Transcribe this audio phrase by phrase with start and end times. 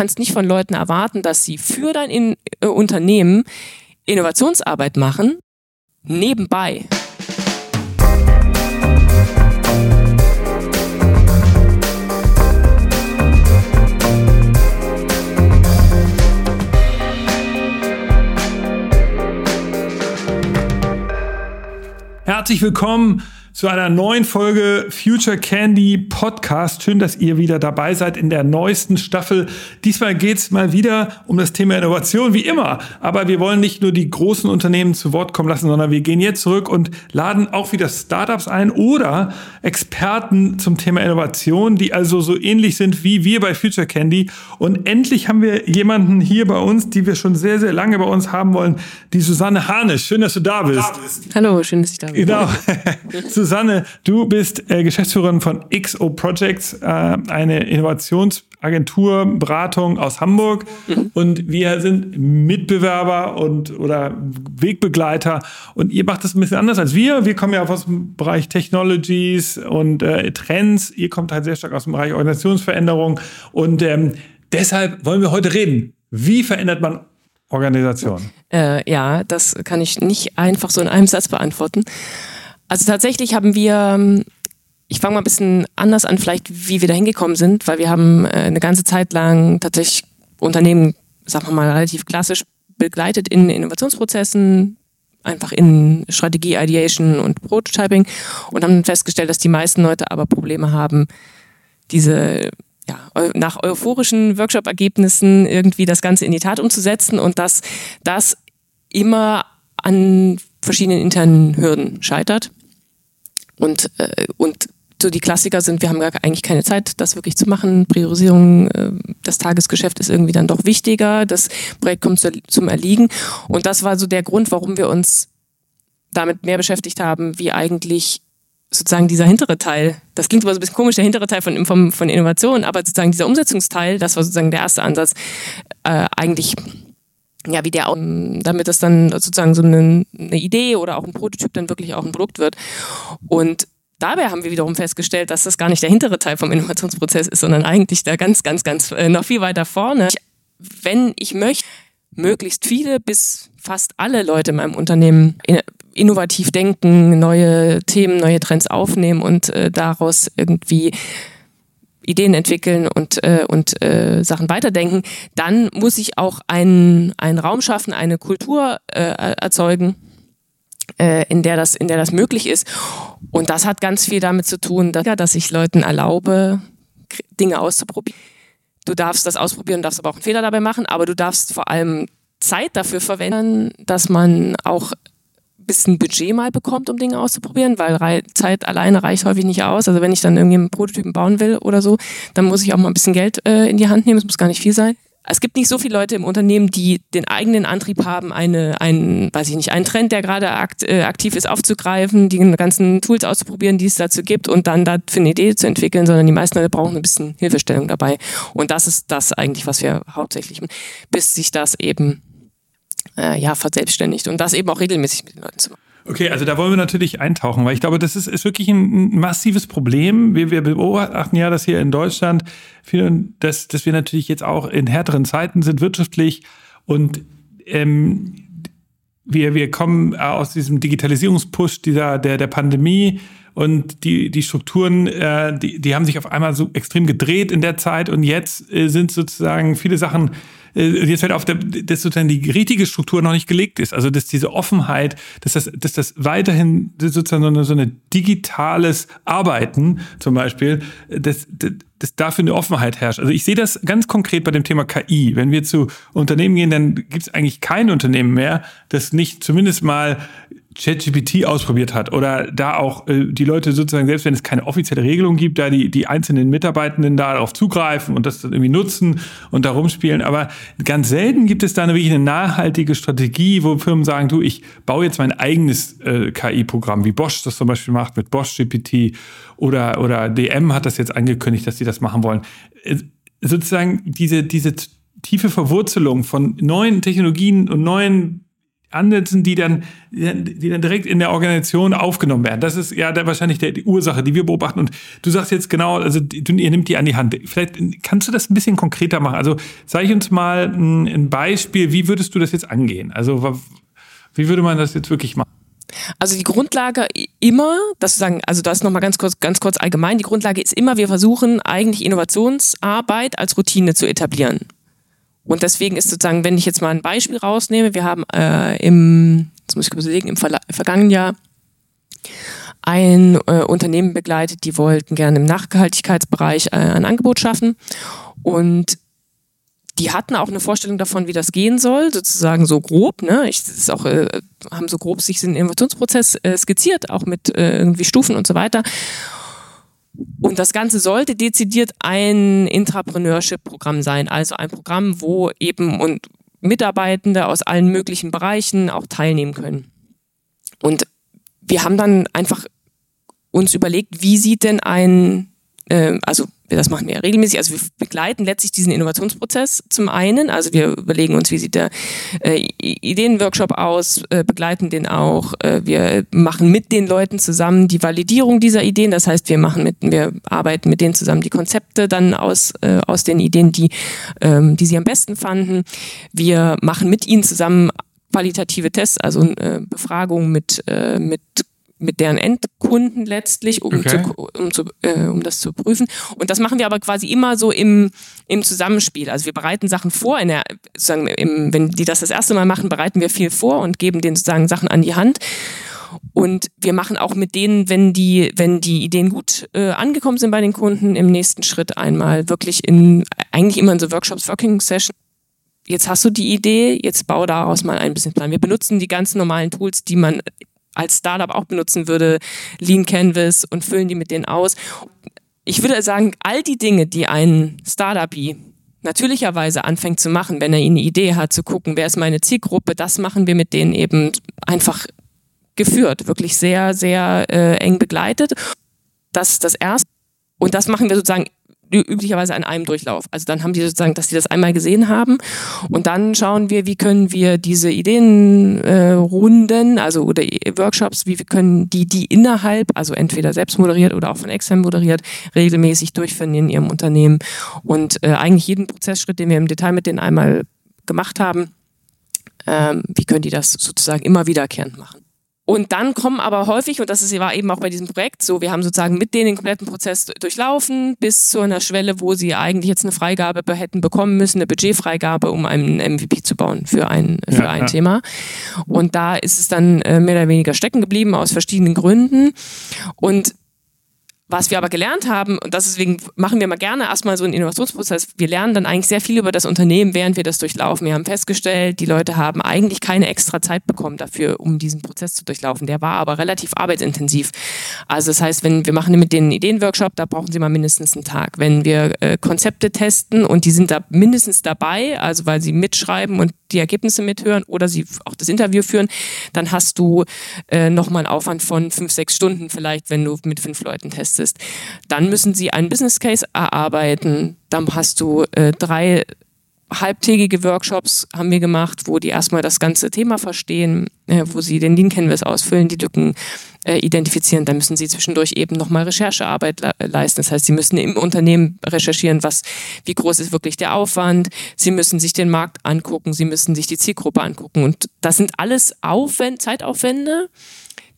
[0.00, 3.44] kannst nicht von Leuten erwarten, dass sie für dein in äh, Unternehmen
[4.06, 5.40] Innovationsarbeit machen,
[6.04, 6.86] nebenbei.
[22.24, 23.22] Herzlich willkommen
[23.60, 26.82] zu einer neuen Folge Future Candy Podcast.
[26.82, 29.48] Schön, dass ihr wieder dabei seid in der neuesten Staffel.
[29.84, 32.78] Diesmal geht's mal wieder um das Thema Innovation, wie immer.
[33.00, 36.20] Aber wir wollen nicht nur die großen Unternehmen zu Wort kommen lassen, sondern wir gehen
[36.20, 42.22] jetzt zurück und laden auch wieder Startups ein oder Experten zum Thema Innovation, die also
[42.22, 44.30] so ähnlich sind wie wir bei Future Candy.
[44.58, 48.06] Und endlich haben wir jemanden hier bei uns, die wir schon sehr, sehr lange bei
[48.06, 48.76] uns haben wollen,
[49.12, 50.06] die Susanne Harnisch.
[50.06, 50.94] Schön, dass du da bist.
[51.34, 52.24] Hallo, schön, dass ich da bin.
[52.24, 52.48] Genau.
[53.50, 60.66] Susanne, du bist äh, Geschäftsführerin von XO Projects, äh, eine Innovationsagentur, Beratung aus Hamburg.
[60.86, 61.10] Mhm.
[61.14, 64.16] Und wir sind Mitbewerber und oder
[64.56, 65.42] Wegbegleiter.
[65.74, 67.24] Und ihr macht das ein bisschen anders als wir.
[67.24, 70.92] Wir kommen ja aus dem Bereich Technologies und äh, Trends.
[70.92, 73.18] Ihr kommt halt sehr stark aus dem Bereich Organisationsveränderung.
[73.50, 74.12] Und ähm,
[74.52, 75.94] deshalb wollen wir heute reden.
[76.12, 77.00] Wie verändert man
[77.48, 78.30] Organisation?
[78.52, 81.82] Äh, ja, das kann ich nicht einfach so in einem Satz beantworten.
[82.70, 84.24] Also tatsächlich haben wir, ähm,
[84.86, 87.90] ich fange mal ein bisschen anders an, vielleicht wie wir da hingekommen sind, weil wir
[87.90, 90.04] haben äh, eine ganze Zeit lang tatsächlich
[90.38, 90.94] Unternehmen,
[91.26, 92.44] sagen wir mal, relativ klassisch
[92.78, 94.76] begleitet in Innovationsprozessen,
[95.24, 98.06] einfach in Strategie, Ideation und Prototyping
[98.52, 101.08] und haben festgestellt, dass die meisten Leute aber Probleme haben,
[101.90, 102.50] diese
[102.88, 103.00] ja,
[103.34, 107.62] nach euphorischen Workshop-Ergebnissen irgendwie das Ganze in die Tat umzusetzen und dass
[108.04, 108.36] das
[108.88, 109.44] immer
[109.76, 112.52] an verschiedenen internen Hürden scheitert.
[113.60, 114.68] Und, äh, und
[115.00, 117.86] so die Klassiker sind, wir haben gar eigentlich keine Zeit, das wirklich zu machen.
[117.86, 121.26] Priorisierung, äh, das Tagesgeschäft ist irgendwie dann doch wichtiger.
[121.26, 121.48] Das
[121.80, 123.08] Projekt kommt zu, zum Erliegen.
[123.48, 125.28] Und das war so der Grund, warum wir uns
[126.12, 128.22] damit mehr beschäftigt haben, wie eigentlich
[128.72, 131.66] sozusagen dieser hintere Teil, das klingt aber so ein bisschen komisch, der hintere Teil von,
[131.66, 135.14] von, von Innovation, aber sozusagen dieser Umsetzungsteil, das war sozusagen der erste Ansatz,
[135.82, 136.54] äh, eigentlich
[137.46, 137.94] ja, wie der,
[138.42, 142.04] damit das dann sozusagen so eine, eine Idee oder auch ein Prototyp dann wirklich auch
[142.04, 142.56] ein Produkt wird.
[143.28, 143.66] Und
[143.98, 147.40] dabei haben wir wiederum festgestellt, dass das gar nicht der hintere Teil vom Innovationsprozess ist,
[147.40, 150.08] sondern eigentlich da ganz, ganz, ganz äh, noch viel weiter vorne.
[150.58, 151.64] Wenn ich möchte,
[152.14, 155.38] möglichst viele bis fast alle Leute in meinem Unternehmen
[155.94, 160.92] innovativ denken, neue Themen, neue Trends aufnehmen und äh, daraus irgendwie
[162.04, 165.02] Ideen entwickeln und, äh, und äh, Sachen weiterdenken,
[165.34, 169.96] dann muss ich auch einen, einen Raum schaffen, eine Kultur äh, erzeugen,
[170.98, 172.66] äh, in, der das, in der das möglich ist.
[173.30, 176.60] Und das hat ganz viel damit zu tun, dass, ich Leuten erlaube,
[177.38, 178.18] Dinge auszuprobieren.
[178.86, 181.68] Du darfst das ausprobieren, darfst aber auch einen Fehler dabei machen, aber du darfst vor
[181.68, 182.06] allem
[182.40, 184.92] Zeit dafür verwenden, dass man auch
[185.70, 189.86] bisschen Budget mal bekommt, um Dinge auszuprobieren, weil Zeit alleine reicht häufig nicht aus.
[189.86, 191.96] Also wenn ich dann irgendwie einen Prototypen bauen will oder so,
[192.34, 194.18] dann muss ich auch mal ein bisschen Geld äh, in die Hand nehmen.
[194.18, 194.96] Es muss gar nicht viel sein.
[195.22, 199.32] Es gibt nicht so viele Leute im Unternehmen, die den eigenen Antrieb haben, eine, einen,
[199.32, 203.22] weiß ich nicht, einen Trend, der gerade akt, äh, aktiv ist, aufzugreifen, die ganzen Tools
[203.22, 206.58] auszuprobieren, die es dazu gibt und dann dafür eine Idee zu entwickeln, sondern die meisten
[206.58, 208.18] Leute brauchen ein bisschen Hilfestellung dabei.
[208.54, 210.62] Und das ist das eigentlich, was wir hauptsächlich,
[211.12, 212.22] bis sich das eben
[213.16, 215.80] äh, ja, verselbstständigt und das eben auch regelmäßig mit den Leuten zu machen.
[216.06, 219.18] Okay, also da wollen wir natürlich eintauchen, weil ich glaube, das ist, ist wirklich ein,
[219.18, 220.34] massives Problem.
[220.34, 222.42] Wir, wir beobachten ja, dass hier in Deutschland,
[223.38, 226.42] dass, dass wir natürlich jetzt auch in härteren Zeiten sind wirtschaftlich
[226.86, 227.22] und
[227.66, 228.34] ähm,
[229.24, 233.20] wir, wir kommen aus diesem Digitalisierungspush dieser, der, der Pandemie
[233.54, 237.60] und die, die Strukturen, äh, die, die haben sich auf einmal so extrem gedreht in
[237.60, 240.30] der Zeit und jetzt äh, sind sozusagen viele Sachen
[240.74, 243.92] jetzt fällt auf, dass sozusagen die richtige Struktur noch nicht gelegt ist.
[243.94, 249.08] Also dass diese Offenheit, dass das, dass das weiterhin sozusagen so eine, so eine digitales
[249.24, 251.46] Arbeiten zum Beispiel, dass,
[251.98, 253.20] dass dafür eine Offenheit herrscht.
[253.20, 255.36] Also ich sehe das ganz konkret bei dem Thema KI.
[255.36, 259.82] Wenn wir zu Unternehmen gehen, dann gibt es eigentlich kein Unternehmen mehr, das nicht zumindest
[259.82, 260.18] mal
[260.80, 265.02] ChatGPT ausprobiert hat oder da auch äh, die Leute sozusagen, selbst wenn es keine offizielle
[265.02, 269.66] Regelung gibt, da die, die einzelnen Mitarbeitenden darauf zugreifen und das dann irgendwie nutzen und
[269.66, 270.22] da rumspielen.
[270.22, 270.48] Aber
[270.82, 274.62] ganz selten gibt es da eine wirklich eine nachhaltige Strategie, wo Firmen sagen, du, ich
[274.86, 279.16] baue jetzt mein eigenes äh, KI-Programm, wie Bosch das zum Beispiel macht mit Bosch GPT
[279.56, 282.40] oder, oder DM hat das jetzt angekündigt, dass sie das machen wollen.
[282.84, 282.96] Äh,
[283.42, 284.74] sozusagen diese, diese
[285.20, 288.46] tiefe Verwurzelung von neuen Technologien und neuen
[288.90, 292.60] ansetzen, die dann, die dann direkt in der Organisation aufgenommen werden.
[292.60, 294.80] Das ist ja wahrscheinlich der, die Ursache, die wir beobachten.
[294.80, 294.90] Und
[295.22, 297.36] du sagst jetzt genau, also du, ihr nimmt die an die Hand.
[297.44, 299.36] Vielleicht kannst du das ein bisschen konkreter machen.
[299.36, 299.56] Also
[299.86, 303.12] zeig uns mal ein, ein Beispiel, wie würdest du das jetzt angehen?
[303.12, 303.58] Also
[304.34, 305.50] wie würde man das jetzt wirklich machen?
[306.18, 307.06] Also die Grundlage
[307.40, 310.96] immer, das sagen, also das nochmal ganz kurz, ganz kurz allgemein, die Grundlage ist immer,
[310.96, 314.60] wir versuchen eigentlich Innovationsarbeit als Routine zu etablieren.
[315.44, 319.50] Und deswegen ist sozusagen, wenn ich jetzt mal ein Beispiel rausnehme, wir haben äh, im,
[319.62, 321.34] jetzt muss ich überlegen, im Verla vergangenen Jahr
[322.82, 327.76] ein äh, Unternehmen begleitet, die wollten gerne im Nachhaltigkeitsbereich äh, ein Angebot schaffen.
[328.42, 328.98] Und
[329.98, 333.22] die hatten auch eine Vorstellung davon, wie das gehen soll, sozusagen so grob.
[333.22, 333.48] Ne?
[333.48, 334.28] Ich ist auch, äh,
[334.70, 338.54] haben so grob sich den Innovationsprozess äh, skizziert, auch mit äh, irgendwie Stufen und so
[338.54, 338.82] weiter.
[340.40, 346.26] Und das Ganze sollte dezidiert ein Intrapreneurship-Programm sein, also ein Programm, wo eben und
[346.60, 349.90] Mitarbeitende aus allen möglichen Bereichen auch teilnehmen können.
[350.82, 351.04] Und
[351.60, 352.66] wir haben dann einfach
[353.50, 355.49] uns überlegt, wie sieht denn ein,
[356.22, 356.46] also
[356.76, 357.58] das machen wir ja regelmäßig.
[357.58, 360.50] Also wir begleiten letztlich diesen Innovationsprozess zum einen.
[360.50, 361.90] Also wir überlegen uns, wie sieht der
[362.40, 365.54] äh, Ideenworkshop aus, äh, begleiten den auch.
[365.60, 369.10] Äh, wir machen mit den Leuten zusammen die Validierung dieser Ideen.
[369.10, 373.00] Das heißt, wir machen mit, wir arbeiten mit denen zusammen die Konzepte dann aus, äh,
[373.06, 373.90] aus den Ideen, die,
[374.40, 375.82] ähm, die sie am besten fanden.
[376.32, 377.90] Wir machen mit ihnen zusammen
[378.32, 381.40] qualitative Tests, also äh, Befragungen mit, äh, mit
[382.00, 384.22] mit deren Endkunden letztlich, um, okay.
[384.22, 386.06] zu, um, zu, äh, um das zu prüfen.
[386.36, 388.10] Und das machen wir aber quasi immer so im,
[388.46, 389.30] im Zusammenspiel.
[389.30, 390.62] Also wir bereiten Sachen vor, in der,
[390.96, 394.20] sozusagen im, wenn die das das erste Mal machen, bereiten wir viel vor und geben
[394.20, 395.38] denen sozusagen Sachen an die Hand.
[396.32, 400.50] Und wir machen auch mit denen, wenn die, wenn die Ideen gut äh, angekommen sind
[400.50, 404.80] bei den Kunden, im nächsten Schritt einmal wirklich in, eigentlich immer in so Workshops, Working
[404.80, 405.16] Sessions,
[405.86, 408.50] jetzt hast du die Idee, jetzt bau daraus mal ein Businessplan.
[408.50, 410.40] Wir benutzen die ganz normalen Tools, die man
[410.94, 412.38] als Startup auch benutzen würde,
[412.78, 414.76] Lean Canvas und füllen die mit denen aus.
[415.64, 418.34] Ich würde sagen, all die Dinge, die ein Startup
[419.02, 422.94] natürlicherweise anfängt zu machen, wenn er eine Idee hat, zu gucken, wer ist meine Zielgruppe,
[422.94, 424.32] das machen wir mit denen eben
[424.66, 425.06] einfach
[425.76, 428.52] geführt, wirklich sehr, sehr äh, eng begleitet.
[429.32, 430.08] Das ist das Erste.
[430.58, 431.46] Und das machen wir sozusagen
[431.92, 433.24] üblicherweise an einem Durchlauf.
[433.30, 435.38] Also dann haben die sozusagen, dass sie das einmal gesehen haben
[435.88, 440.42] und dann schauen wir, wie können wir diese Ideenrunden, äh, also oder
[440.76, 445.22] Workshops, wie können die, die innerhalb, also entweder selbst moderiert oder auch von extern moderiert,
[445.54, 447.38] regelmäßig durchführen in ihrem Unternehmen
[447.82, 450.64] und äh, eigentlich jeden Prozessschritt, den wir im Detail mit denen einmal
[451.06, 451.70] gemacht haben,
[452.66, 455.24] ähm, wie können die das sozusagen immer wiederkehrend machen.
[455.70, 458.60] Und dann kommen aber häufig, und das ist, war eben auch bei diesem Projekt so,
[458.60, 462.56] wir haben sozusagen mit denen den kompletten Prozess durchlaufen, bis zu einer Schwelle, wo sie
[462.56, 467.08] eigentlich jetzt eine Freigabe hätten bekommen müssen, eine Budgetfreigabe, um einen MVP zu bauen für
[467.08, 467.86] ein, für ja, ein ja.
[467.86, 468.20] Thema.
[468.88, 472.52] Und da ist es dann äh, mehr oder weniger stecken geblieben aus verschiedenen Gründen.
[473.14, 473.54] Und
[474.50, 478.28] was wir aber gelernt haben, und deswegen machen wir mal gerne erstmal so einen Innovationsprozess,
[478.36, 481.06] wir lernen dann eigentlich sehr viel über das Unternehmen, während wir das durchlaufen.
[481.06, 485.34] Wir haben festgestellt, die Leute haben eigentlich keine extra Zeit bekommen dafür, um diesen Prozess
[485.34, 485.86] zu durchlaufen.
[485.86, 487.50] Der war aber relativ arbeitsintensiv.
[488.08, 491.14] Also das heißt, wenn wir machen mit denen einen Ideenworkshop, da brauchen sie mal mindestens
[491.14, 491.58] einen Tag.
[491.58, 496.40] Wenn wir äh, Konzepte testen und die sind da mindestens dabei, also weil sie mitschreiben
[496.40, 499.08] und die Ergebnisse mithören oder sie auch das Interview führen,
[499.52, 500.24] dann hast du
[500.68, 504.58] äh, nochmal einen Aufwand von fünf, sechs Stunden vielleicht, wenn du mit fünf Leuten testest.
[505.08, 507.56] Dann müssen sie einen Business Case erarbeiten.
[507.68, 509.24] Dann hast du äh, drei
[509.92, 514.78] halbtägige Workshops haben wir gemacht, wo die erstmal das ganze Thema verstehen, äh, wo sie
[514.78, 516.34] den Lean Canvas ausfüllen, die Lücken
[516.84, 517.64] äh, identifizieren.
[517.64, 520.40] Dann müssen sie zwischendurch eben nochmal Recherchearbeit le leisten.
[520.40, 522.62] Das heißt, sie müssen im Unternehmen recherchieren, was,
[523.04, 524.48] wie groß ist wirklich der Aufwand.
[524.76, 526.32] Sie müssen sich den Markt angucken.
[526.32, 527.84] Sie müssen sich die Zielgruppe angucken.
[527.84, 530.48] Und das sind alles Aufwend Zeitaufwände,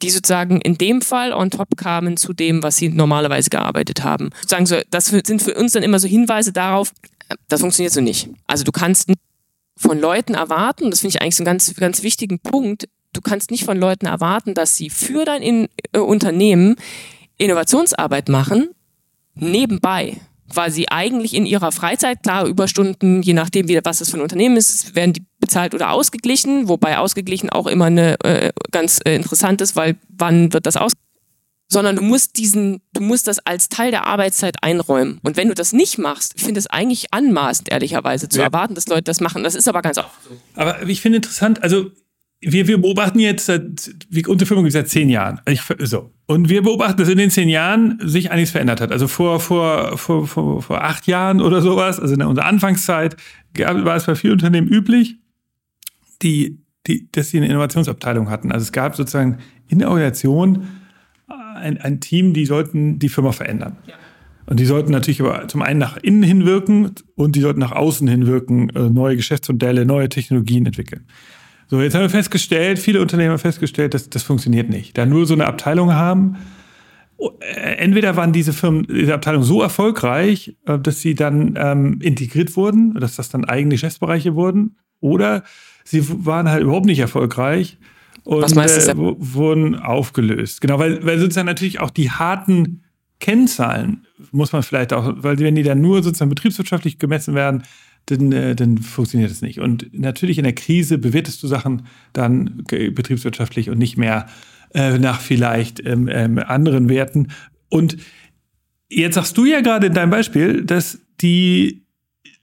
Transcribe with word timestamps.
die 0.03 0.11
sozusagen 0.11 0.61
in 0.61 0.79
dem 0.79 1.01
Fall 1.01 1.33
on 1.33 1.51
top 1.51 1.77
kamen 1.77 2.17
zu 2.17 2.33
dem, 2.33 2.63
was 2.63 2.77
sie 2.77 2.89
normalerweise 2.89 3.51
gearbeitet 3.51 4.03
haben. 4.03 4.31
Sozusagen 4.41 4.67
so, 4.67 4.77
das 4.91 5.07
sind 5.07 5.43
für 5.43 5.55
uns 5.55 5.73
dann 5.73 5.83
immer 5.83 5.99
so 5.99 6.09
Hinweise 6.09 6.53
darauf, 6.53 6.93
das 7.49 7.61
funktioniert 7.61 7.93
so 7.93 8.01
nicht. 8.01 8.29
Also 8.47 8.65
du 8.65 8.73
kannst 8.73 9.11
von 9.77 9.99
Leuten 9.99 10.35
erwarten, 10.35 10.91
das 10.91 11.01
finde 11.01 11.17
ich 11.17 11.23
eigentlich 11.23 11.37
so 11.37 11.43
einen 11.43 11.47
ganz, 11.47 11.75
ganz 11.75 12.03
wichtigen 12.03 12.39
Punkt, 12.39 12.89
du 13.13 13.21
kannst 13.21 13.51
nicht 13.51 13.65
von 13.65 13.79
Leuten 13.79 14.07
erwarten, 14.07 14.55
dass 14.55 14.77
sie 14.77 14.91
für 14.91 15.25
dein 15.25 15.43
in 15.43 15.69
äh, 15.93 15.99
Unternehmen 15.99 16.77
Innovationsarbeit 17.39 18.29
machen, 18.29 18.71
nebenbei 19.35 20.21
weil 20.57 20.71
sie 20.71 20.89
eigentlich 20.91 21.35
in 21.35 21.47
ihrer 21.47 21.73
Freizeit, 21.73 22.23
klar, 22.23 22.47
Überstunden, 22.47 23.23
je 23.23 23.33
nachdem, 23.33 23.69
wie, 23.69 23.81
was 23.85 23.99
das 23.99 24.11
für 24.11 24.19
ein 24.19 24.23
Unternehmen 24.23 24.57
ist, 24.57 24.95
werden 24.95 25.13
die 25.13 25.25
bezahlt 25.41 25.75
oder 25.75 25.91
ausgeglichen, 25.91 26.69
wobei 26.69 26.99
ausgeglichen 26.99 27.51
auch 27.51 27.67
immer 27.67 27.87
eine 27.87 28.21
äh, 28.25 28.53
ganz 28.71 29.01
äh, 29.05 29.15
interessant 29.15 29.61
ist, 29.61 29.77
weil 29.77 29.97
wann 30.09 30.53
wird 30.53 30.67
das 30.67 30.77
aus? 30.77 30.93
Sondern 31.69 31.97
du 31.97 32.03
musst 32.03 32.37
diesen, 32.37 32.83
musst 33.03 33.27
das 33.27 33.39
als 33.41 33.69
Teil 33.69 33.91
der 33.91 34.07
Arbeitszeit 34.07 34.63
einräumen. 34.63 35.21
Und 35.23 35.37
wenn 35.37 35.49
du 35.49 35.55
das 35.55 35.73
nicht 35.73 35.99
machst, 35.99 36.33
ich 36.37 36.45
finde 36.45 36.59
es 36.59 36.67
eigentlich 36.67 37.13
anmaßend, 37.13 37.71
ehrlicherweise, 37.71 38.29
zu 38.29 38.39
ja. 38.39 38.45
erwarten, 38.45 38.75
dass 38.75 38.87
Leute 38.89 39.05
das 39.05 39.21
machen. 39.21 39.43
Das 39.43 39.55
ist 39.55 39.69
aber 39.69 39.83
ganz 39.83 39.99
oft 39.99 40.11
so. 40.25 40.37
Aber 40.55 40.87
ich 40.89 41.01
finde 41.01 41.17
interessant, 41.17 41.63
also 41.63 41.91
wir, 42.41 42.67
wir 42.67 42.81
beobachten 42.81 43.19
jetzt 43.21 43.47
seit, 43.47 43.95
wie 44.09 44.27
unsere 44.27 44.47
Firma 44.47 44.63
gibt 44.63 44.73
seit 44.73 44.89
zehn 44.89 45.09
Jahren. 45.09 45.41
Ich, 45.47 45.63
so. 45.81 46.11
Und 46.27 46.49
wir 46.49 46.63
beobachten, 46.63 46.99
dass 46.99 47.09
in 47.09 47.19
den 47.19 47.31
zehn 47.31 47.49
Jahren 47.49 47.99
sich 48.03 48.31
einiges 48.31 48.51
verändert 48.51 48.81
hat. 48.81 48.91
Also 48.91 49.07
vor, 49.07 49.39
vor, 49.39 49.97
vor, 49.97 50.27
vor, 50.27 50.63
vor 50.63 50.83
acht 50.83 51.07
Jahren 51.07 51.41
oder 51.41 51.63
sowas, 51.63 52.01
also 52.01 52.15
in 52.15 52.23
unserer 52.23 52.47
Anfangszeit, 52.47 53.17
war 53.57 53.97
es 53.97 54.07
bei 54.07 54.15
vielen 54.15 54.33
Unternehmen 54.33 54.67
üblich, 54.67 55.17
die 56.23 56.63
die, 56.87 57.09
dass 57.13 57.31
sie 57.31 57.39
eine 57.39 57.47
Innovationsabteilung 57.47 58.31
hatten. 58.31 58.53
Also 58.53 58.65
es 58.65 58.73
gab 58.73 58.97
sozusagen 58.97 59.39
in 59.69 59.79
der 59.79 59.89
Organisation 59.89 60.69
ein, 61.63 61.79
ein 61.79 62.01
Team, 62.01 62.35
die 62.35 62.45
sollten 62.45 62.99
die 62.99 63.09
Firma 63.09 63.33
verändern. 63.33 63.77
Ja. 63.87 63.95
Und 64.47 64.59
die 64.59 64.65
sollten 64.65 64.91
natürlich 64.91 65.21
aber 65.21 65.47
zum 65.49 65.63
einen 65.63 65.79
nach 65.79 65.97
innen 65.97 66.23
hinwirken 66.23 66.93
und 67.15 67.37
die 67.37 67.41
sollten 67.41 67.61
nach 67.61 67.73
außen 67.73 68.07
hinwirken, 68.09 68.71
äh, 68.71 68.91
neue 68.91 69.17
Geschäftsmodelle, 69.17 69.87
neue 69.87 70.09
Technologien 70.09 70.67
entwickeln. 70.67 71.07
So, 71.69 71.81
jetzt 71.81 71.95
haben 71.95 72.03
wir 72.03 72.11
festgestellt, 72.11 72.79
viele 72.79 73.01
Unternehmen 73.01 73.31
haben 73.31 73.39
festgestellt, 73.39 73.95
dass 73.95 74.11
das 74.11 74.25
funktioniert 74.25 74.69
nicht. 74.69 74.99
Da 74.99 75.07
nur 75.07 75.27
so 75.27 75.35
eine 75.35 75.47
Abteilung 75.47 75.95
haben, 75.95 76.37
äh, 77.19 77.77
entweder 77.77 78.17
waren 78.17 78.33
diese 78.33 78.53
Firmen, 78.53 78.87
diese 78.91 79.15
Abteilungen 79.15 79.45
so 79.45 79.63
erfolgreich, 79.63 80.57
äh, 80.67 80.79
dass 80.79 81.01
sie 81.01 81.15
dann 81.15 81.55
ähm, 81.57 82.01
integriert 82.03 82.57
wurden, 82.57 82.95
dass 82.95 83.17
das 83.17 83.29
dann 83.29 83.45
eigene 83.45 83.75
Geschäftsbereiche 83.75 84.35
wurden, 84.35 84.77
oder 85.01 85.45
sie 85.85 86.05
waren 86.27 86.49
halt 86.49 86.63
überhaupt 86.63 86.87
nicht 86.87 87.01
erfolgreich 87.01 87.79
und 88.25 88.43
Was 88.43 88.55
meinst 88.55 88.89
äh, 88.89 88.95
wurden 88.97 89.77
aufgelöst. 89.77 90.61
Genau, 90.61 90.79
weil, 90.79 91.05
weil 91.05 91.19
sozusagen 91.19 91.47
natürlich 91.47 91.81
auch 91.81 91.91
die 91.91 92.11
harten 92.11 92.83
Kennzahlen 93.21 94.07
muss 94.31 94.53
man 94.53 94.63
vielleicht 94.63 94.93
auch, 94.93 95.15
weil 95.17 95.39
wenn 95.39 95.55
die 95.55 95.63
dann 95.63 95.81
nur 95.81 96.03
sozusagen 96.03 96.29
betriebswirtschaftlich 96.29 96.99
gemessen 96.99 97.35
werden, 97.35 97.63
dann, 98.07 98.33
äh, 98.33 98.55
dann 98.57 98.79
funktioniert 98.79 99.31
es 99.31 99.43
nicht. 99.43 99.61
Und 99.61 99.89
natürlich 99.93 100.39
in 100.39 100.45
der 100.45 100.55
Krise 100.55 100.99
bewertest 100.99 101.43
du 101.43 101.47
Sachen 101.47 101.87
dann 102.13 102.65
betriebswirtschaftlich 102.67 103.71
und 103.71 103.79
nicht 103.79 103.97
mehr 103.97 104.27
äh, 104.75 104.99
nach 104.99 105.21
vielleicht 105.21 105.85
ähm, 105.85 106.09
ähm, 106.11 106.39
anderen 106.39 106.89
Werten. 106.89 107.29
Und 107.69 107.97
jetzt 108.89 109.15
sagst 109.15 109.37
du 109.37 109.45
ja 109.45 109.61
gerade 109.61 109.87
in 109.89 109.95
deinem 109.95 110.11
Beispiel, 110.11 110.65
dass 110.65 110.99
die, 111.21 111.87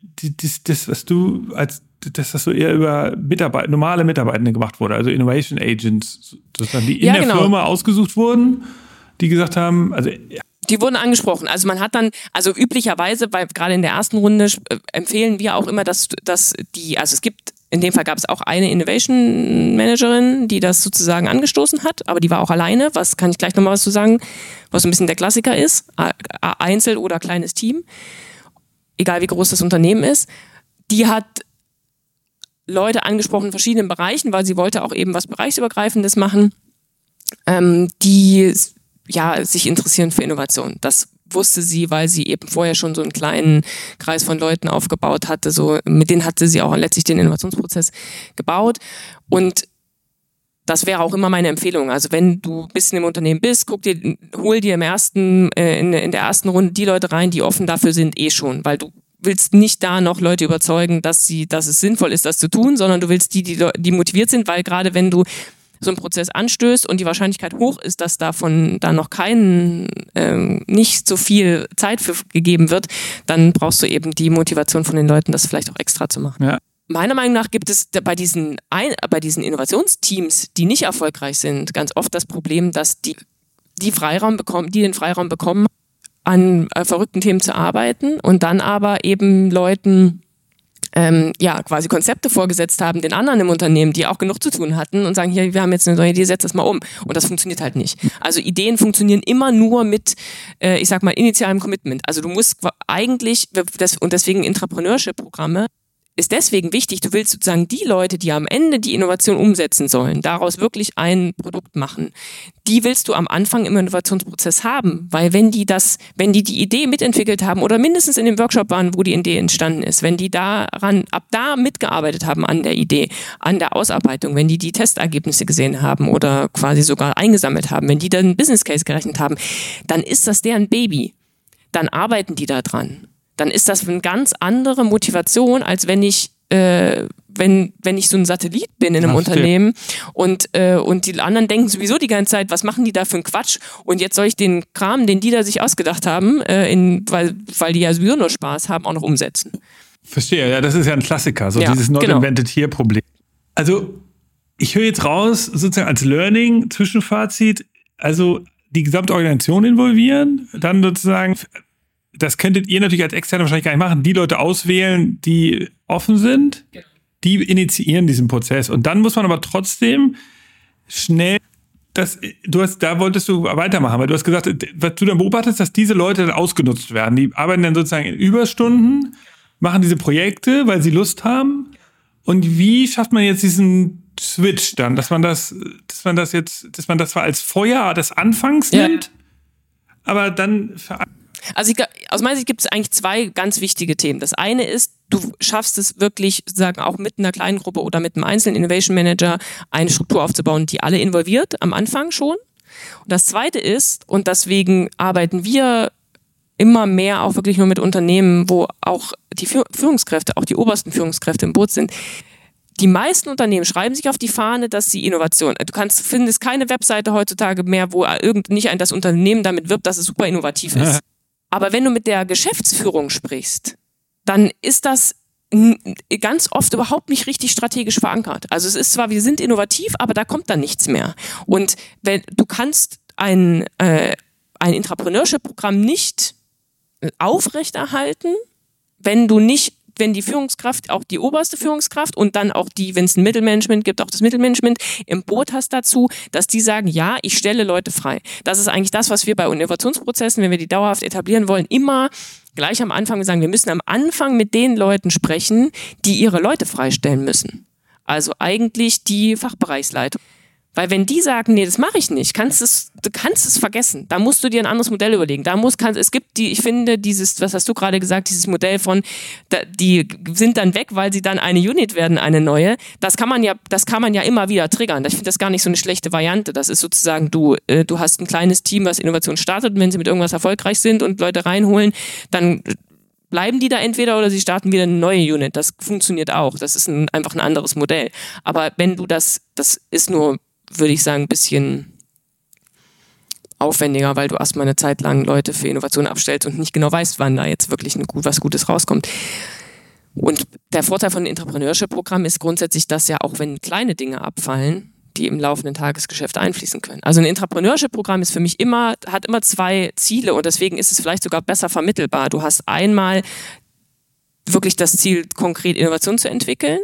die 0.01 0.35
das, 0.37 0.63
das, 0.63 0.87
was 0.87 1.05
du 1.05 1.53
als 1.55 1.83
dass 1.99 2.31
das 2.31 2.43
so 2.43 2.51
eher 2.51 2.73
über 2.73 3.15
Mitarbeit 3.17 3.69
normale 3.69 4.03
Mitarbeitende 4.03 4.53
gemacht 4.53 4.79
wurde, 4.79 4.95
also 4.95 5.09
Innovation 5.09 5.59
Agents, 5.59 6.37
sozusagen, 6.57 6.87
die 6.87 6.99
in 6.99 7.07
ja, 7.07 7.13
der 7.13 7.21
genau. 7.23 7.39
Firma 7.39 7.63
ausgesucht 7.63 8.15
wurden, 8.15 8.63
die 9.21 9.29
gesagt 9.29 9.57
haben, 9.57 9.93
also 9.93 10.09
die 10.69 10.81
wurden 10.81 10.95
angesprochen. 10.95 11.47
Also 11.47 11.67
man 11.67 11.79
hat 11.79 11.95
dann, 11.95 12.11
also 12.31 12.51
üblicherweise, 12.51 13.27
weil 13.31 13.47
gerade 13.47 13.73
in 13.73 13.81
der 13.81 13.91
ersten 13.91 14.17
Runde 14.17 14.45
äh, 14.45 14.77
empfehlen 14.93 15.39
wir 15.39 15.55
auch 15.55 15.67
immer, 15.67 15.83
dass, 15.83 16.09
dass 16.23 16.53
die, 16.75 16.97
also 16.97 17.13
es 17.13 17.21
gibt 17.21 17.53
in 17.71 17.81
dem 17.81 17.93
Fall 17.93 18.03
gab 18.03 18.17
es 18.17 18.27
auch 18.27 18.41
eine 18.41 18.71
Innovation 18.71 19.75
Managerin, 19.75 20.47
die 20.47 20.59
das 20.59 20.81
sozusagen 20.81 21.27
angestoßen 21.27 21.83
hat, 21.83 22.07
aber 22.07 22.19
die 22.19 22.31
war 22.31 22.41
auch 22.41 22.49
alleine. 22.49 22.89
Was 22.93 23.15
kann 23.15 23.29
ich 23.29 23.37
gleich 23.37 23.55
nochmal 23.55 23.73
was 23.73 23.83
zu 23.83 23.91
sagen, 23.91 24.19
was 24.71 24.81
so 24.81 24.87
ein 24.87 24.91
bisschen 24.91 25.05
der 25.05 25.15
Klassiker 25.15 25.55
ist, 25.55 25.85
Einzel- 26.41 26.97
oder 26.97 27.19
kleines 27.19 27.53
Team, 27.53 27.83
egal 28.97 29.21
wie 29.21 29.27
groß 29.27 29.51
das 29.51 29.61
Unternehmen 29.61 30.03
ist. 30.03 30.27
Die 30.89 31.05
hat 31.05 31.25
Leute 32.69 33.03
angesprochen 33.03 33.47
in 33.47 33.51
verschiedenen 33.51 33.87
Bereichen, 33.87 34.31
weil 34.31 34.45
sie 34.45 34.57
wollte 34.57 34.83
auch 34.83 34.93
eben 34.93 35.13
was 35.13 35.27
bereichsübergreifendes 35.27 36.15
machen, 36.15 36.53
ähm, 37.45 37.89
die 38.01 38.53
ja 39.07 39.43
sich 39.43 39.67
interessieren 39.67 40.11
für 40.11 40.23
Innovation. 40.23 40.77
Das 40.81 41.09
wusste 41.31 41.61
sie, 41.61 41.89
weil 41.89 42.07
sie 42.07 42.25
eben 42.25 42.47
vorher 42.47 42.75
schon 42.75 42.95
so 42.95 43.01
einen 43.01 43.13
kleinen 43.13 43.63
Kreis 43.97 44.23
von 44.23 44.39
Leuten 44.39 44.67
aufgebaut 44.67 45.27
hatte. 45.27 45.51
So, 45.51 45.79
mit 45.85 46.09
denen 46.09 46.25
hatte 46.25 46.47
sie 46.47 46.61
auch 46.61 46.75
letztlich 46.75 47.03
den 47.03 47.19
Innovationsprozess 47.19 47.91
gebaut. 48.35 48.77
Und 49.29 49.67
das 50.65 50.85
wäre 50.85 51.01
auch 51.01 51.13
immer 51.13 51.29
meine 51.29 51.47
Empfehlung. 51.47 51.89
Also 51.91 52.09
wenn 52.11 52.41
du 52.41 52.63
ein 52.63 52.73
bisschen 52.73 52.99
im 52.99 53.03
Unternehmen 53.03 53.41
bist, 53.41 53.65
guck 53.65 53.81
dir, 53.81 54.17
hol 54.35 54.59
dir 54.59 54.75
im 54.75 54.81
ersten, 54.81 55.51
äh, 55.53 55.79
in, 55.79 55.93
in 55.93 56.11
der 56.11 56.21
ersten 56.21 56.49
Runde 56.49 56.73
die 56.73 56.85
Leute 56.85 57.11
rein, 57.11 57.31
die 57.31 57.41
offen 57.41 57.65
dafür 57.65 57.93
sind, 57.93 58.19
eh 58.19 58.29
schon, 58.29 58.63
weil 58.65 58.77
du 58.77 58.91
willst 59.21 59.53
nicht 59.53 59.83
da 59.83 60.01
noch 60.01 60.21
Leute 60.21 60.45
überzeugen, 60.45 61.01
dass 61.01 61.25
sie, 61.25 61.47
dass 61.47 61.67
es 61.67 61.79
sinnvoll 61.79 62.13
ist, 62.13 62.25
das 62.25 62.37
zu 62.37 62.49
tun, 62.49 62.77
sondern 62.77 63.01
du 63.01 63.09
willst 63.09 63.33
die, 63.33 63.43
die, 63.43 63.65
die 63.77 63.91
motiviert 63.91 64.29
sind, 64.29 64.47
weil 64.47 64.63
gerade 64.63 64.93
wenn 64.93 65.11
du 65.11 65.23
so 65.81 65.91
einen 65.91 65.97
Prozess 65.97 66.29
anstößt 66.29 66.87
und 66.89 66.99
die 66.99 67.05
Wahrscheinlichkeit 67.05 67.53
hoch 67.53 67.79
ist, 67.79 68.01
dass 68.01 68.17
davon 68.17 68.79
da 68.79 68.91
noch 68.91 69.09
kein, 69.09 69.87
ähm, 70.15 70.63
nicht 70.67 71.07
so 71.07 71.15
viel 71.17 71.67
Zeit 71.77 72.01
für 72.01 72.15
gegeben 72.33 72.69
wird, 72.69 72.87
dann 73.25 73.53
brauchst 73.53 73.81
du 73.81 73.87
eben 73.87 74.11
die 74.11 74.29
Motivation 74.29 74.83
von 74.83 74.95
den 74.95 75.07
Leuten, 75.07 75.31
das 75.31 75.47
vielleicht 75.47 75.69
auch 75.71 75.79
extra 75.79 76.09
zu 76.09 76.19
machen. 76.19 76.43
Ja. 76.43 76.57
Meiner 76.87 77.13
Meinung 77.13 77.33
nach 77.33 77.51
gibt 77.51 77.69
es 77.69 77.87
bei 78.03 78.15
diesen, 78.15 78.57
ein, 78.69 78.93
bei 79.09 79.19
diesen 79.19 79.43
Innovationsteams, 79.43 80.53
die 80.57 80.65
nicht 80.65 80.83
erfolgreich 80.83 81.37
sind, 81.37 81.73
ganz 81.73 81.91
oft 81.95 82.13
das 82.13 82.25
Problem, 82.25 82.71
dass 82.71 82.99
die, 82.99 83.15
die 83.81 83.91
Freiraum 83.91 84.37
bekommen, 84.37 84.71
die 84.71 84.81
den 84.81 84.93
Freiraum 84.93 85.29
bekommen, 85.29 85.67
an 86.29 86.67
äh, 86.75 86.85
verrückten 86.85 87.21
Themen 87.21 87.41
zu 87.41 87.55
arbeiten 87.55 88.19
und 88.21 88.43
dann 88.43 88.61
aber 88.61 89.03
eben 89.03 89.49
Leuten 89.51 90.21
ähm, 90.93 91.33
ja, 91.39 91.61
quasi 91.63 91.87
Konzepte 91.87 92.29
vorgesetzt 92.29 92.81
haben, 92.81 93.01
den 93.01 93.13
anderen 93.13 93.39
im 93.39 93.49
Unternehmen, 93.49 93.93
die 93.93 94.07
auch 94.07 94.17
genug 94.17 94.41
zu 94.41 94.49
tun 94.49 94.75
hatten 94.75 95.05
und 95.05 95.15
sagen, 95.15 95.31
hier, 95.31 95.53
wir 95.53 95.61
haben 95.61 95.71
jetzt 95.71 95.87
eine 95.87 95.97
neue 95.97 96.11
Idee, 96.11 96.23
setz 96.23 96.41
das 96.41 96.53
mal 96.53 96.63
um. 96.63 96.79
Und 97.05 97.15
das 97.15 97.25
funktioniert 97.25 97.61
halt 97.61 97.75
nicht. 97.75 97.99
Also 98.19 98.39
Ideen 98.39 98.77
funktionieren 98.77 99.21
immer 99.25 99.51
nur 99.51 99.83
mit, 99.83 100.15
äh, 100.59 100.79
ich 100.79 100.89
sag 100.89 101.03
mal, 101.03 101.11
initialem 101.11 101.59
Commitment. 101.59 102.01
Also 102.07 102.21
du 102.21 102.29
musst 102.29 102.57
eigentlich, 102.87 103.49
das, 103.77 103.97
und 103.97 104.13
deswegen 104.13 104.43
Entrepreneurship-Programme, 104.43 105.67
ist 106.15 106.33
deswegen 106.33 106.73
wichtig, 106.73 106.99
du 106.99 107.13
willst 107.13 107.31
sozusagen 107.31 107.67
die 107.67 107.85
Leute, 107.85 108.17
die 108.17 108.33
am 108.33 108.45
Ende 108.45 108.79
die 108.79 108.93
Innovation 108.93 109.37
umsetzen 109.37 109.87
sollen, 109.87 110.21
daraus 110.21 110.57
wirklich 110.57 110.91
ein 110.97 111.33
Produkt 111.41 111.75
machen, 111.77 112.11
die 112.67 112.83
willst 112.83 113.07
du 113.07 113.13
am 113.13 113.27
Anfang 113.27 113.65
im 113.65 113.77
Innovationsprozess 113.77 114.63
haben, 114.65 115.07
weil 115.11 115.31
wenn 115.33 115.49
die 115.49 115.65
das, 115.65 115.97
wenn 116.15 116.33
die 116.33 116.43
die 116.43 116.61
Idee 116.61 116.87
mitentwickelt 116.87 117.41
haben 117.41 117.63
oder 117.63 117.77
mindestens 117.77 118.17
in 118.17 118.25
dem 118.25 118.37
Workshop 118.37 118.69
waren, 118.69 118.93
wo 118.95 119.03
die 119.03 119.13
Idee 119.13 119.37
entstanden 119.37 119.81
ist, 119.81 120.03
wenn 120.03 120.17
die 120.17 120.29
daran, 120.29 121.05
ab 121.11 121.23
da 121.31 121.55
mitgearbeitet 121.55 122.25
haben 122.25 122.45
an 122.45 122.63
der 122.63 122.75
Idee, 122.75 123.09
an 123.39 123.57
der 123.57 123.75
Ausarbeitung, 123.75 124.35
wenn 124.35 124.49
die 124.49 124.57
die 124.57 124.73
Testergebnisse 124.73 125.45
gesehen 125.45 125.81
haben 125.81 126.09
oder 126.09 126.49
quasi 126.49 126.81
sogar 126.81 127.17
eingesammelt 127.17 127.71
haben, 127.71 127.87
wenn 127.87 127.99
die 127.99 128.09
dann 128.09 128.35
Business 128.35 128.65
Case 128.65 128.83
gerechnet 128.83 129.19
haben, 129.19 129.35
dann 129.87 130.01
ist 130.01 130.27
das 130.27 130.41
deren 130.41 130.67
Baby. 130.67 131.13
Dann 131.71 131.87
arbeiten 131.87 132.35
die 132.35 132.45
da 132.45 132.61
dran 132.61 133.07
dann 133.39 133.51
ist 133.51 133.69
das 133.69 133.87
eine 133.87 134.01
ganz 134.01 134.33
andere 134.39 134.83
Motivation, 134.83 135.63
als 135.63 135.87
wenn 135.87 136.03
ich 136.03 136.31
äh, 136.49 137.05
wenn, 137.27 137.73
wenn 137.81 137.97
ich 137.97 138.09
so 138.09 138.17
ein 138.17 138.25
Satellit 138.25 138.69
bin 138.79 138.95
in 138.95 139.03
einem 139.03 139.11
Ach, 139.11 139.19
Unternehmen 139.19 139.73
und, 140.13 140.49
äh, 140.53 140.75
und 140.75 141.05
die 141.05 141.19
anderen 141.19 141.47
denken 141.47 141.69
sowieso 141.69 141.97
die 141.97 142.07
ganze 142.07 142.31
Zeit, 142.31 142.51
was 142.51 142.63
machen 142.63 142.85
die 142.85 142.91
da 142.91 143.05
für 143.05 143.15
einen 143.15 143.23
Quatsch? 143.23 143.59
Und 143.85 144.01
jetzt 144.01 144.15
soll 144.15 144.25
ich 144.25 144.35
den 144.35 144.63
Kram, 144.73 145.07
den 145.07 145.19
die 145.19 145.31
da 145.31 145.43
sich 145.43 145.61
ausgedacht 145.61 146.05
haben, 146.05 146.41
äh, 146.41 146.71
in, 146.71 147.05
weil, 147.09 147.35
weil 147.57 147.73
die 147.73 147.81
ja 147.81 147.93
sowieso 147.93 148.15
nur 148.15 148.29
Spaß 148.29 148.69
haben, 148.69 148.85
auch 148.85 148.93
noch 148.93 149.03
umsetzen. 149.03 149.51
Verstehe, 150.03 150.49
ja, 150.49 150.59
das 150.59 150.75
ist 150.75 150.87
ja 150.87 150.93
ein 150.93 151.03
Klassiker, 151.03 151.51
so 151.51 151.61
ja, 151.61 151.71
dieses 151.71 151.89
Not 151.89 152.01
genau. 152.01 152.17
Invented. 152.17 152.49
Also, 153.55 153.93
ich 154.57 154.75
höre 154.75 154.85
jetzt 154.85 155.05
raus, 155.05 155.45
sozusagen 155.45 155.87
als 155.87 156.03
Learning, 156.03 156.69
Zwischenfazit, 156.69 157.65
also 157.97 158.41
die 158.71 158.83
gesamte 158.83 159.13
Organisation 159.13 159.65
involvieren, 159.65 160.49
dann 160.53 160.81
sozusagen 160.83 161.35
das 162.13 162.37
könntet 162.37 162.67
ihr 162.67 162.81
natürlich 162.81 163.03
als 163.03 163.13
Externe 163.13 163.43
wahrscheinlich 163.43 163.65
gar 163.65 163.71
nicht 163.71 163.79
machen, 163.79 164.03
die 164.03 164.13
Leute 164.13 164.39
auswählen, 164.39 165.19
die 165.21 165.69
offen 165.87 166.17
sind, 166.17 166.65
genau. 166.71 166.85
die 167.23 167.35
initiieren 167.43 168.07
diesen 168.07 168.27
Prozess. 168.27 168.69
Und 168.69 168.85
dann 168.85 169.01
muss 169.01 169.15
man 169.15 169.25
aber 169.25 169.41
trotzdem 169.41 170.15
schnell 170.87 171.37
das, 171.93 172.19
du 172.45 172.61
hast, 172.61 172.79
da 172.79 172.99
wolltest 172.99 173.27
du 173.27 173.43
weitermachen, 173.43 173.99
weil 173.99 174.07
du 174.07 174.13
hast 174.13 174.23
gesagt, 174.23 174.47
was 174.75 174.95
du 174.95 175.05
dann 175.05 175.17
beobachtest, 175.17 175.59
dass 175.59 175.73
diese 175.73 175.93
Leute 175.93 176.25
dann 176.25 176.35
ausgenutzt 176.35 176.93
werden. 176.93 177.15
Die 177.15 177.31
arbeiten 177.33 177.63
dann 177.63 177.75
sozusagen 177.75 178.05
in 178.05 178.15
Überstunden, 178.15 179.15
machen 179.59 179.81
diese 179.81 179.97
Projekte, 179.97 180.67
weil 180.67 180.81
sie 180.81 180.91
Lust 180.91 181.23
haben. 181.23 181.71
Und 182.23 182.57
wie 182.57 182.87
schafft 182.87 183.11
man 183.11 183.23
jetzt 183.23 183.41
diesen 183.41 184.03
Switch 184.19 184.75
dann, 184.75 184.95
dass 184.95 185.09
man 185.09 185.21
das, 185.21 185.55
dass 185.87 186.05
man 186.05 186.15
das 186.15 186.31
jetzt, 186.31 186.67
dass 186.77 186.87
man 186.87 186.97
das 186.97 187.11
zwar 187.11 187.23
als 187.23 187.41
Feuer 187.41 187.93
des 187.93 188.11
Anfangs 188.11 188.71
nimmt, 188.71 189.05
ja. 189.05 189.91
aber 190.03 190.29
dann 190.29 190.75
also 191.55 191.71
ich, 191.71 191.77
aus 192.09 192.21
meiner 192.21 192.35
Sicht 192.35 192.47
gibt 192.47 192.61
es 192.61 192.67
eigentlich 192.67 192.91
zwei 192.91 193.25
ganz 193.25 193.61
wichtige 193.61 193.95
Themen. 193.95 194.19
Das 194.19 194.33
eine 194.33 194.65
ist, 194.65 194.93
du 195.09 195.33
schaffst 195.39 195.77
es 195.77 195.99
wirklich, 195.99 196.43
sagen 196.53 196.81
auch 196.81 196.97
mit 196.97 197.15
einer 197.17 197.31
kleinen 197.31 197.59
Gruppe 197.59 197.81
oder 197.81 197.99
mit 197.99 198.15
einem 198.15 198.23
einzelnen 198.23 198.55
Innovation 198.55 198.95
Manager 198.95 199.37
eine 199.71 199.89
Struktur 199.89 200.23
aufzubauen, 200.23 200.65
die 200.65 200.81
alle 200.81 200.99
involviert, 200.99 201.61
am 201.61 201.73
Anfang 201.73 202.11
schon. 202.11 202.35
Und 203.03 203.11
das 203.11 203.25
zweite 203.25 203.59
ist, 203.59 204.07
und 204.07 204.27
deswegen 204.27 204.89
arbeiten 204.97 205.43
wir 205.43 205.91
immer 206.57 206.85
mehr 206.85 207.23
auch 207.23 207.35
wirklich 207.35 207.57
nur 207.57 207.67
mit 207.67 207.79
Unternehmen, 207.79 208.49
wo 208.49 208.67
auch 208.81 209.13
die 209.33 209.45
Führungskräfte, 209.45 210.35
auch 210.35 210.45
die 210.45 210.55
obersten 210.55 210.91
Führungskräfte 210.91 211.45
im 211.45 211.53
Boot 211.53 211.71
sind. 211.71 211.91
Die 212.79 212.87
meisten 212.87 213.29
Unternehmen 213.29 213.65
schreiben 213.65 213.95
sich 213.95 214.07
auf 214.09 214.17
die 214.17 214.27
Fahne, 214.27 214.69
dass 214.69 214.91
sie 214.91 215.05
Innovation. 215.05 215.55
Du 215.57 215.73
kannst 215.73 216.01
findest 216.01 216.39
keine 216.39 216.69
Webseite 216.69 217.13
heutzutage 217.13 217.63
mehr, 217.63 217.91
wo 217.91 218.05
irgend 218.05 218.49
nicht 218.49 218.69
ein 218.69 218.77
das 218.77 218.91
Unternehmen 218.91 219.43
damit 219.43 219.69
wirbt, 219.69 219.85
dass 219.85 219.97
es 219.97 220.05
super 220.05 220.27
innovativ 220.27 220.75
ist. 220.75 220.99
Aber 221.49 221.73
wenn 221.73 221.83
du 221.83 221.89
mit 221.89 222.07
der 222.07 222.25
Geschäftsführung 222.25 223.09
sprichst, 223.09 223.75
dann 224.25 224.51
ist 224.61 224.85
das 224.85 225.15
ganz 226.21 226.47
oft 226.51 226.73
überhaupt 226.73 227.09
nicht 227.09 227.25
richtig 227.25 227.51
strategisch 227.51 227.99
verankert. 227.99 228.45
Also 228.51 228.67
es 228.67 228.75
ist 228.75 228.93
zwar, 228.93 229.09
wir 229.09 229.21
sind 229.21 229.41
innovativ, 229.41 229.93
aber 229.97 230.13
da 230.13 230.23
kommt 230.23 230.49
dann 230.49 230.59
nichts 230.59 230.87
mehr. 230.87 231.15
Und 231.47 231.75
wenn 232.03 232.21
du 232.35 232.45
kannst 232.45 232.99
ein, 233.15 233.65
äh, 233.79 234.15
ein 234.59 234.73
Intrapreneurship-Programm 234.73 235.81
nicht 235.81 236.35
aufrechterhalten, 237.17 238.35
wenn 238.99 239.27
du 239.27 239.39
nicht 239.39 239.73
wenn 239.99 240.13
die 240.13 240.21
Führungskraft, 240.21 240.89
auch 240.89 241.03
die 241.03 241.19
oberste 241.19 241.57
Führungskraft 241.57 242.17
und 242.17 242.35
dann 242.35 242.51
auch 242.51 242.69
die, 242.69 242.95
wenn 242.95 243.05
es 243.05 243.17
ein 243.17 243.23
Mittelmanagement 243.23 243.83
gibt, 243.83 244.01
auch 244.01 244.09
das 244.09 244.21
Mittelmanagement 244.21 244.77
im 245.05 245.23
Boot 245.23 245.53
hast 245.53 245.73
dazu, 245.73 246.09
dass 246.31 246.47
die 246.47 246.61
sagen, 246.61 246.87
ja, 246.87 247.17
ich 247.21 247.37
stelle 247.37 247.63
Leute 247.63 247.91
frei. 247.91 248.21
Das 248.43 248.59
ist 248.59 248.67
eigentlich 248.67 248.91
das, 248.91 249.09
was 249.09 249.27
wir 249.27 249.35
bei 249.35 249.45
Innovationsprozessen, 249.45 250.43
wenn 250.43 250.51
wir 250.51 250.57
die 250.57 250.67
dauerhaft 250.67 251.03
etablieren 251.03 251.47
wollen, 251.47 251.65
immer 251.69 252.09
gleich 252.55 252.81
am 252.81 252.91
Anfang 252.91 253.23
sagen, 253.23 253.41
wir 253.41 253.47
müssen 253.47 253.69
am 253.69 253.81
Anfang 253.85 254.37
mit 254.37 254.53
den 254.53 254.75
Leuten 254.75 255.11
sprechen, 255.11 255.71
die 256.05 256.15
ihre 256.15 256.41
Leute 256.41 256.65
freistellen 256.65 257.23
müssen. 257.23 257.65
Also 258.03 258.33
eigentlich 258.39 259.03
die 259.03 259.35
Fachbereichsleitung. 259.35 260.21
Weil 260.75 260.91
wenn 260.91 261.05
die 261.05 261.19
sagen, 261.21 261.55
nee, 261.55 261.65
das 261.65 261.77
mache 261.77 261.97
ich 261.97 262.11
nicht, 262.11 262.33
kannst 262.33 262.61
es, 262.61 262.91
du 263.01 263.09
kannst 263.11 263.45
es 263.47 263.57
vergessen. 263.57 264.05
Da 264.07 264.19
musst 264.19 264.43
du 264.43 264.49
dir 264.49 264.61
ein 264.61 264.65
anderes 264.67 264.91
Modell 264.91 265.13
überlegen. 265.13 265.43
Da 265.43 265.55
muss, 265.55 265.77
kann, 265.77 265.95
es 265.95 266.11
gibt 266.11 266.37
die, 266.37 266.51
ich 266.51 266.61
finde, 266.61 266.99
dieses, 266.99 267.41
was 267.41 267.53
hast 267.53 267.67
du 267.67 267.73
gerade 267.73 267.99
gesagt, 267.99 268.29
dieses 268.29 268.45
Modell 268.45 268.77
von, 268.77 269.01
die 269.79 270.07
sind 270.31 270.57
dann 270.57 270.75
weg, 270.75 270.89
weil 270.91 271.11
sie 271.11 271.21
dann 271.21 271.39
eine 271.39 271.59
Unit 271.59 271.95
werden, 271.95 272.17
eine 272.17 272.39
neue. 272.39 272.77
Das 272.99 273.17
kann 273.17 273.29
man 273.29 273.43
ja, 273.43 273.55
das 273.69 273.85
kann 273.87 274.01
man 274.01 274.13
ja 274.13 274.21
immer 274.21 274.47
wieder 274.47 274.69
triggern. 274.69 275.03
Ich 275.05 275.13
finde 275.13 275.25
das 275.25 275.39
gar 275.39 275.49
nicht 275.49 275.63
so 275.63 275.69
eine 275.69 275.77
schlechte 275.77 276.11
Variante. 276.11 276.53
Das 276.53 276.69
ist 276.69 276.79
sozusagen, 276.79 277.31
du, 277.31 277.55
äh, 277.67 277.83
du 277.83 277.99
hast 277.99 278.21
ein 278.21 278.27
kleines 278.27 278.61
Team, 278.61 278.85
was 278.85 278.99
Innovation 278.99 279.37
startet 279.37 279.73
und 279.73 279.79
wenn 279.79 279.91
sie 279.91 279.97
mit 279.97 280.07
irgendwas 280.07 280.33
erfolgreich 280.33 280.79
sind 280.79 281.01
und 281.01 281.19
Leute 281.19 281.45
reinholen, 281.45 281.93
dann 282.29 282.61
bleiben 283.29 283.59
die 283.59 283.69
da 283.69 283.79
entweder 283.79 284.17
oder 284.17 284.29
sie 284.29 284.41
starten 284.41 284.71
wieder 284.71 284.83
eine 284.83 284.93
neue 284.93 285.33
Unit. 285.33 285.55
Das 285.55 285.73
funktioniert 285.79 286.31
auch. 286.31 286.57
Das 286.57 286.75
ist 286.75 286.87
ein, 286.87 287.09
einfach 287.09 287.33
ein 287.33 287.39
anderes 287.39 287.75
Modell. 287.75 288.11
Aber 288.43 288.71
wenn 288.77 288.95
du 288.95 289.07
das, 289.07 289.41
das 289.55 289.81
ist 289.91 290.09
nur 290.09 290.37
würde 290.71 290.93
ich 290.93 291.03
sagen, 291.03 291.23
ein 291.23 291.27
bisschen 291.27 291.93
aufwendiger, 293.59 294.15
weil 294.15 294.29
du 294.29 294.35
erstmal 294.35 294.65
eine 294.65 294.75
Zeit 294.75 295.01
lang 295.01 295.25
Leute 295.25 295.53
für 295.53 295.67
Innovation 295.67 296.07
abstellst 296.07 296.47
und 296.47 296.57
nicht 296.57 296.73
genau 296.73 296.91
weißt, 296.91 297.19
wann 297.19 297.35
da 297.35 297.45
jetzt 297.45 297.69
wirklich 297.69 297.95
ein, 297.95 298.05
was 298.13 298.39
Gutes 298.39 298.69
rauskommt. 298.69 299.07
Und 300.15 300.43
der 300.73 300.83
Vorteil 300.83 301.11
von 301.11 301.25
Entrepreneurship-Programm 301.25 302.25
ist 302.25 302.39
grundsätzlich, 302.39 302.87
dass 302.87 303.07
ja 303.07 303.17
auch 303.21 303.39
wenn 303.39 303.59
kleine 303.61 303.95
Dinge 303.95 304.21
abfallen, 304.21 304.93
die 305.17 305.27
im 305.27 305.39
laufenden 305.39 305.73
Tagesgeschäft 305.73 306.37
einfließen 306.37 306.81
können. 306.81 307.03
Also 307.03 307.19
ein 307.19 307.25
Entrepreneurship-Programm 307.25 308.21
ist 308.21 308.31
für 308.31 308.39
mich 308.39 308.59
immer, 308.59 308.95
hat 309.07 309.25
immer 309.25 309.41
zwei 309.41 309.91
Ziele 309.95 310.33
und 310.33 310.45
deswegen 310.45 310.77
ist 310.77 310.91
es 310.91 311.01
vielleicht 311.01 311.23
sogar 311.23 311.41
besser 311.41 311.69
vermittelbar. 311.69 312.29
Du 312.29 312.41
hast 312.41 312.67
einmal 312.67 313.21
wirklich 314.45 314.75
das 314.75 314.93
Ziel, 314.93 315.25
konkret 315.35 315.77
Innovation 315.77 316.17
zu 316.17 316.29
entwickeln. 316.29 316.79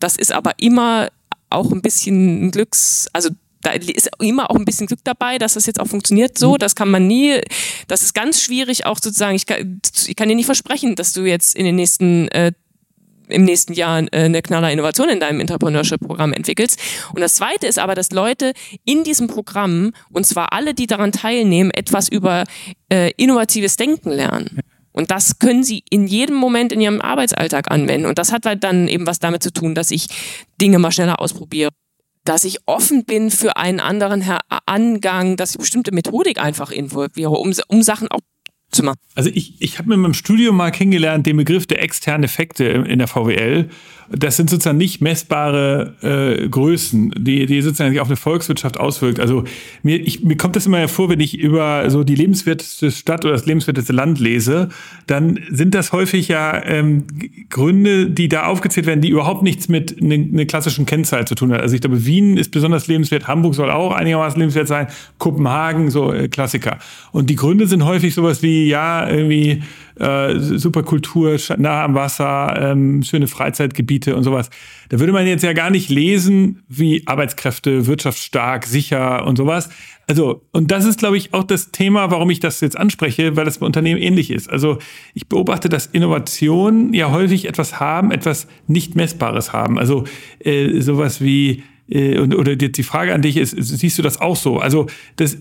Das 0.00 0.16
ist 0.16 0.32
aber 0.32 0.52
immer 0.58 1.08
auch 1.54 1.72
ein 1.72 1.82
bisschen 1.82 2.50
Glücks, 2.50 3.08
also 3.12 3.30
da 3.62 3.70
ist 3.70 4.10
immer 4.20 4.50
auch 4.50 4.56
ein 4.56 4.64
bisschen 4.64 4.86
Glück 4.86 5.00
dabei, 5.04 5.38
dass 5.38 5.54
das 5.54 5.66
jetzt 5.66 5.80
auch 5.80 5.86
funktioniert 5.86 6.38
so. 6.38 6.52
Mhm. 6.52 6.58
Das 6.58 6.74
kann 6.74 6.90
man 6.90 7.06
nie, 7.06 7.40
das 7.88 8.02
ist 8.02 8.14
ganz 8.14 8.42
schwierig 8.42 8.86
auch 8.86 8.98
sozusagen, 9.02 9.36
ich 9.36 9.46
kann, 9.46 9.80
ich 10.06 10.16
kann 10.16 10.28
dir 10.28 10.34
nicht 10.34 10.46
versprechen, 10.46 10.94
dass 10.96 11.12
du 11.12 11.22
jetzt 11.22 11.56
in 11.56 11.64
den 11.64 11.76
nächsten 11.76 12.28
äh, 12.28 12.52
im 13.28 13.44
nächsten 13.44 13.72
Jahr 13.72 14.02
äh, 14.12 14.24
eine 14.24 14.42
knaller 14.42 14.70
Innovation 14.70 15.08
in 15.08 15.18
deinem 15.18 15.40
Entrepreneurship-Programm 15.40 16.34
entwickelst. 16.34 16.78
Und 17.14 17.22
das 17.22 17.36
Zweite 17.36 17.66
ist 17.66 17.78
aber, 17.78 17.94
dass 17.94 18.10
Leute 18.10 18.52
in 18.84 19.02
diesem 19.02 19.28
Programm, 19.28 19.92
und 20.12 20.26
zwar 20.26 20.52
alle, 20.52 20.74
die 20.74 20.86
daran 20.86 21.10
teilnehmen, 21.10 21.70
etwas 21.70 22.08
über 22.08 22.44
äh, 22.92 23.12
innovatives 23.16 23.76
Denken 23.76 24.10
lernen. 24.10 24.60
Und 24.94 25.10
das 25.10 25.38
können 25.38 25.64
sie 25.64 25.82
in 25.90 26.06
jedem 26.06 26.36
Moment 26.36 26.72
in 26.72 26.80
ihrem 26.80 27.00
Arbeitsalltag 27.00 27.70
anwenden. 27.70 28.06
Und 28.06 28.16
das 28.18 28.32
hat 28.32 28.46
halt 28.46 28.64
dann 28.64 28.88
eben 28.88 29.06
was 29.06 29.18
damit 29.18 29.42
zu 29.42 29.52
tun, 29.52 29.74
dass 29.74 29.90
ich 29.90 30.06
Dinge 30.60 30.78
mal 30.78 30.92
schneller 30.92 31.20
ausprobiere 31.20 31.70
dass 32.24 32.44
ich 32.44 32.56
offen 32.66 33.04
bin 33.04 33.30
für 33.30 33.58
einen 33.58 33.80
anderen 33.80 34.24
Angang, 34.64 35.36
dass 35.36 35.50
ich 35.50 35.58
bestimmte 35.58 35.92
Methodik 35.92 36.38
einfach 36.38 36.70
involviere, 36.70 37.32
um, 37.32 37.52
um 37.68 37.82
Sachen 37.82 38.08
auch 38.08 38.20
zu 38.70 38.82
machen. 38.82 38.98
Also 39.14 39.30
ich, 39.32 39.60
ich 39.60 39.78
habe 39.78 39.88
mir 39.88 39.94
in 39.94 40.00
meinem 40.00 40.14
Studium 40.14 40.56
mal 40.56 40.70
kennengelernt 40.70 41.26
den 41.26 41.36
Begriff 41.36 41.66
der 41.66 41.82
externen 41.82 42.24
Effekte 42.24 42.64
in 42.64 42.98
der 42.98 43.08
VWL 43.08 43.70
das 44.10 44.36
sind 44.36 44.50
sozusagen 44.50 44.78
nicht 44.78 45.00
messbare 45.00 45.94
äh, 46.02 46.48
Größen, 46.48 47.14
die, 47.18 47.46
die 47.46 47.62
sozusagen 47.62 47.90
sich 47.90 48.00
auf 48.00 48.08
eine 48.08 48.16
Volkswirtschaft 48.16 48.78
auswirkt. 48.78 49.20
Also 49.20 49.44
mir, 49.82 50.00
ich, 50.00 50.22
mir 50.22 50.36
kommt 50.36 50.56
das 50.56 50.66
immer 50.66 50.78
hervor, 50.78 51.08
wenn 51.08 51.20
ich 51.20 51.38
über 51.38 51.88
so 51.90 52.04
die 52.04 52.14
lebenswerteste 52.14 52.90
Stadt 52.90 53.24
oder 53.24 53.32
das 53.32 53.46
lebenswerteste 53.46 53.92
Land 53.92 54.20
lese, 54.20 54.68
dann 55.06 55.40
sind 55.50 55.74
das 55.74 55.92
häufig 55.92 56.28
ja 56.28 56.62
ähm, 56.64 57.04
Gründe, 57.50 58.10
die 58.10 58.28
da 58.28 58.46
aufgezählt 58.46 58.86
werden, 58.86 59.00
die 59.00 59.10
überhaupt 59.10 59.42
nichts 59.42 59.68
mit 59.68 60.00
einer 60.00 60.18
ne 60.18 60.46
klassischen 60.46 60.86
Kennzahl 60.86 61.26
zu 61.26 61.34
tun 61.34 61.52
haben. 61.52 61.60
Also 61.60 61.74
ich 61.74 61.80
glaube, 61.80 62.04
Wien 62.04 62.36
ist 62.36 62.50
besonders 62.50 62.86
lebenswert, 62.86 63.26
Hamburg 63.28 63.54
soll 63.54 63.70
auch 63.70 63.92
einigermaßen 63.92 64.38
lebenswert 64.38 64.68
sein, 64.68 64.88
Kopenhagen, 65.18 65.90
so 65.90 66.12
äh, 66.12 66.28
Klassiker. 66.28 66.78
Und 67.12 67.30
die 67.30 67.36
Gründe 67.36 67.66
sind 67.66 67.84
häufig 67.84 68.14
sowas 68.14 68.42
wie, 68.42 68.68
ja, 68.68 69.08
irgendwie 69.08 69.62
äh, 69.96 70.38
super 70.38 70.82
Kultur, 70.82 71.36
nah 71.56 71.84
am 71.84 71.94
Wasser, 71.94 72.54
ähm, 72.58 73.02
schöne 73.02 73.26
Freizeitgebiete 73.26 74.16
und 74.16 74.24
sowas. 74.24 74.50
Da 74.88 74.98
würde 74.98 75.12
man 75.12 75.26
jetzt 75.26 75.44
ja 75.44 75.52
gar 75.52 75.70
nicht 75.70 75.88
lesen, 75.90 76.62
wie 76.68 77.02
Arbeitskräfte, 77.06 77.86
wirtschaftsstark, 77.86 78.66
sicher 78.66 79.26
und 79.26 79.36
sowas. 79.36 79.70
Also, 80.06 80.42
und 80.52 80.70
das 80.70 80.84
ist, 80.84 80.98
glaube 80.98 81.16
ich, 81.16 81.32
auch 81.32 81.44
das 81.44 81.70
Thema, 81.70 82.10
warum 82.10 82.28
ich 82.30 82.40
das 82.40 82.60
jetzt 82.60 82.76
anspreche, 82.76 83.36
weil 83.36 83.44
das 83.44 83.58
bei 83.58 83.66
Unternehmen 83.66 84.00
ähnlich 84.00 84.30
ist. 84.30 84.50
Also, 84.50 84.78
ich 85.14 85.28
beobachte, 85.28 85.68
dass 85.68 85.86
Innovationen 85.86 86.92
ja 86.92 87.10
häufig 87.10 87.46
etwas 87.46 87.80
haben, 87.80 88.10
etwas 88.10 88.46
nicht 88.66 88.96
Messbares 88.96 89.52
haben. 89.52 89.78
Also, 89.78 90.04
äh, 90.40 90.80
sowas 90.80 91.22
wie, 91.22 91.62
äh, 91.88 92.18
oder 92.18 92.52
jetzt 92.52 92.76
die 92.76 92.82
Frage 92.82 93.14
an 93.14 93.22
dich 93.22 93.36
ist, 93.36 93.56
siehst 93.58 93.98
du 93.98 94.02
das 94.02 94.20
auch 94.20 94.36
so? 94.36 94.58
Also, 94.58 94.86
das, 95.16 95.38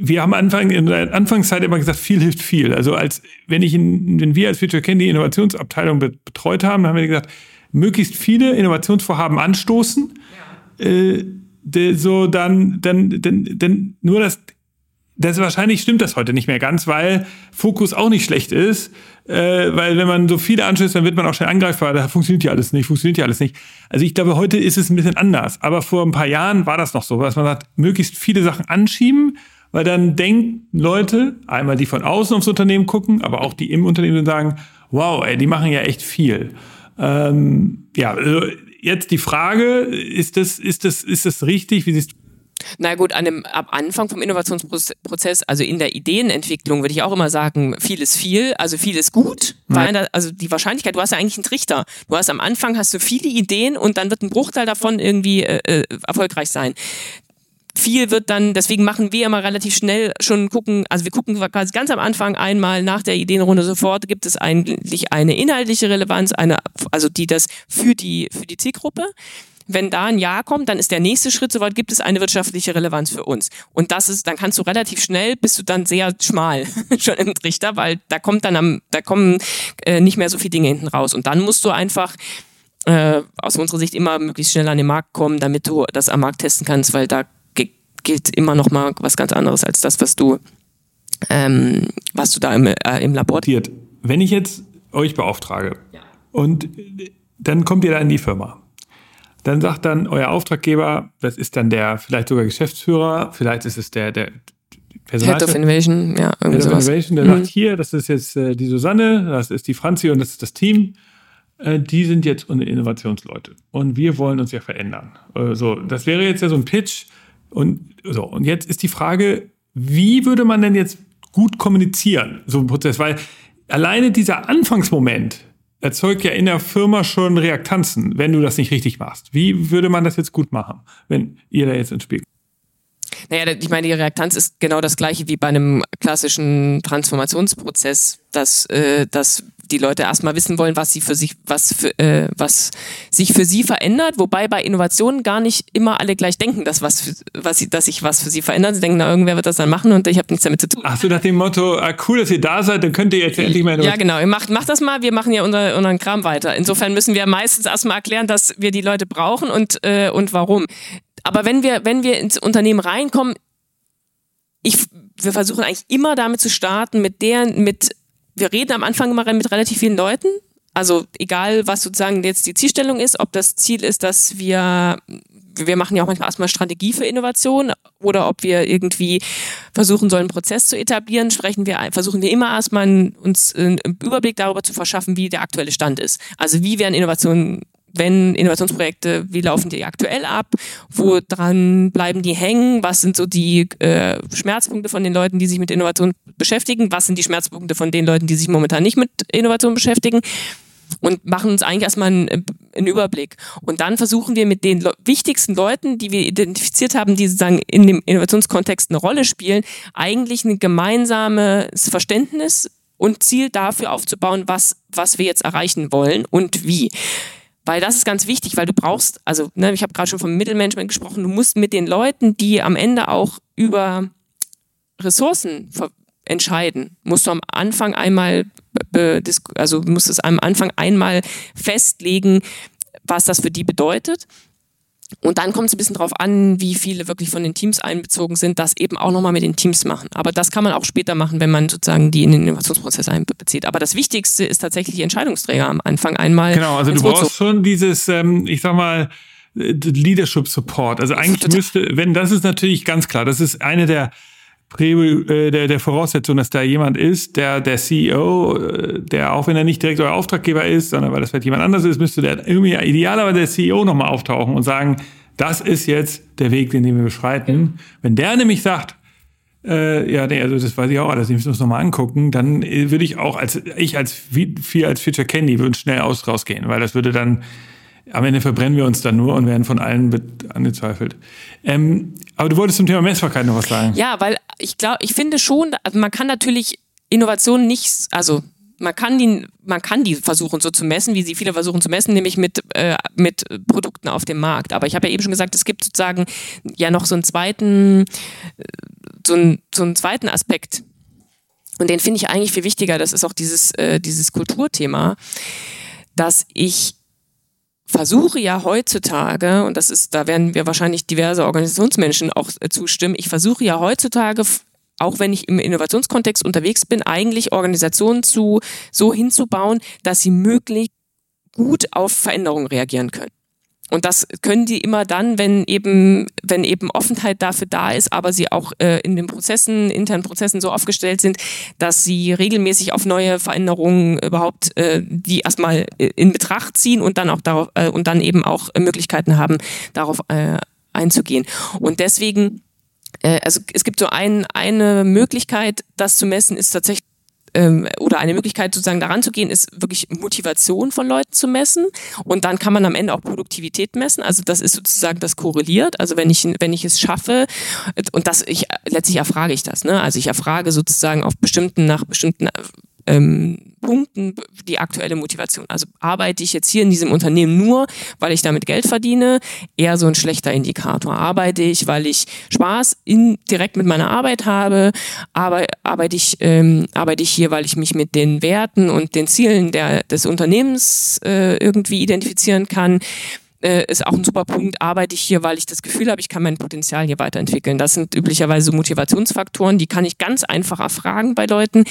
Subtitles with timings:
[0.00, 2.72] wir haben Anfang, in der Anfangszeit immer gesagt, viel hilft viel.
[2.72, 7.06] Also als, wenn ich in, wenn wir als Future die Innovationsabteilung betreut haben, haben wir
[7.06, 7.30] gesagt,
[7.72, 10.14] möglichst viele Innovationsvorhaben anstoßen,
[10.78, 10.86] ja.
[10.86, 11.24] äh,
[11.94, 14.40] so dann, dann, dann, dann nur das,
[15.16, 18.92] das wahrscheinlich stimmt das heute nicht mehr ganz, weil Fokus auch nicht schlecht ist,
[19.26, 21.92] äh, weil wenn man so viele anstößt, dann wird man auch schnell angreifbar.
[21.92, 23.56] Da funktioniert ja alles nicht, funktioniert ja alles nicht.
[23.90, 25.60] Also ich glaube, heute ist es ein bisschen anders.
[25.60, 28.66] Aber vor ein paar Jahren war das noch so, dass man sagt, möglichst viele Sachen
[28.66, 29.36] anschieben
[29.72, 33.84] weil dann denken Leute, einmal die von außen aufs Unternehmen gucken, aber auch die im
[33.84, 34.56] Unternehmen sagen,
[34.90, 36.54] wow, ey, die machen ja echt viel.
[36.98, 38.42] Ähm, ja, also
[38.80, 41.86] jetzt die Frage, ist das, ist das, ist das richtig?
[41.86, 42.16] Wie siehst du?
[42.78, 47.12] Na gut, an dem, ab Anfang vom Innovationsprozess, also in der Ideenentwicklung, würde ich auch
[47.12, 49.54] immer sagen, viel ist viel, also viel ist gut.
[49.68, 51.84] Weil da, also die Wahrscheinlichkeit, du hast ja eigentlich einen Trichter.
[52.08, 55.44] Du hast am Anfang hast du viele Ideen und dann wird ein Bruchteil davon irgendwie
[55.44, 56.74] äh, äh erfolgreich sein
[57.78, 61.72] viel wird dann, deswegen machen wir immer relativ schnell schon gucken, also wir gucken quasi
[61.72, 66.58] ganz am Anfang einmal nach der Ideenrunde sofort, gibt es eigentlich eine inhaltliche Relevanz, eine,
[66.90, 69.04] also die das für die, für die Zielgruppe.
[69.70, 72.74] Wenn da ein Ja kommt, dann ist der nächste Schritt, soweit gibt es eine wirtschaftliche
[72.74, 73.50] Relevanz für uns.
[73.74, 76.66] Und das ist, dann kannst du relativ schnell, bist du dann sehr schmal
[76.98, 79.38] schon im Trichter, weil da kommt dann am, da kommen
[79.84, 81.12] äh, nicht mehr so viele Dinge hinten raus.
[81.12, 82.16] Und dann musst du einfach
[82.86, 86.20] äh, aus unserer Sicht immer möglichst schnell an den Markt kommen, damit du das am
[86.20, 87.24] Markt testen kannst, weil da
[88.04, 90.38] gilt immer noch mal was ganz anderes als das, was du,
[91.28, 93.40] ähm, was du da im, äh, im Labor.
[94.02, 96.00] Wenn ich jetzt euch beauftrage ja.
[96.32, 96.68] und
[97.38, 98.62] dann kommt ihr da in die Firma.
[99.44, 103.90] Dann sagt dann euer Auftraggeber, das ist dann der vielleicht sogar Geschäftsführer, vielleicht ist es
[103.90, 104.32] der, der
[105.06, 106.86] Personal Head of Innovation, ja, irgendwie Head sowas.
[106.86, 107.28] Innovation, der mhm.
[107.30, 110.42] sagt, hier, das ist jetzt äh, die Susanne, das ist die Franzi und das ist
[110.42, 110.94] das Team.
[111.58, 113.56] Äh, die sind jetzt unsere Innovationsleute.
[113.70, 115.18] Und wir wollen uns ja verändern.
[115.34, 117.06] Äh, so, das wäre jetzt ja so ein Pitch.
[117.50, 120.98] Und, so, und jetzt ist die Frage, wie würde man denn jetzt
[121.32, 122.98] gut kommunizieren, so ein Prozess?
[122.98, 123.16] Weil
[123.68, 125.40] alleine dieser Anfangsmoment,
[125.80, 129.32] erzeugt ja in der Firma schon Reaktanzen, wenn du das nicht richtig machst.
[129.32, 132.22] Wie würde man das jetzt gut machen, wenn ihr da jetzt ins Spiel
[133.30, 138.66] naja, ich meine, die Reaktanz ist genau das gleiche wie bei einem klassischen Transformationsprozess, dass,
[138.66, 142.70] äh, dass die Leute erstmal wissen wollen, was sie für sich, was für, äh, was
[143.10, 147.00] sich für sie verändert, wobei bei Innovationen gar nicht immer alle gleich denken, dass was,
[147.00, 148.74] für, was sie, dass sich was für sie verändert.
[148.74, 150.82] Sie denken, na, irgendwer wird das dann machen und ich habe nichts damit zu tun.
[150.84, 153.38] Ach so, nach dem Motto, ah, cool, dass ihr da seid, dann könnt ihr jetzt
[153.38, 156.24] endlich mal Ja, genau, ihr macht, macht das mal, wir machen ja unser, unseren Kram
[156.24, 156.56] weiter.
[156.56, 160.66] Insofern müssen wir meistens erstmal erklären, dass wir die Leute brauchen und, äh, und warum.
[161.24, 163.34] Aber wenn wir, wenn wir ins Unternehmen reinkommen,
[164.62, 164.78] ich,
[165.16, 167.90] wir versuchen eigentlich immer damit zu starten, mit der, mit,
[168.38, 170.28] wir reden am Anfang immer mit relativ vielen Leuten.
[170.74, 174.98] Also egal, was sozusagen jetzt die Zielstellung ist, ob das Ziel ist, dass wir,
[175.56, 179.20] wir machen ja auch manchmal erstmal Strategie für Innovation oder ob wir irgendwie
[179.74, 184.36] versuchen sollen, einen Prozess zu etablieren, sprechen wir, versuchen wir immer erstmal uns einen Überblick
[184.36, 186.20] darüber zu verschaffen, wie der aktuelle Stand ist.
[186.36, 187.62] Also wie werden Innovationen
[187.94, 190.46] wenn Innovationsprojekte, wie laufen die aktuell ab?
[190.90, 192.82] Wo dran bleiben die hängen?
[192.82, 196.90] Was sind so die äh, Schmerzpunkte von den Leuten, die sich mit Innovation beschäftigen?
[196.92, 200.20] Was sind die Schmerzpunkte von den Leuten, die sich momentan nicht mit Innovation beschäftigen?
[201.00, 203.36] Und machen uns eigentlich erstmal einen, einen Überblick.
[203.60, 207.86] Und dann versuchen wir mit den wichtigsten Leuten, die wir identifiziert haben, die sozusagen in
[207.86, 215.18] dem Innovationskontext eine Rolle spielen, eigentlich ein gemeinsames Verständnis und Ziel dafür aufzubauen, was, was
[215.18, 216.90] wir jetzt erreichen wollen und wie.
[217.68, 220.38] Weil das ist ganz wichtig, weil du brauchst, also ne, ich habe gerade schon vom
[220.38, 224.08] Mittelmanagement gesprochen, du musst mit den Leuten, die am Ende auch über
[224.98, 225.70] Ressourcen
[226.24, 228.46] entscheiden, musst du am Anfang einmal,
[229.54, 231.20] also musst es am Anfang einmal
[231.54, 232.40] festlegen,
[233.04, 234.26] was das für die bedeutet.
[235.22, 238.36] Und dann kommt es ein bisschen drauf an, wie viele wirklich von den Teams einbezogen
[238.36, 240.08] sind, das eben auch nochmal mit den Teams machen.
[240.12, 243.64] Aber das kann man auch später machen, wenn man sozusagen die in den Innovationsprozess einbezieht.
[243.64, 246.54] Aber das Wichtigste ist tatsächlich die Entscheidungsträger am Anfang einmal.
[246.54, 249.08] Genau, also du brauchst schon dieses, ähm, ich sag mal,
[249.56, 251.00] äh, Leadership Support.
[251.00, 254.10] Also eigentlich müsste, wenn das ist natürlich ganz klar, das ist eine der
[254.76, 259.64] der, der Voraussetzung, dass da jemand ist, der der CEO, äh, der auch wenn er
[259.64, 262.74] nicht direkt euer Auftraggeber ist, sondern weil das vielleicht jemand anders ist, müsste der irgendwie
[262.74, 264.96] idealerweise der CEO nochmal auftauchen und sagen,
[265.38, 267.78] das ist jetzt der Weg, den wir beschreiten.
[268.02, 268.96] Wenn der nämlich sagt,
[269.64, 272.62] äh, ja, nee, also das weiß ich auch alles, ich muss das nochmal angucken, dann
[272.62, 276.68] äh, würde ich auch als, ich als, viel als Feature Candy würde schnell aus rausgehen,
[276.68, 277.42] weil das würde dann
[278.12, 280.14] am Ende verbrennen wir uns dann nur und werden von allen
[280.48, 281.16] angezweifelt.
[281.64, 283.92] Ähm, aber du wolltest zum Thema Messbarkeit noch was sagen.
[283.94, 288.42] Ja, weil ich glaube, ich finde schon, also man kann natürlich Innovationen nicht, also
[288.78, 291.88] man kann die, man kann die versuchen so zu messen, wie sie viele versuchen zu
[291.88, 294.72] messen, nämlich mit, äh, mit Produkten auf dem Markt.
[294.72, 296.26] Aber ich habe ja eben schon gesagt, es gibt sozusagen
[296.76, 298.04] ja noch so einen zweiten,
[298.56, 298.64] äh,
[299.26, 300.84] so einen, so einen zweiten Aspekt.
[301.80, 302.98] Und den finde ich eigentlich viel wichtiger.
[302.98, 305.16] Das ist auch dieses, äh, dieses Kulturthema,
[306.14, 306.97] dass ich
[307.88, 313.14] versuche ja heutzutage, und das ist, da werden wir wahrscheinlich diverse Organisationsmenschen auch äh, zustimmen,
[313.16, 314.44] ich versuche ja heutzutage
[315.00, 320.92] auch wenn ich im Innovationskontext unterwegs bin, eigentlich Organisationen zu, so hinzubauen, dass sie möglichst
[321.54, 323.30] gut auf Veränderungen reagieren können.
[323.90, 328.32] Und das können die immer dann, wenn eben, wenn eben Offenheit dafür da ist, aber
[328.32, 331.38] sie auch äh, in den Prozessen, internen Prozessen so aufgestellt sind,
[331.78, 337.18] dass sie regelmäßig auf neue Veränderungen überhaupt äh, die erstmal äh, in Betracht ziehen und
[337.18, 339.58] dann auch darauf äh, und dann eben auch Möglichkeiten haben,
[339.94, 340.58] darauf äh,
[340.92, 341.46] einzugehen.
[341.78, 342.62] Und deswegen,
[343.22, 347.07] äh, also es gibt so ein, eine Möglichkeit, das zu messen, ist tatsächlich
[347.58, 351.86] ähm, oder eine Möglichkeit sozusagen daran zu gehen, ist wirklich Motivation von Leuten zu messen
[352.24, 354.22] und dann kann man am Ende auch Produktivität messen.
[354.22, 355.98] Also das ist sozusagen das korreliert.
[355.98, 357.46] Also wenn ich wenn ich es schaffe
[358.12, 359.84] und das ich letztlich erfrage ich das.
[359.84, 360.00] Ne?
[360.00, 362.48] Also ich erfrage sozusagen auf bestimmten nach bestimmten
[363.06, 364.34] ähm, Punkten
[364.66, 365.64] die aktuelle Motivation.
[365.68, 367.86] Also arbeite ich jetzt hier in diesem Unternehmen nur,
[368.18, 369.40] weil ich damit Geld verdiene,
[369.76, 371.14] eher so ein schlechter Indikator.
[371.14, 374.92] Arbeite ich, weil ich Spaß in, direkt mit meiner Arbeit habe,
[375.32, 379.26] arbeite, arbeite, ich, ähm, arbeite ich hier, weil ich mich mit den Werten und den
[379.26, 383.00] Zielen der, des Unternehmens äh, irgendwie identifizieren kann
[383.62, 386.28] äh, ist auch ein super Punkt, arbeite ich hier, weil ich das Gefühl habe, ich
[386.28, 387.78] kann mein Potenzial hier weiterentwickeln.
[387.78, 391.84] Das sind üblicherweise Motivationsfaktoren, die kann ich ganz einfach erfragen bei Leuten,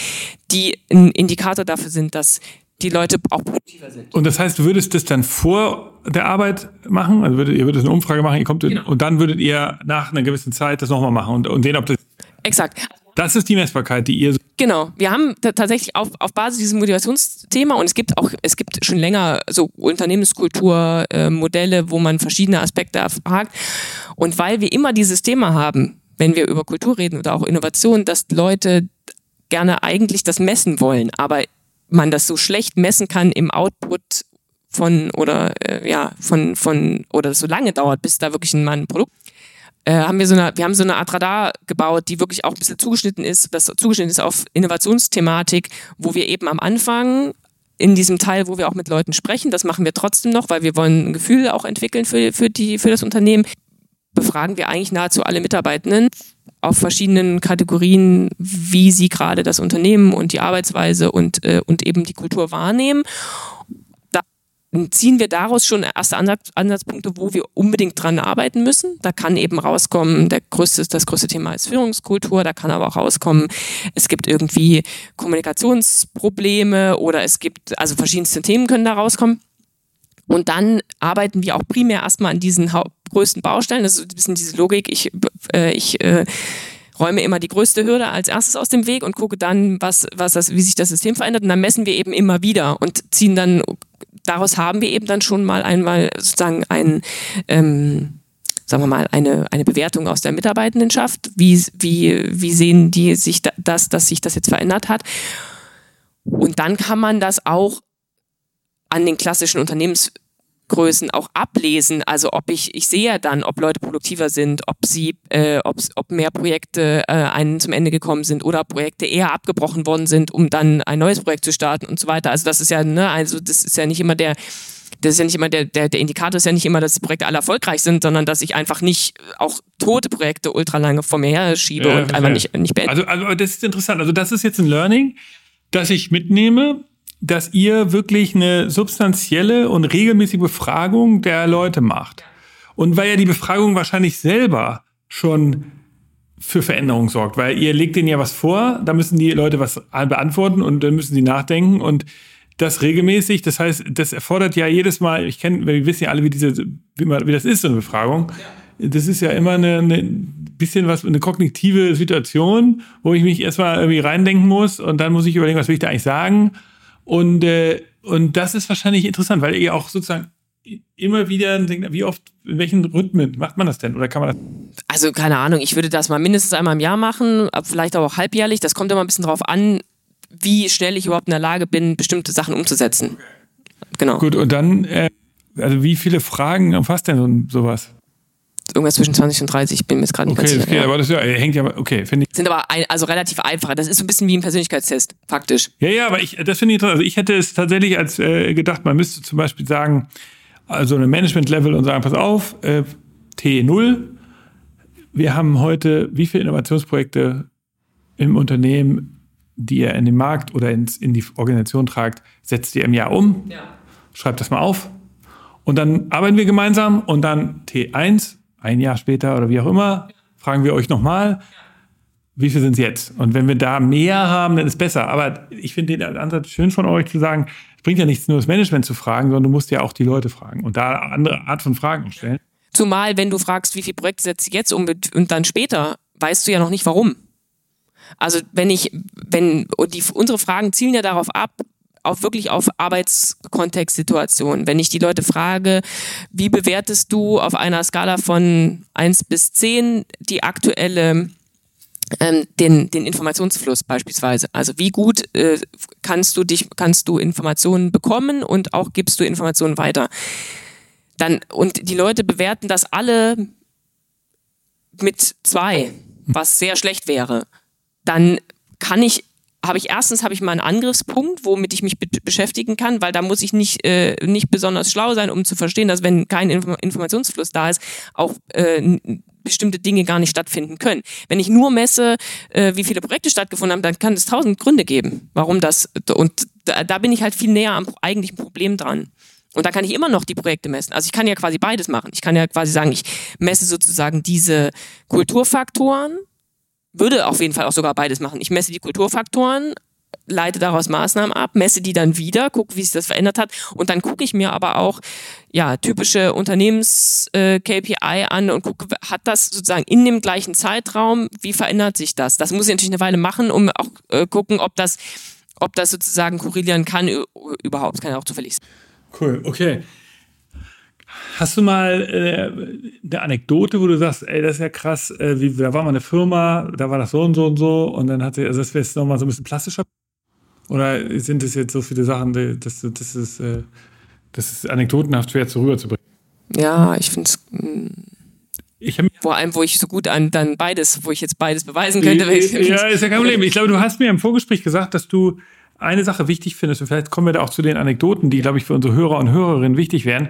[0.51, 2.39] die ein Indikator dafür sind, dass
[2.82, 4.13] die Leute auch produktiver sind.
[4.13, 7.23] Und das heißt, du würdest das dann vor der Arbeit machen?
[7.23, 8.86] Also würdet, ihr würdet eine Umfrage machen, ihr kommt genau.
[8.86, 11.86] und dann würdet ihr nach einer gewissen Zeit das nochmal machen und, und sehen, ob
[11.86, 11.97] das.
[12.43, 12.88] Exakt.
[13.17, 14.38] Das ist die Messbarkeit, die ihr.
[14.58, 14.91] Genau.
[14.95, 18.99] Wir haben tatsächlich auf, auf Basis dieses Motivationsthema und es gibt auch, es gibt schon
[18.99, 23.51] länger so Unternehmenskulturmodelle, äh, wo man verschiedene Aspekte erfragt.
[24.15, 28.06] Und weil wir immer dieses Thema haben, wenn wir über Kultur reden oder auch Innovation,
[28.06, 28.88] dass Leute
[29.49, 31.41] gerne eigentlich das messen wollen, aber
[31.89, 34.25] man das so schlecht messen kann im Output
[34.69, 38.86] von oder äh, ja von von oder so lange dauert, bis da wirklich mal ein
[38.86, 39.13] Produkt
[39.88, 42.52] äh, haben wir so eine wir haben so eine Art Radar gebaut, die wirklich auch
[42.52, 47.34] ein bisschen zugeschnitten ist, das zugeschnitten ist auf Innovationsthematik, wo wir eben am Anfang
[47.78, 50.62] in diesem Teil, wo wir auch mit Leuten sprechen, das machen wir trotzdem noch, weil
[50.62, 53.45] wir wollen ein Gefühl auch entwickeln für, für, die, für das Unternehmen,
[54.13, 56.10] befragen wir eigentlich nahezu alle Mitarbeitenden
[56.60, 62.04] auf verschiedenen Kategorien, wie sie gerade das Unternehmen und die Arbeitsweise und, äh, und eben
[62.04, 63.04] die Kultur wahrnehmen
[64.91, 68.97] ziehen wir daraus schon erste Ansatzpunkte, wo wir unbedingt dran arbeiten müssen.
[69.01, 72.97] Da kann eben rauskommen, der größte, das größte Thema ist Führungskultur, da kann aber auch
[72.97, 73.47] rauskommen,
[73.95, 74.84] es gibt irgendwie
[75.15, 79.41] Kommunikationsprobleme oder es gibt, also verschiedenste Themen können da rauskommen.
[80.27, 82.69] Und dann arbeiten wir auch primär erstmal an diesen
[83.12, 83.84] größten Baustellen.
[83.84, 85.12] Das ist ein bisschen diese Logik, ich,
[85.53, 86.25] äh, ich äh,
[86.99, 90.33] räume immer die größte Hürde als erstes aus dem Weg und gucke dann, was, was
[90.33, 91.43] das, wie sich das System verändert.
[91.43, 93.62] Und dann messen wir eben immer wieder und ziehen dann
[94.27, 97.01] daraus haben wir eben dann schon mal einmal sozusagen ein,
[97.47, 98.19] ähm,
[98.65, 101.31] sagen wir mal, eine, eine Bewertung aus der Mitarbeitendenschaft.
[101.36, 105.03] Wie, wie, wie sehen die sich das, dass sich das jetzt verändert hat?
[106.23, 107.81] Und dann kann man das auch
[108.89, 110.12] an den klassischen Unternehmens
[110.69, 112.03] Größen auch ablesen.
[112.03, 115.77] Also ob ich, ich sehe ja dann, ob Leute produktiver sind, ob sie, äh, ob,
[115.95, 120.32] ob mehr Projekte äh, einen zum Ende gekommen sind oder Projekte eher abgebrochen worden sind,
[120.32, 122.32] um dann ein neues Projekt zu starten und so weiter.
[122.32, 124.36] Also das ist ja, ne, also das ist ja nicht immer der,
[125.01, 126.99] das ist ja nicht immer der, der, der Indikator ist ja nicht immer, dass die
[126.99, 131.19] Projekte alle erfolgreich sind, sondern dass ich einfach nicht auch tote Projekte ultra lange vor
[131.19, 132.91] mir her schiebe ja, und einfach nicht, nicht beende.
[132.91, 134.01] Also, also das ist interessant.
[134.01, 135.17] Also das ist jetzt ein Learning,
[135.71, 136.84] das ich mitnehme
[137.19, 142.23] dass ihr wirklich eine substanzielle und regelmäßige Befragung der Leute macht.
[142.75, 145.71] Und weil ja die Befragung wahrscheinlich selber schon
[146.39, 149.82] für Veränderung sorgt, weil ihr legt denen ja was vor, da müssen die Leute was
[149.91, 152.06] beantworten und dann müssen sie nachdenken und
[152.58, 153.41] das regelmäßig.
[153.41, 156.53] Das heißt, das erfordert ja jedes Mal, ich kenne, wir wissen ja alle, wie diese,
[156.95, 158.32] wie, man, wie das ist, so eine Befragung.
[158.77, 163.77] Das ist ja immer eine, eine bisschen was, eine kognitive Situation, wo ich mich erstmal
[163.77, 166.51] irgendwie reindenken muss und dann muss ich überlegen, was will ich da eigentlich sagen
[167.08, 170.30] und, äh, und das ist wahrscheinlich interessant, weil ihr auch sozusagen
[170.98, 173.96] immer wieder denkt, wie oft, in welchen Rhythmen macht man das denn?
[173.96, 174.36] Oder kann man
[174.76, 174.84] das?
[174.89, 178.60] Also keine Ahnung, ich würde das mal mindestens einmal im Jahr machen, vielleicht auch halbjährlich.
[178.60, 179.80] Das kommt immer ein bisschen drauf an,
[180.30, 183.15] wie schnell ich überhaupt in der Lage bin, bestimmte Sachen umzusetzen.
[183.98, 184.17] Genau.
[184.17, 185.10] Gut, und dann, äh,
[185.56, 187.96] also wie viele Fragen umfasst denn sowas?
[188.75, 190.67] Irgendwas zwischen 20 und 30, ich bin mir jetzt gerade nicht okay, ganz sicher.
[190.67, 190.84] Okay, ja.
[190.84, 192.36] aber das ja, hängt ja, okay, finde ich.
[192.36, 193.75] Sind aber ein, also relativ einfacher.
[193.75, 195.71] Das ist so ein bisschen wie ein Persönlichkeitstest, faktisch.
[195.80, 196.99] Ja, ja, aber ich, das finde ich interessant.
[196.99, 200.08] Also ich hätte es tatsächlich als äh, gedacht, man müsste zum Beispiel sagen,
[200.67, 202.84] also eine Management-Level und sagen, pass auf, äh,
[203.39, 204.03] T0,
[205.13, 207.49] wir haben heute wie viele Innovationsprojekte
[208.17, 209.19] im Unternehmen,
[209.56, 213.12] die ihr in den Markt oder ins, in die Organisation tragt, setzt ihr im Jahr
[213.12, 213.45] um?
[213.49, 213.60] Ja.
[214.13, 214.89] Schreibt das mal auf.
[215.63, 220.10] Und dann arbeiten wir gemeinsam und dann T1, ein Jahr später oder wie auch immer,
[220.36, 221.39] fragen wir euch nochmal,
[222.36, 223.13] wie viel sind es jetzt?
[223.17, 225.08] Und wenn wir da mehr haben, dann ist besser.
[225.08, 228.38] Aber ich finde den Ansatz schön von euch zu sagen, es bringt ja nichts, nur
[228.38, 231.48] das Management zu fragen, sondern du musst ja auch die Leute fragen und da andere
[231.48, 232.39] Art von Fragen stellen.
[232.74, 236.48] Zumal, wenn du fragst, wie viele Projekte setzt ihr jetzt um und dann später, weißt
[236.48, 237.15] du ja noch nicht warum.
[238.17, 241.52] Also wenn ich, wenn, die, unsere Fragen zielen ja darauf ab,
[242.08, 244.67] auf wirklich auf Arbeitskontextsituationen.
[244.67, 245.82] Wenn ich die Leute frage,
[246.32, 251.30] wie bewertest du auf einer Skala von 1 bis 10 die aktuelle
[252.20, 254.48] ähm, den, den Informationsfluss beispielsweise.
[254.54, 255.60] Also wie gut äh,
[256.02, 260.10] kannst du dich, kannst du Informationen bekommen und auch gibst du Informationen weiter.
[261.17, 263.36] Dann, und die Leute bewerten das alle
[265.02, 265.91] mit zwei,
[266.26, 267.46] was sehr schlecht wäre.
[268.06, 268.39] Dann
[268.80, 269.26] kann ich
[269.65, 273.12] habe ich erstens habe ich mal einen Angriffspunkt, womit ich mich be beschäftigen kann, weil
[273.12, 276.50] da muss ich nicht äh, nicht besonders schlau sein, um zu verstehen, dass wenn kein
[276.50, 277.82] Inf Informationsfluss da ist,
[278.13, 279.00] auch äh,
[279.43, 281.02] bestimmte Dinge gar nicht stattfinden können.
[281.30, 282.17] Wenn ich nur messe,
[282.50, 286.48] äh, wie viele Projekte stattgefunden haben, dann kann es tausend Gründe geben, warum das und
[286.65, 289.08] da, da bin ich halt viel näher am eigentlichen Problem dran.
[289.54, 290.93] Und da kann ich immer noch die Projekte messen.
[290.93, 292.12] Also ich kann ja quasi beides machen.
[292.13, 293.02] Ich kann ja quasi sagen, ich
[293.39, 294.70] messe sozusagen diese
[295.08, 296.20] Kulturfaktoren
[296.99, 298.41] würde auf jeden Fall auch sogar beides machen.
[298.41, 299.73] Ich messe die Kulturfaktoren,
[300.27, 303.89] leite daraus Maßnahmen ab, messe die dann wieder, gucke, wie sich das verändert hat und
[303.89, 304.99] dann gucke ich mir aber auch
[305.51, 311.97] ja typische Unternehmens-KPI an und gucke, hat das sozusagen in dem gleichen Zeitraum, wie verändert
[311.97, 312.38] sich das?
[312.38, 314.97] Das muss ich natürlich eine Weile machen, um auch äh, gucken, ob das,
[315.60, 317.10] ob das sozusagen korrelieren kann
[317.63, 318.01] überhaupt.
[318.01, 318.67] Kann ja auch zufällig sein.
[319.19, 319.83] Cool, okay.
[321.39, 325.39] Hast du mal äh, eine Anekdote, wo du sagst, ey, das ist ja krass, äh,
[325.39, 328.08] wie, da war mal eine Firma, da war das so und so und so und
[328.08, 329.84] dann hatte, also das wäre jetzt nochmal so ein bisschen plastischer?
[330.67, 333.62] Oder sind es jetzt so viele Sachen, dass das ist, äh,
[334.32, 336.04] das ist anekdotenhaft schwer zu rüberzubringen?
[336.56, 337.45] Ja, ich finde es.
[337.52, 337.88] Mm,
[339.21, 342.26] vor allem, wo ich so gut an dann beides, wo ich jetzt beides beweisen könnte.
[342.26, 343.43] Ja, ist ja kein Problem.
[343.43, 345.39] Ich glaube, du hast mir im Vorgespräch gesagt, dass du
[345.78, 348.58] eine Sache wichtig findest, und vielleicht kommen wir da auch zu den Anekdoten, die, glaube
[348.58, 350.30] ich, für unsere Hörer und Hörerinnen wichtig wären,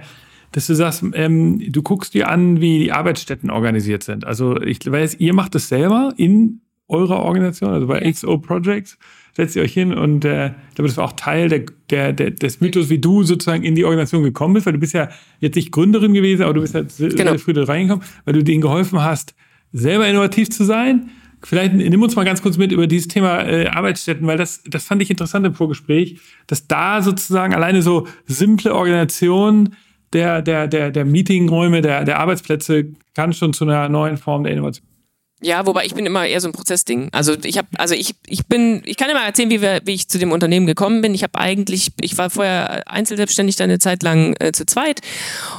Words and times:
dass 0.52 0.66
du 0.66 0.74
sagst, 0.74 1.04
ähm, 1.12 1.60
du 1.70 1.82
guckst 1.82 2.14
dir 2.14 2.28
an, 2.28 2.60
wie 2.60 2.78
die 2.78 2.92
Arbeitsstätten 2.92 3.50
organisiert 3.50 4.02
sind. 4.02 4.26
Also 4.26 4.60
ich 4.60 4.78
weiß, 4.90 5.16
ihr 5.20 5.34
macht 5.34 5.54
das 5.54 5.68
selber 5.68 6.12
in 6.16 6.60
eurer 6.88 7.20
Organisation, 7.20 7.70
also 7.70 7.86
bei 7.86 8.00
XO 8.10 8.38
Projects, 8.38 8.98
setzt 9.34 9.54
ihr 9.54 9.62
euch 9.62 9.74
hin 9.74 9.92
und 9.92 10.24
äh, 10.24 10.48
ich 10.70 10.74
glaube, 10.74 10.88
das 10.88 10.96
war 10.96 11.04
auch 11.04 11.12
Teil 11.12 11.48
der, 11.48 11.66
der, 11.90 12.12
der, 12.12 12.30
des 12.30 12.60
Mythos, 12.60 12.88
wie 12.88 12.98
du 12.98 13.22
sozusagen 13.22 13.62
in 13.62 13.74
die 13.74 13.84
Organisation 13.84 14.22
gekommen 14.22 14.54
bist, 14.54 14.66
weil 14.66 14.72
du 14.72 14.80
bist 14.80 14.94
ja 14.94 15.10
jetzt 15.38 15.54
nicht 15.54 15.70
Gründerin 15.70 16.14
gewesen, 16.14 16.42
aber 16.42 16.54
du 16.54 16.62
bist 16.62 16.74
ja 16.74 16.82
sehr, 16.88 17.10
genau. 17.10 17.30
sehr 17.30 17.38
früh 17.38 17.52
da 17.52 17.62
reingekommen, 17.64 18.04
weil 18.24 18.34
du 18.34 18.42
denen 18.42 18.62
geholfen 18.62 19.00
hast, 19.00 19.34
selber 19.72 20.08
innovativ 20.08 20.50
zu 20.50 20.64
sein. 20.64 21.10
Vielleicht 21.42 21.72
nimm 21.74 22.02
uns 22.02 22.16
mal 22.16 22.24
ganz 22.24 22.42
kurz 22.42 22.56
mit 22.56 22.72
über 22.72 22.88
dieses 22.88 23.06
Thema 23.06 23.42
äh, 23.46 23.68
Arbeitsstätten, 23.68 24.26
weil 24.26 24.38
das, 24.38 24.62
das 24.66 24.84
fand 24.84 25.02
ich 25.02 25.10
interessant 25.10 25.46
im 25.46 25.54
Vorgespräch, 25.54 26.18
dass 26.48 26.66
da 26.66 27.00
sozusagen 27.00 27.54
alleine 27.54 27.82
so 27.82 28.08
simple 28.26 28.74
Organisation 28.74 29.76
der, 30.12 30.42
der, 30.42 30.66
der, 30.66 30.90
der 30.90 31.04
Meetingräume, 31.04 31.82
der, 31.82 32.04
der 32.04 32.18
Arbeitsplätze 32.18 32.86
kann 33.14 33.32
schon 33.32 33.52
zu 33.52 33.64
einer 33.64 33.88
neuen 33.88 34.16
Form 34.16 34.44
der 34.44 34.52
Innovation. 34.52 34.86
Ja, 35.40 35.66
wobei 35.66 35.84
ich 35.84 35.94
bin 35.94 36.04
immer 36.04 36.26
eher 36.26 36.40
so 36.40 36.48
ein 36.48 36.52
Prozessding. 36.52 37.10
Also 37.12 37.36
ich 37.44 37.58
habe, 37.58 37.68
also 37.78 37.94
ich, 37.94 38.14
ich 38.26 38.46
bin, 38.46 38.82
ich 38.84 38.96
kann 38.96 39.08
immer 39.08 39.24
erzählen, 39.24 39.50
wie, 39.50 39.62
wir, 39.62 39.80
wie 39.84 39.94
ich 39.94 40.08
zu 40.08 40.18
dem 40.18 40.32
Unternehmen 40.32 40.66
gekommen 40.66 41.00
bin. 41.00 41.14
Ich 41.14 41.22
habe 41.22 41.38
eigentlich, 41.38 41.92
ich 42.00 42.18
war 42.18 42.28
vorher 42.28 42.90
einzelselbstständig 42.90 43.54
dann 43.54 43.70
eine 43.70 43.78
Zeit 43.78 44.02
lang 44.02 44.34
äh, 44.40 44.50
zu 44.50 44.66
zweit 44.66 45.00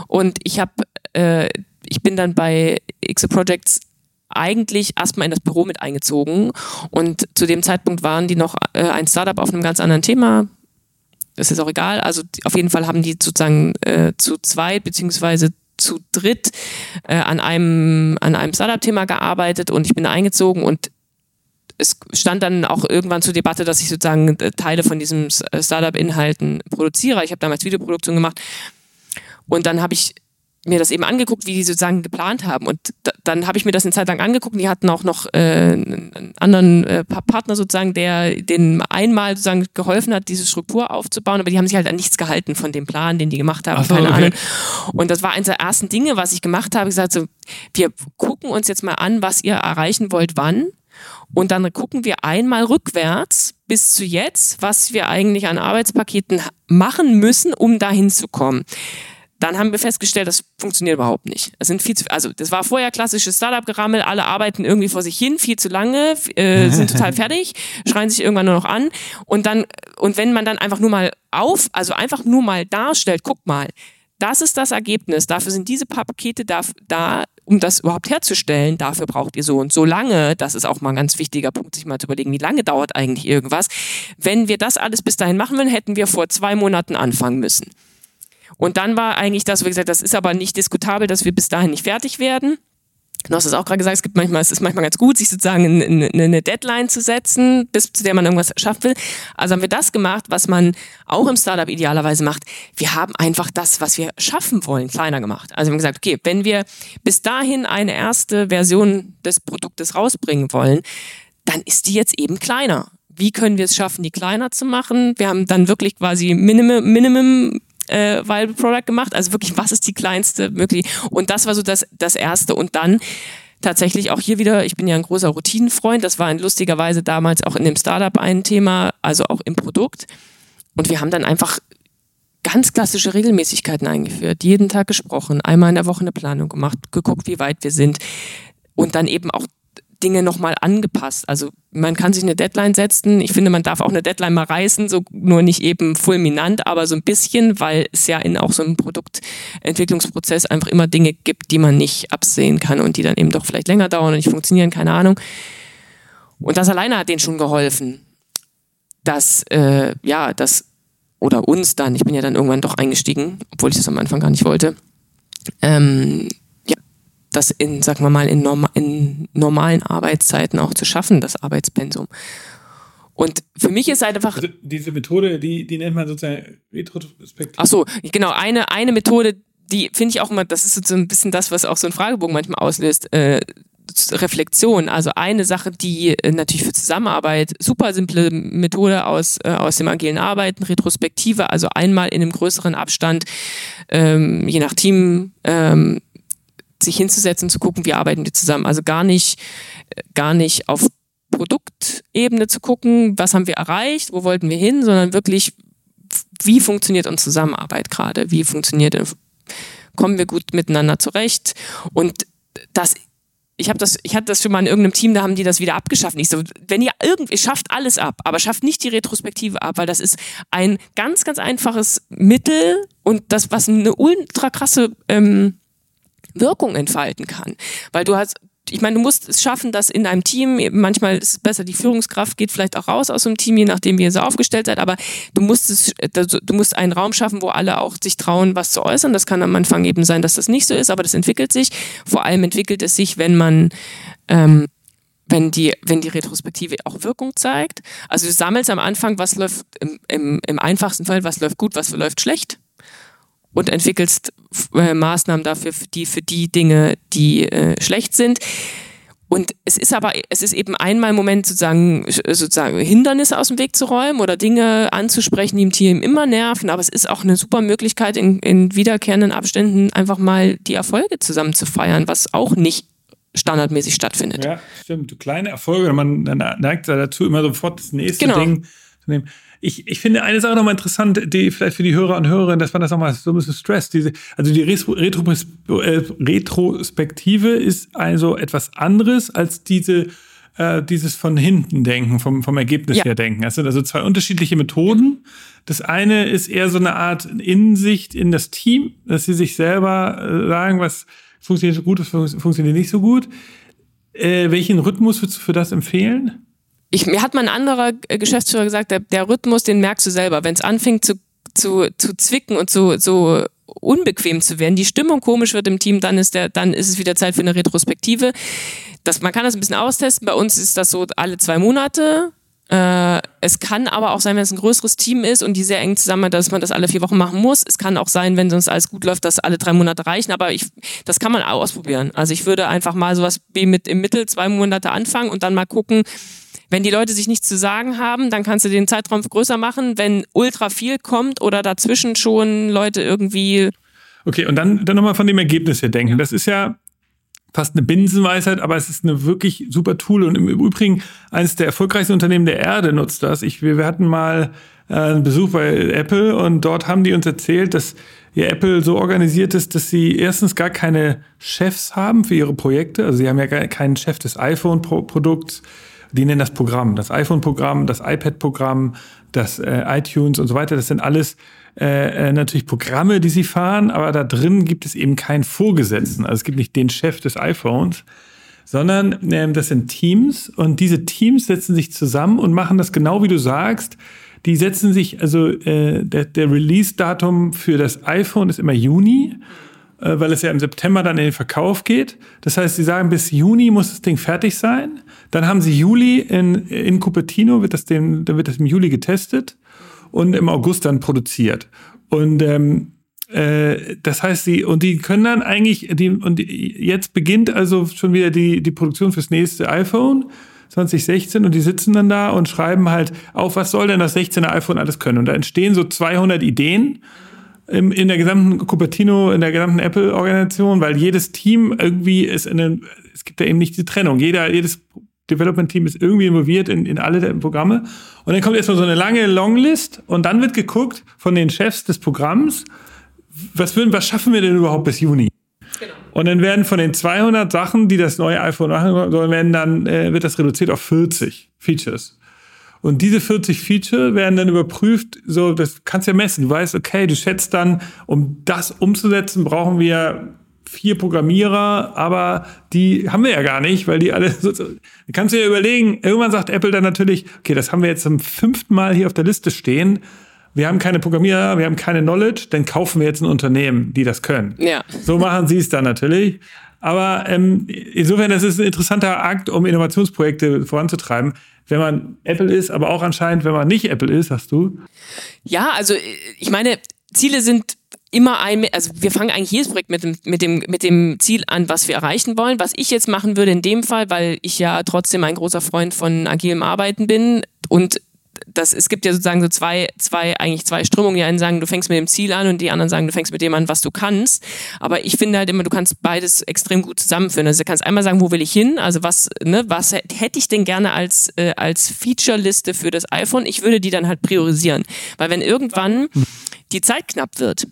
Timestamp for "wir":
47.73-47.89, 52.03-52.25, 54.91-55.07, 59.71-59.79, 84.47-84.59, 85.95-86.05, 91.23-91.31, 99.61-99.69, 102.75-102.95, 103.97-104.09, 105.69-105.73, 106.43-106.65, 113.57-113.65, 115.17-115.29, 130.89-131.01, 137.61-137.71, 168.03-168.09, 198.25-198.33, 203.47-203.55, 204.49-204.57, 210.17-210.25, 353.61-353.83, 434.33-434.41, 449.79-450.35, 453.23-453.31, 457.81-457.89, 460.53-460.67, 461.57-461.65, 462.99-463.07, 478.95-479.11, 481.87-481.95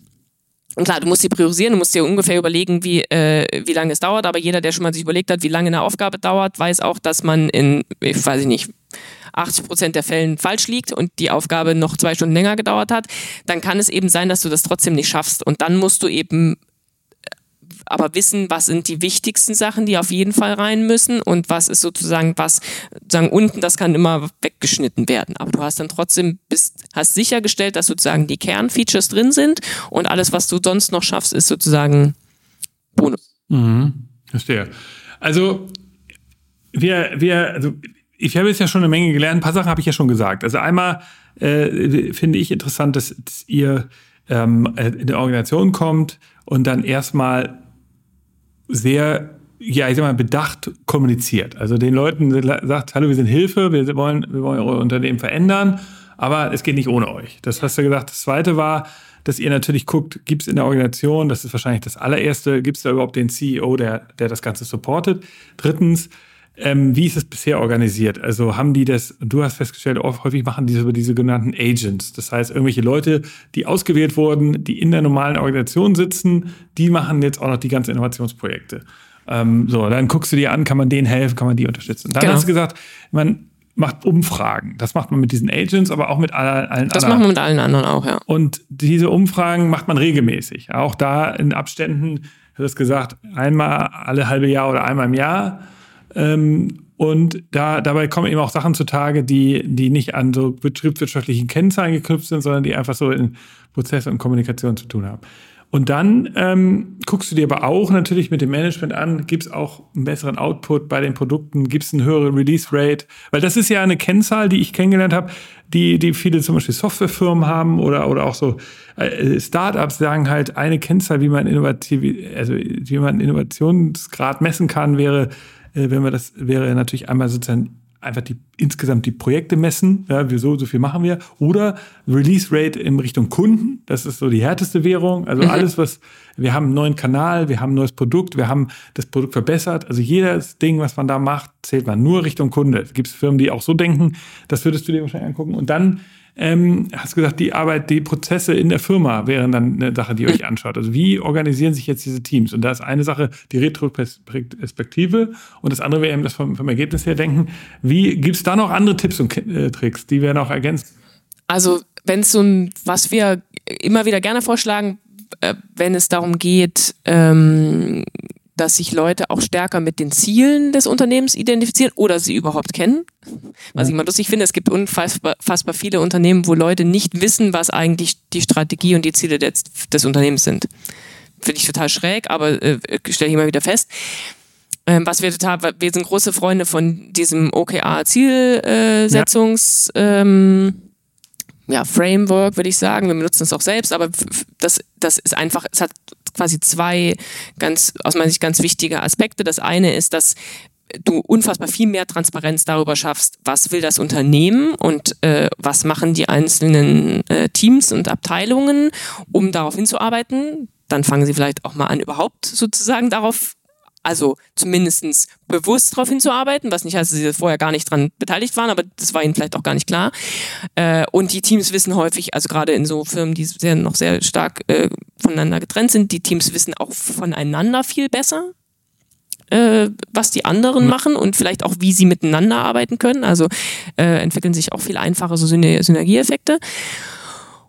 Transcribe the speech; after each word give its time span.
und 0.78 0.84
klar, 0.84 1.00
du 1.00 1.08
musst 1.08 1.22
sie 1.22 1.28
priorisieren, 1.28 1.72
du 1.72 1.78
musst 1.78 1.92
dir 1.92 2.04
ungefähr 2.04 2.38
überlegen, 2.38 2.84
wie, 2.84 3.00
äh, 3.02 3.66
wie 3.66 3.72
lange 3.72 3.92
es 3.92 3.98
dauert, 3.98 4.26
aber 4.26 4.38
jeder, 4.38 4.60
der 4.60 4.70
schon 4.70 4.84
mal 4.84 4.94
sich 4.94 5.02
überlegt 5.02 5.28
hat, 5.28 5.42
wie 5.42 5.48
lange 5.48 5.66
eine 5.66 5.82
Aufgabe 5.82 6.20
dauert, 6.20 6.56
weiß 6.56 6.80
auch, 6.80 7.00
dass 7.00 7.24
man 7.24 7.48
in, 7.48 7.82
ich 7.98 8.24
weiß 8.24 8.42
ich 8.42 8.46
nicht, 8.46 8.70
80 9.32 9.66
Prozent 9.66 9.96
der 9.96 10.02
Fällen 10.02 10.38
falsch 10.38 10.68
liegt 10.68 10.92
und 10.92 11.10
die 11.18 11.30
Aufgabe 11.30 11.74
noch 11.74 11.96
zwei 11.96 12.14
Stunden 12.14 12.34
länger 12.34 12.56
gedauert 12.56 12.90
hat, 12.90 13.06
dann 13.46 13.60
kann 13.60 13.78
es 13.78 13.88
eben 13.88 14.08
sein, 14.08 14.28
dass 14.28 14.40
du 14.40 14.48
das 14.48 14.62
trotzdem 14.62 14.94
nicht 14.94 15.08
schaffst. 15.08 15.44
Und 15.46 15.62
dann 15.62 15.76
musst 15.76 16.02
du 16.02 16.08
eben 16.08 16.56
aber 17.90 18.14
wissen, 18.14 18.50
was 18.50 18.66
sind 18.66 18.88
die 18.88 19.02
wichtigsten 19.02 19.54
Sachen, 19.54 19.86
die 19.86 19.98
auf 19.98 20.10
jeden 20.10 20.32
Fall 20.32 20.54
rein 20.54 20.86
müssen 20.86 21.22
und 21.22 21.48
was 21.48 21.68
ist 21.68 21.80
sozusagen 21.80 22.34
was, 22.36 22.60
sagen 23.10 23.30
unten, 23.30 23.60
das 23.60 23.76
kann 23.76 23.94
immer 23.94 24.28
weggeschnitten 24.42 25.08
werden. 25.08 25.36
Aber 25.36 25.50
du 25.50 25.62
hast 25.62 25.80
dann 25.80 25.88
trotzdem 25.88 26.38
bist, 26.48 26.84
hast 26.94 27.14
sichergestellt, 27.14 27.76
dass 27.76 27.86
sozusagen 27.86 28.26
die 28.26 28.36
Kernfeatures 28.36 29.08
drin 29.08 29.32
sind 29.32 29.60
und 29.90 30.06
alles, 30.06 30.32
was 30.32 30.48
du 30.48 30.58
sonst 30.62 30.92
noch 30.92 31.02
schaffst, 31.02 31.32
ist 31.32 31.48
sozusagen 31.48 32.14
Bonus. 32.94 33.34
Mhm. 33.48 34.08
Verstehe. 34.26 34.68
Also 35.20 35.68
wir, 36.72 37.12
wir, 37.16 37.54
also 37.54 37.72
ich 38.18 38.36
habe 38.36 38.48
jetzt 38.48 38.58
ja 38.58 38.66
schon 38.66 38.82
eine 38.82 38.88
Menge 38.88 39.12
gelernt. 39.12 39.38
Ein 39.38 39.40
paar 39.42 39.52
Sachen 39.52 39.70
habe 39.70 39.80
ich 39.80 39.86
ja 39.86 39.92
schon 39.92 40.08
gesagt. 40.08 40.44
Also 40.44 40.58
einmal 40.58 41.00
äh, 41.40 42.12
finde 42.12 42.38
ich 42.38 42.50
interessant, 42.50 42.96
dass, 42.96 43.14
dass 43.24 43.44
ihr 43.46 43.88
ähm, 44.28 44.74
in 44.76 45.06
der 45.06 45.18
Organisation 45.18 45.72
kommt 45.72 46.18
und 46.44 46.66
dann 46.66 46.82
erstmal 46.82 47.60
sehr, 48.66 49.30
ja, 49.58 49.88
ich 49.88 49.96
sag 49.96 50.02
mal, 50.02 50.14
bedacht 50.14 50.72
kommuniziert. 50.86 51.56
Also 51.56 51.78
den 51.78 51.94
Leuten 51.94 52.30
sagt, 52.66 52.94
hallo, 52.94 53.08
wir 53.08 53.14
sind 53.14 53.26
Hilfe, 53.26 53.72
wir 53.72 53.86
wollen, 53.94 54.26
wir 54.28 54.42
wollen 54.42 54.60
eure 54.60 54.78
Unternehmen 54.78 55.20
verändern, 55.20 55.80
aber 56.16 56.52
es 56.52 56.64
geht 56.64 56.74
nicht 56.74 56.88
ohne 56.88 57.08
euch. 57.08 57.38
Das 57.42 57.62
hast 57.62 57.78
du 57.78 57.82
gesagt. 57.82 58.10
Das 58.10 58.22
zweite 58.22 58.56
war, 58.56 58.88
dass 59.24 59.38
ihr 59.38 59.50
natürlich 59.50 59.86
guckt, 59.86 60.20
gibt 60.24 60.42
es 60.42 60.48
in 60.48 60.56
der 60.56 60.64
Organisation, 60.64 61.28
das 61.28 61.44
ist 61.44 61.52
wahrscheinlich 61.52 61.82
das 61.82 61.96
allererste, 61.96 62.62
gibt 62.62 62.78
es 62.78 62.82
da 62.82 62.90
überhaupt 62.90 63.14
den 63.14 63.28
CEO, 63.28 63.76
der, 63.76 64.08
der 64.18 64.28
das 64.28 64.42
Ganze 64.42 64.64
supportet? 64.64 65.24
Drittens, 65.56 66.08
ähm, 66.60 66.96
wie 66.96 67.06
ist 67.06 67.16
es 67.16 67.24
bisher 67.24 67.60
organisiert? 67.60 68.20
Also 68.20 68.56
haben 68.56 68.74
die 68.74 68.84
das, 68.84 69.16
du 69.20 69.42
hast 69.42 69.54
festgestellt, 69.54 69.98
häufig 69.98 70.44
machen 70.44 70.66
die 70.66 70.74
das 70.74 70.82
über 70.82 70.92
diese 70.92 71.14
genannten 71.14 71.54
Agents. 71.54 72.12
Das 72.12 72.32
heißt, 72.32 72.50
irgendwelche 72.50 72.80
Leute, 72.80 73.22
die 73.54 73.66
ausgewählt 73.66 74.16
wurden, 74.16 74.64
die 74.64 74.80
in 74.80 74.90
der 74.90 75.02
normalen 75.02 75.36
Organisation 75.36 75.94
sitzen, 75.94 76.54
die 76.76 76.90
machen 76.90 77.22
jetzt 77.22 77.40
auch 77.40 77.48
noch 77.48 77.58
die 77.58 77.68
ganzen 77.68 77.92
Innovationsprojekte. 77.92 78.82
Ähm, 79.28 79.68
so, 79.68 79.88
dann 79.88 80.08
guckst 80.08 80.32
du 80.32 80.36
dir 80.36 80.52
an, 80.52 80.64
kann 80.64 80.76
man 80.76 80.88
denen 80.88 81.06
helfen, 81.06 81.36
kann 81.36 81.46
man 81.46 81.56
die 81.56 81.66
unterstützen. 81.66 82.12
Dann 82.12 82.22
genau. 82.22 82.34
hast 82.34 82.42
du 82.42 82.46
gesagt, 82.46 82.78
man 83.10 83.48
macht 83.74 84.04
Umfragen. 84.04 84.74
Das 84.78 84.94
macht 84.94 85.12
man 85.12 85.20
mit 85.20 85.30
diesen 85.30 85.48
Agents, 85.50 85.92
aber 85.92 86.10
auch 86.10 86.18
mit 86.18 86.32
allen, 86.32 86.66
allen 86.66 86.66
das 86.66 86.72
anderen. 86.72 86.90
Das 86.90 87.04
macht 87.04 87.18
man 87.20 87.28
mit 87.28 87.38
allen 87.38 87.58
anderen 87.60 87.84
auch, 87.84 88.04
ja. 88.04 88.18
Und 88.26 88.62
diese 88.68 89.08
Umfragen 89.10 89.70
macht 89.70 89.86
man 89.86 89.98
regelmäßig. 89.98 90.74
Auch 90.74 90.96
da 90.96 91.30
in 91.30 91.52
Abständen, 91.52 92.24
du 92.56 92.64
hast 92.64 92.74
gesagt, 92.74 93.16
einmal 93.36 93.90
alle 93.92 94.28
halbe 94.28 94.48
Jahr 94.48 94.68
oder 94.68 94.84
einmal 94.84 95.06
im 95.06 95.14
Jahr. 95.14 95.60
Ähm, 96.18 96.80
und 96.96 97.44
da, 97.52 97.80
dabei 97.80 98.08
kommen 98.08 98.26
eben 98.26 98.40
auch 98.40 98.50
Sachen 98.50 98.74
zutage, 98.74 99.22
die, 99.22 99.62
die 99.64 99.88
nicht 99.88 100.16
an 100.16 100.34
so 100.34 100.50
betriebswirtschaftlichen 100.50 101.46
Kennzahlen 101.46 101.92
geknüpft 101.92 102.26
sind, 102.26 102.42
sondern 102.42 102.64
die 102.64 102.74
einfach 102.74 102.94
so 102.94 103.12
in 103.12 103.36
Prozesse 103.72 104.10
und 104.10 104.18
Kommunikation 104.18 104.76
zu 104.76 104.86
tun 104.86 105.06
haben. 105.06 105.20
Und 105.70 105.90
dann 105.90 106.32
ähm, 106.34 106.96
guckst 107.04 107.30
du 107.30 107.36
dir 107.36 107.44
aber 107.44 107.62
auch 107.62 107.90
natürlich 107.90 108.30
mit 108.30 108.40
dem 108.40 108.50
Management 108.50 108.94
an, 108.94 109.26
gibt 109.26 109.44
es 109.44 109.52
auch 109.52 109.82
einen 109.94 110.04
besseren 110.04 110.38
Output 110.38 110.88
bei 110.88 111.00
den 111.00 111.12
Produkten, 111.12 111.68
gibt 111.68 111.84
es 111.84 111.92
eine 111.92 112.04
höhere 112.04 112.34
Release 112.34 112.68
Rate? 112.72 113.06
Weil 113.30 113.42
das 113.42 113.56
ist 113.56 113.68
ja 113.68 113.82
eine 113.82 113.98
Kennzahl, 113.98 114.48
die 114.48 114.60
ich 114.60 114.72
kennengelernt 114.72 115.12
habe, 115.12 115.30
die, 115.68 115.98
die 115.98 116.14
viele 116.14 116.40
zum 116.40 116.54
Beispiel 116.54 116.74
Softwarefirmen 116.74 117.46
haben 117.46 117.80
oder, 117.80 118.08
oder 118.08 118.24
auch 118.24 118.34
so 118.34 118.56
äh, 118.96 119.38
Startups 119.38 119.98
sagen 119.98 120.30
halt, 120.30 120.56
eine 120.56 120.78
Kennzahl, 120.78 121.20
wie 121.20 121.28
man 121.28 121.46
innovativ, 121.46 122.02
also 122.34 122.54
wie 122.54 122.98
man 122.98 123.20
Innovationsgrad 123.20 124.40
messen 124.40 124.68
kann, 124.68 124.96
wäre 124.96 125.28
äh, 125.78 125.90
wenn 125.90 126.02
wir 126.02 126.10
das 126.10 126.32
wäre 126.36 126.74
natürlich 126.74 127.08
einmal 127.08 127.28
sozusagen 127.28 127.80
einfach 128.00 128.22
die 128.22 128.36
insgesamt 128.56 129.06
die 129.06 129.12
Projekte 129.12 129.56
messen, 129.56 130.06
ja, 130.08 130.30
wir 130.30 130.38
so 130.38 130.56
so 130.56 130.66
viel 130.66 130.80
machen 130.80 131.02
wir 131.02 131.18
oder 131.38 131.76
Release 132.06 132.48
Rate 132.50 132.78
in 132.78 132.98
Richtung 133.00 133.28
Kunden, 133.28 133.82
das 133.86 134.06
ist 134.06 134.18
so 134.18 134.28
die 134.28 134.42
härteste 134.42 134.84
Währung, 134.84 135.26
also 135.26 135.42
mhm. 135.42 135.50
alles 135.50 135.78
was 135.78 136.00
wir 136.38 136.54
haben 136.54 136.66
einen 136.66 136.74
neuen 136.74 136.96
Kanal, 136.96 137.48
wir 137.48 137.60
haben 137.60 137.72
ein 137.72 137.76
neues 137.76 137.92
Produkt, 137.92 138.36
wir 138.36 138.48
haben 138.48 138.68
das 138.94 139.06
Produkt 139.06 139.32
verbessert, 139.32 139.86
also 139.88 140.00
jedes 140.00 140.58
Ding, 140.58 140.78
was 140.78 140.96
man 140.96 141.08
da 141.08 141.18
macht, 141.18 141.50
zählt 141.62 141.86
man 141.86 142.02
nur 142.02 142.24
Richtung 142.24 142.50
Kunde. 142.50 142.78
Es 142.78 142.94
gibt 142.94 143.08
Firmen, 143.08 143.38
die 143.38 143.50
auch 143.50 143.62
so 143.62 143.74
denken, 143.74 144.16
das 144.48 144.64
würdest 144.64 144.88
du 144.88 144.92
dir 144.92 145.02
wahrscheinlich 145.02 145.28
angucken 145.28 145.54
und 145.54 145.68
dann 145.68 146.00
ähm, 146.38 146.86
hast 146.96 147.16
gesagt, 147.16 147.40
die 147.40 147.52
Arbeit, 147.52 147.90
die 147.90 148.00
Prozesse 148.00 148.54
in 148.54 148.68
der 148.68 148.78
Firma 148.78 149.26
wären 149.26 149.50
dann 149.50 149.82
eine 149.82 149.94
Sache, 149.94 150.14
die 150.14 150.22
ihr 150.22 150.28
euch 150.28 150.44
anschaut. 150.44 150.76
Also 150.76 150.94
wie 150.94 151.18
organisieren 151.18 151.74
sich 151.74 151.88
jetzt 151.88 152.06
diese 152.06 152.22
Teams? 152.22 152.52
Und 152.52 152.60
da 152.60 152.70
ist 152.70 152.80
eine 152.80 153.02
Sache 153.02 153.30
die 153.50 153.58
Retroperspektive 153.58 155.32
und 155.62 155.72
das 155.72 155.80
andere 155.80 156.02
wäre 156.02 156.12
eben 156.12 156.22
das 156.22 156.34
vom, 156.34 156.54
vom 156.54 156.68
Ergebnis 156.68 157.06
her 157.06 157.16
denken. 157.16 157.48
Wie 157.82 158.16
gibt 158.20 158.36
es 158.36 158.44
da 158.44 158.54
noch 158.54 158.70
andere 158.70 158.96
Tipps 158.96 159.18
und 159.18 159.36
äh, 159.36 159.70
Tricks, 159.72 160.06
die 160.06 160.22
wir 160.22 160.32
noch 160.32 160.50
ergänzen? 160.50 160.86
Also 161.48 161.80
wenn 162.04 162.20
es 162.20 162.30
so 162.30 162.40
ein, 162.40 162.70
was 162.84 163.10
wir 163.10 163.42
immer 163.80 164.06
wieder 164.06 164.20
gerne 164.20 164.40
vorschlagen, 164.40 164.98
äh, 165.40 165.54
wenn 165.74 165.94
es 165.94 166.08
darum 166.08 166.38
geht, 166.38 166.94
ähm, 167.04 168.04
dass 168.58 168.76
sich 168.76 168.92
Leute 168.92 169.30
auch 169.30 169.40
stärker 169.40 169.80
mit 169.80 169.98
den 170.00 170.12
Zielen 170.12 170.72
des 170.72 170.86
Unternehmens 170.86 171.34
identifizieren 171.34 171.92
oder 171.94 172.20
sie 172.20 172.34
überhaupt 172.34 172.72
kennen. 172.72 173.04
Was 173.72 173.88
ich 173.88 173.94
mal 173.94 174.04
lustig 174.04 174.28
finde, 174.28 174.44
es 174.44 174.52
gibt 174.52 174.68
unfassbar 174.68 175.74
viele 175.74 176.00
Unternehmen, 176.00 176.46
wo 176.46 176.54
Leute 176.54 176.84
nicht 176.84 177.20
wissen, 177.20 177.52
was 177.52 177.70
eigentlich 177.70 178.16
die 178.32 178.42
Strategie 178.42 178.94
und 178.94 179.04
die 179.04 179.12
Ziele 179.12 179.38
des, 179.38 179.64
des 179.92 180.04
Unternehmens 180.04 180.44
sind. 180.44 180.68
Finde 181.40 181.60
ich 181.60 181.66
total 181.66 181.88
schräg, 181.88 182.30
aber 182.30 182.62
äh, 182.62 182.78
stelle 183.10 183.28
ich 183.28 183.34
immer 183.34 183.46
wieder 183.46 183.60
fest. 183.60 183.88
Ähm, 184.86 185.06
was 185.06 185.22
wir 185.22 185.30
total, 185.30 185.60
wir 185.78 185.92
sind 185.92 186.06
große 186.06 186.32
Freunde 186.32 186.66
von 186.66 187.12
diesem 187.12 187.52
OKR-Zielsetzungs, 187.52 189.92
ja. 189.94 190.22
ähm, 190.22 190.87
ja, 191.68 191.84
Framework, 191.84 192.56
würde 192.56 192.68
ich 192.68 192.76
sagen. 192.76 193.08
Wir 193.08 193.14
benutzen 193.14 193.42
es 193.42 193.52
auch 193.52 193.60
selbst, 193.60 193.92
aber 193.92 194.08
das, 194.58 194.80
das 194.96 195.18
ist 195.18 195.36
einfach, 195.36 195.64
es 195.70 195.80
hat 195.80 195.90
quasi 196.34 196.58
zwei 196.60 197.14
ganz, 197.58 197.92
aus 198.04 198.14
meiner 198.14 198.28
Sicht 198.28 198.40
ganz 198.40 198.62
wichtige 198.62 199.02
Aspekte. 199.02 199.44
Das 199.44 199.58
eine 199.58 199.94
ist, 199.94 200.14
dass 200.14 200.34
du 201.04 201.18
unfassbar 201.18 201.68
viel 201.68 201.86
mehr 201.86 202.06
Transparenz 202.06 202.64
darüber 202.64 202.96
schaffst, 202.96 203.38
was 203.44 203.70
will 203.70 203.82
das 203.82 203.98
Unternehmen 203.98 204.74
und 204.74 205.16
äh, 205.22 205.48
was 205.58 205.84
machen 205.84 206.14
die 206.14 206.28
einzelnen 206.28 207.28
äh, 207.28 207.50
Teams 207.50 207.92
und 207.92 208.08
Abteilungen, 208.08 208.90
um 209.30 209.52
darauf 209.52 209.74
hinzuarbeiten. 209.74 210.68
Dann 210.88 211.04
fangen 211.04 211.26
sie 211.26 211.34
vielleicht 211.34 211.66
auch 211.66 211.74
mal 211.74 211.86
an, 211.86 212.00
überhaupt 212.00 212.46
sozusagen 212.46 213.10
darauf 213.10 213.57
also 214.02 214.36
zumindest 214.54 215.28
bewusst 215.48 215.92
darauf 215.92 216.08
hinzuarbeiten, 216.08 216.70
was 216.70 216.84
nicht 216.84 216.96
heißt, 216.96 217.12
dass 217.12 217.18
sie 217.18 217.32
vorher 217.32 217.58
gar 217.58 217.72
nicht 217.72 217.90
dran 217.90 218.10
beteiligt 218.18 218.56
waren, 218.56 218.70
aber 218.70 218.82
das 218.96 219.14
war 219.14 219.22
ihnen 219.22 219.34
vielleicht 219.34 219.56
auch 219.56 219.62
gar 219.62 219.74
nicht 219.74 219.86
klar. 219.86 220.12
Äh, 220.74 221.04
und 221.12 221.32
die 221.32 221.42
Teams 221.42 221.72
wissen 221.72 221.94
häufig, 221.94 222.34
also 222.34 222.48
gerade 222.48 222.72
in 222.72 222.86
so 222.86 223.04
Firmen, 223.04 223.34
die 223.34 223.44
sehr, 223.44 223.74
noch 223.74 223.94
sehr 223.94 224.22
stark 224.22 224.60
äh, 224.68 224.88
voneinander 225.20 225.60
getrennt 225.60 225.90
sind, 225.90 226.12
die 226.12 226.20
Teams 226.20 226.52
wissen 226.52 226.74
auch 226.74 226.92
voneinander 226.92 227.84
viel 227.84 228.08
besser, 228.08 228.52
äh, 229.50 229.88
was 230.12 230.30
die 230.30 230.44
anderen 230.44 230.84
mhm. 230.84 230.90
machen 230.90 231.16
und 231.16 231.36
vielleicht 231.36 231.64
auch, 231.64 231.74
wie 231.80 231.92
sie 231.92 232.06
miteinander 232.06 232.56
arbeiten 232.56 232.98
können. 232.98 233.24
Also 233.24 233.48
entwickeln 233.96 234.54
sich 234.54 234.72
auch 234.72 234.80
viel 234.80 234.96
einfacher 234.96 235.36
so 235.36 235.46
Synergieeffekte. 235.46 236.58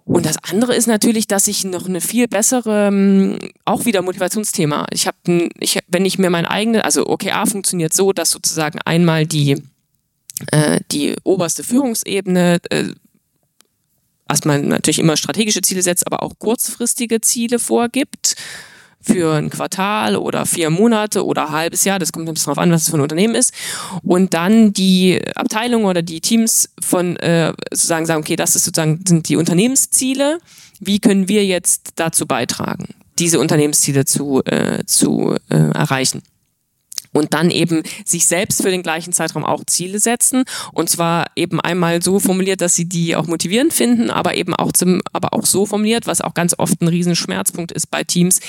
Und 0.10 0.26
das 0.26 0.38
andere 0.44 0.76
ist 0.76 0.88
natürlich, 0.88 1.28
dass 1.28 1.48
ich 1.48 1.66
noch 1.66 1.88
eine 1.88 2.02
viel 2.02 2.28
bessere, 2.28 2.88
ähm, 2.88 3.38
auch 3.64 3.86
wieder 3.86 4.02
Motivationsthema. 4.02 4.88
Ich 4.92 5.06
habe, 5.06 5.50
ich, 5.60 5.78
wenn 5.88 6.04
ich 6.04 6.18
mir 6.18 6.32
mein 6.32 6.48
eigenes, 6.48 6.82
also 6.82 7.06
OKA 7.06 7.46
funktioniert 7.46 7.94
so, 7.94 8.12
dass 8.12 8.32
sozusagen 8.32 8.80
einmal 8.86 9.28
die 9.28 9.62
äh, 10.52 10.80
die 10.92 11.16
oberste 11.24 11.64
Führungsebene 11.64 12.58
äh, 12.72 12.86
erstmal 14.28 14.64
natürlich 14.64 14.98
immer 14.98 15.16
strategische 15.16 15.62
Ziele 15.62 15.84
setzt, 15.84 16.08
aber 16.08 16.24
auch 16.24 16.34
kurzfristige 16.40 17.22
Ziele 17.22 17.60
vorgibt 17.60 18.36
für 19.02 19.36
ein 19.36 19.50
Quartal 19.50 20.16
oder 20.16 20.46
vier 20.46 20.70
Monate 20.70 21.26
oder 21.26 21.48
ein 21.48 21.54
halbes 21.54 21.84
Jahr, 21.86 22.00
das 22.00 22.12
kommt 22.12 22.28
ein 22.28 22.34
bisschen 22.34 22.52
darauf 22.52 22.62
an, 22.62 22.72
was 22.72 22.84
es 22.84 22.90
für 22.90 22.98
ein 22.98 23.02
Unternehmen 23.02 23.36
ist. 23.36 23.54
Und 24.04 24.34
dann 24.34 24.74
die 24.74 25.22
Abteilung 25.36 25.86
oder 25.86 26.02
die 26.02 26.22
Teams 26.22 26.70
von 26.82 27.16
äh, 27.18 27.54
sozusagen 27.72 28.06
sagen, 28.06 28.22
okay, 28.22 28.36
das 28.36 28.56
ist 28.56 28.66
sozusagen 28.66 29.04
sind 29.08 29.30
die 29.30 29.36
Unternehmensziele. 29.38 30.40
Wie 30.80 31.00
können 31.00 31.28
wir 31.28 31.46
jetzt 31.46 31.92
dazu 31.96 32.26
beitragen, 32.26 32.88
diese 33.20 33.40
Unternehmensziele 33.40 34.06
zu, 34.06 34.42
äh, 34.46 34.84
zu 34.86 35.36
äh, 35.50 35.56
erreichen? 35.56 36.22
Und 37.12 37.34
dann 37.34 37.52
eben 37.52 37.84
sich 38.06 38.28
selbst 38.28 38.62
für 38.62 38.72
den 38.72 38.84
gleichen 38.84 39.14
Zeitraum 39.14 39.46
auch 39.46 39.64
Ziele 39.66 40.00
setzen 40.00 40.44
und 40.74 40.90
zwar 40.90 41.28
eben 41.36 41.60
einmal 41.60 42.02
so 42.02 42.20
formuliert, 42.20 42.62
dass 42.62 42.76
sie 42.76 42.88
die 42.88 43.16
auch 43.16 43.28
motivierend 43.28 43.74
finden, 43.74 44.10
aber 44.10 44.36
eben 44.36 44.54
auch 44.54 44.72
zum, 44.72 45.02
aber 45.14 45.34
auch 45.34 45.46
so 45.46 45.66
formuliert, 45.66 46.08
was 46.08 46.22
auch 46.22 46.34
ganz 46.34 46.56
oft 46.58 46.82
ein 46.82 46.88
Riesenschmerzpunkt 46.88 47.72
ist 47.72 47.90
bei 47.92 48.04
Teams, 48.04 48.40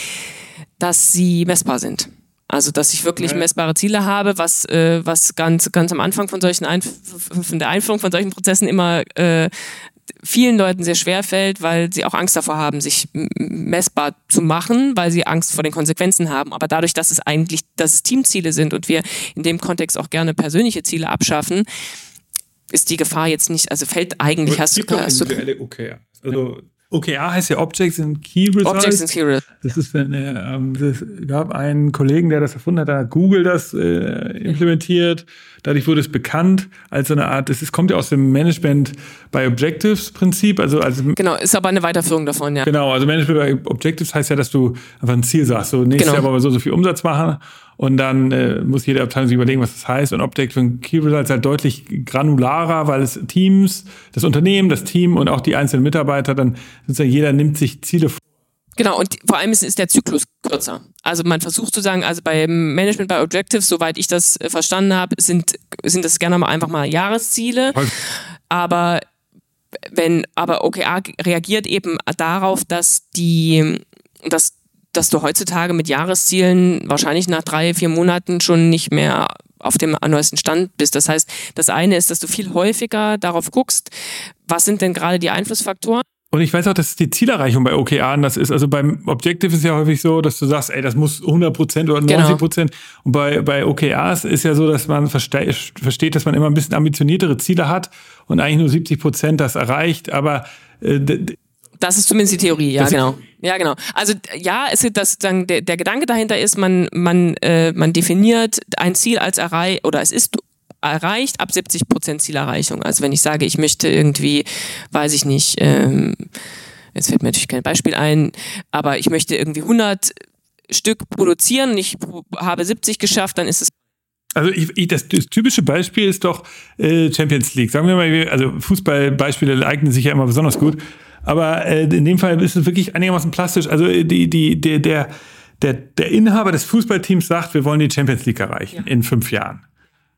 dass 0.78 1.12
sie 1.12 1.44
messbar 1.44 1.78
sind. 1.78 2.08
Also, 2.52 2.72
dass 2.72 2.92
ich 2.92 3.04
wirklich 3.04 3.32
messbare 3.32 3.74
Ziele 3.74 4.04
habe, 4.04 4.36
was, 4.36 4.64
äh, 4.64 5.06
was 5.06 5.36
ganz, 5.36 5.70
ganz 5.70 5.92
am 5.92 6.00
Anfang 6.00 6.26
von 6.26 6.40
solchen 6.40 6.64
Einf 6.64 6.84
von 7.42 7.60
der 7.60 7.68
Einführung 7.68 8.00
von 8.00 8.10
solchen 8.10 8.30
Prozessen 8.30 8.66
immer 8.66 9.04
äh, 9.16 9.50
vielen 10.22 10.58
Leuten 10.58 10.84
sehr 10.84 10.94
schwer 10.94 11.22
fällt, 11.22 11.60
weil 11.62 11.92
sie 11.92 12.04
auch 12.04 12.14
Angst 12.14 12.36
davor 12.36 12.56
haben, 12.56 12.80
sich 12.80 13.08
messbar 13.12 14.16
zu 14.28 14.42
machen, 14.42 14.96
weil 14.96 15.10
sie 15.10 15.26
Angst 15.26 15.52
vor 15.52 15.62
den 15.62 15.72
Konsequenzen 15.72 16.30
haben. 16.30 16.52
Aber 16.52 16.68
dadurch, 16.68 16.92
dass 16.92 17.10
es 17.10 17.20
eigentlich, 17.20 17.60
dass 17.76 17.94
es 17.94 18.02
Teamziele 18.02 18.52
sind 18.52 18.74
und 18.74 18.88
wir 18.88 19.02
in 19.34 19.42
dem 19.42 19.60
Kontext 19.60 19.98
auch 19.98 20.10
gerne 20.10 20.34
persönliche 20.34 20.82
Ziele 20.82 21.08
abschaffen, 21.08 21.64
ist 22.72 22.90
die 22.90 22.96
Gefahr 22.96 23.28
jetzt 23.28 23.50
nicht, 23.50 23.70
also 23.70 23.86
fällt 23.86 24.20
eigentlich, 24.20 24.60
hast, 24.60 24.76
du. 24.76 24.98
hast 24.98 25.20
du. 25.20 25.24
Okay. 25.60 25.96
Also 26.22 26.62
OKR 26.92 27.32
heißt 27.32 27.50
ja 27.50 27.58
Objects 27.58 28.00
and 28.00 28.20
Key 28.22 28.46
Results. 28.48 28.66
Objects 28.66 29.00
and 29.00 29.10
Key 29.10 29.22
Results. 29.22 29.46
Das 29.62 29.76
ist, 29.76 29.94
wenn, 29.94 30.12
äh, 30.12 30.32
ähm, 30.32 30.72
es 30.74 31.04
gab 31.26 31.52
einen 31.52 31.92
Kollegen, 31.92 32.30
der 32.30 32.40
das 32.40 32.54
erfunden 32.54 32.80
hat, 32.80 32.88
da 32.88 32.98
hat 32.98 33.10
Google 33.10 33.44
das 33.44 33.72
äh, 33.74 33.78
implementiert. 34.38 35.24
Dadurch 35.62 35.86
wurde 35.86 36.00
es 36.00 36.10
bekannt 36.10 36.68
als 36.88 37.08
so 37.08 37.14
eine 37.14 37.26
Art, 37.26 37.48
es 37.48 37.70
kommt 37.70 37.92
ja 37.92 37.96
aus 37.96 38.08
dem 38.08 38.32
Management 38.32 38.92
by 39.30 39.46
Objectives 39.46 40.10
Prinzip. 40.10 40.58
Also, 40.58 40.80
also 40.80 41.04
genau, 41.14 41.36
ist 41.36 41.54
aber 41.54 41.68
eine 41.68 41.82
Weiterführung 41.82 42.26
davon, 42.26 42.56
ja. 42.56 42.64
Genau, 42.64 42.92
also 42.92 43.06
Management 43.06 43.62
by 43.62 43.70
Objectives 43.70 44.12
heißt 44.12 44.30
ja, 44.30 44.36
dass 44.36 44.50
du 44.50 44.74
einfach 45.00 45.14
ein 45.14 45.22
Ziel 45.22 45.44
sagst. 45.44 45.70
So 45.70 45.84
nächstes 45.84 46.06
genau. 46.06 46.14
Jahr 46.14 46.24
wollen 46.24 46.34
wir 46.34 46.40
so, 46.40 46.50
so 46.50 46.58
viel 46.58 46.72
Umsatz 46.72 47.04
machen. 47.04 47.38
Und 47.80 47.96
dann 47.96 48.30
äh, 48.30 48.60
muss 48.60 48.84
jede 48.84 49.00
Abteilung 49.00 49.26
sich 49.28 49.34
überlegen, 49.34 49.62
was 49.62 49.72
das 49.72 49.88
heißt. 49.88 50.12
Und 50.12 50.20
Objective 50.20 50.60
und 50.60 50.82
Key 50.82 50.98
Results 50.98 51.30
halt 51.30 51.46
deutlich 51.46 52.04
granularer, 52.04 52.86
weil 52.88 53.00
es 53.00 53.18
Teams, 53.26 53.86
das 54.12 54.22
Unternehmen, 54.22 54.68
das 54.68 54.84
Team 54.84 55.16
und 55.16 55.30
auch 55.30 55.40
die 55.40 55.56
einzelnen 55.56 55.82
Mitarbeiter 55.82 56.34
dann 56.34 56.58
sozusagen 56.86 57.08
jeder 57.08 57.32
nimmt 57.32 57.56
sich 57.56 57.80
Ziele 57.80 58.10
vor. 58.10 58.18
Genau, 58.76 58.98
und 58.98 59.16
vor 59.26 59.38
allem 59.38 59.50
ist, 59.52 59.62
ist 59.62 59.78
der 59.78 59.88
Zyklus 59.88 60.24
kürzer. 60.42 60.82
Also 61.02 61.22
man 61.24 61.40
versucht 61.40 61.74
zu 61.74 61.80
sagen, 61.80 62.04
also 62.04 62.20
beim 62.22 62.74
Management 62.74 63.08
bei 63.08 63.22
Objectives, 63.22 63.66
soweit 63.66 63.96
ich 63.96 64.08
das 64.08 64.38
äh, 64.38 64.50
verstanden 64.50 64.92
habe, 64.92 65.16
sind, 65.18 65.54
sind 65.82 66.04
das 66.04 66.18
gerne 66.18 66.36
mal 66.36 66.48
einfach 66.48 66.68
mal 66.68 66.84
Jahresziele. 66.84 67.72
Aber 68.50 69.00
wenn, 69.90 70.26
aber 70.34 70.64
OKR 70.64 71.00
reagiert 71.22 71.66
eben 71.66 71.96
darauf, 72.18 72.62
dass 72.62 73.08
die, 73.16 73.80
dass 74.28 74.59
dass 74.92 75.10
du 75.10 75.22
heutzutage 75.22 75.72
mit 75.72 75.88
Jahreszielen 75.88 76.82
wahrscheinlich 76.86 77.28
nach 77.28 77.42
drei, 77.42 77.74
vier 77.74 77.88
Monaten 77.88 78.40
schon 78.40 78.70
nicht 78.70 78.92
mehr 78.92 79.28
auf 79.58 79.78
dem 79.78 79.96
neuesten 80.06 80.36
Stand 80.36 80.76
bist. 80.76 80.94
Das 80.94 81.08
heißt, 81.08 81.30
das 81.54 81.68
eine 81.68 81.96
ist, 81.96 82.10
dass 82.10 82.18
du 82.18 82.26
viel 82.26 82.52
häufiger 82.54 83.18
darauf 83.18 83.50
guckst, 83.50 83.90
was 84.48 84.64
sind 84.64 84.80
denn 84.80 84.94
gerade 84.94 85.18
die 85.18 85.30
Einflussfaktoren? 85.30 86.02
Und 86.32 86.40
ich 86.42 86.52
weiß 86.52 86.68
auch, 86.68 86.74
dass 86.74 86.94
die 86.94 87.10
Zielerreichung 87.10 87.64
bei 87.64 87.74
OKR 87.74 88.06
anders 88.06 88.36
ist. 88.36 88.52
Also 88.52 88.68
beim 88.68 89.02
Objective 89.06 89.52
ist 89.54 89.64
ja 89.64 89.74
häufig 89.74 90.00
so, 90.00 90.20
dass 90.20 90.38
du 90.38 90.46
sagst, 90.46 90.70
ey, 90.70 90.80
das 90.80 90.94
muss 90.94 91.20
100% 91.22 91.90
oder 91.90 91.98
90%. 91.98 92.54
Genau. 92.54 92.70
Und 93.02 93.12
bei, 93.12 93.42
bei 93.42 93.66
OKRs 93.66 94.24
ist 94.24 94.44
ja 94.44 94.54
so, 94.54 94.70
dass 94.70 94.86
man 94.86 95.08
verste 95.08 95.52
versteht, 95.52 96.14
dass 96.14 96.26
man 96.26 96.34
immer 96.34 96.46
ein 96.46 96.54
bisschen 96.54 96.74
ambitioniertere 96.74 97.36
Ziele 97.36 97.68
hat 97.68 97.90
und 98.26 98.38
eigentlich 98.38 98.58
nur 98.58 98.68
70% 98.68 99.36
das 99.36 99.56
erreicht. 99.56 100.12
Aber 100.12 100.44
äh, 100.80 101.00
das 101.80 101.98
ist 101.98 102.08
zumindest 102.08 102.34
die 102.34 102.38
Theorie, 102.38 102.72
ja, 102.72 102.82
das 102.82 102.90
genau. 102.90 103.18
Ja, 103.42 103.56
genau. 103.56 103.74
Also 103.94 104.12
ja, 104.36 104.66
es 104.70 104.84
ist 104.84 104.96
das 104.96 105.18
dann 105.18 105.46
der, 105.46 105.62
der 105.62 105.76
Gedanke 105.76 106.06
dahinter 106.06 106.38
ist, 106.38 106.58
man 106.58 106.88
man 106.92 107.34
äh, 107.38 107.72
man 107.72 107.92
definiert 107.92 108.60
ein 108.76 108.94
Ziel 108.94 109.18
als 109.18 109.38
erreicht 109.38 109.86
oder 109.86 110.00
es 110.00 110.12
ist 110.12 110.36
erreicht 110.82 111.40
ab 111.40 111.52
70 111.52 111.88
Prozent 111.88 112.22
Zielerreichung. 112.22 112.82
Also 112.82 113.02
wenn 113.02 113.12
ich 113.12 113.20
sage, 113.20 113.44
ich 113.44 113.58
möchte 113.58 113.88
irgendwie, 113.88 114.44
weiß 114.92 115.12
ich 115.14 115.24
nicht, 115.24 115.56
ähm, 115.58 116.14
jetzt 116.94 117.08
fällt 117.08 117.22
mir 117.22 117.28
natürlich 117.28 117.48
kein 117.48 117.62
Beispiel 117.62 117.94
ein, 117.94 118.32
aber 118.70 118.98
ich 118.98 119.10
möchte 119.10 119.36
irgendwie 119.36 119.62
100 119.62 120.12
Stück 120.70 121.08
produzieren 121.10 121.72
und 121.72 121.78
ich 121.78 121.96
habe 122.36 122.64
70 122.64 122.98
geschafft, 122.98 123.38
dann 123.38 123.48
ist 123.48 123.62
es 123.62 123.68
also 124.32 124.50
ich, 124.52 124.70
ich, 124.76 124.86
das, 124.86 125.08
das 125.08 125.26
typische 125.26 125.62
Beispiel 125.62 126.08
ist 126.08 126.22
doch 126.22 126.44
äh, 126.78 127.12
Champions 127.12 127.56
League. 127.56 127.72
Sagen 127.72 127.88
wir 127.88 127.96
mal, 127.96 128.28
also 128.28 128.52
Fußballbeispiele 128.60 129.66
eignen 129.66 129.90
sich 129.90 130.04
ja 130.04 130.12
immer 130.12 130.26
besonders 130.26 130.56
gut. 130.56 130.80
Aber 131.22 131.66
äh, 131.66 131.84
in 131.84 132.04
dem 132.04 132.18
Fall 132.18 132.40
ist 132.42 132.56
es 132.56 132.66
wirklich 132.66 132.94
einigermaßen 132.94 133.30
plastisch. 133.30 133.66
Also 133.68 133.86
äh, 133.86 134.04
die, 134.04 134.30
die, 134.30 134.60
der, 134.60 134.78
der, 134.78 135.08
der, 135.62 135.74
der 135.74 136.10
Inhaber 136.10 136.52
des 136.52 136.64
Fußballteams 136.64 137.26
sagt, 137.26 137.54
wir 137.54 137.64
wollen 137.64 137.80
die 137.80 137.90
Champions 137.90 138.24
League 138.26 138.40
erreichen 138.40 138.84
ja. 138.86 138.92
in 138.92 139.02
fünf 139.02 139.30
Jahren. 139.30 139.60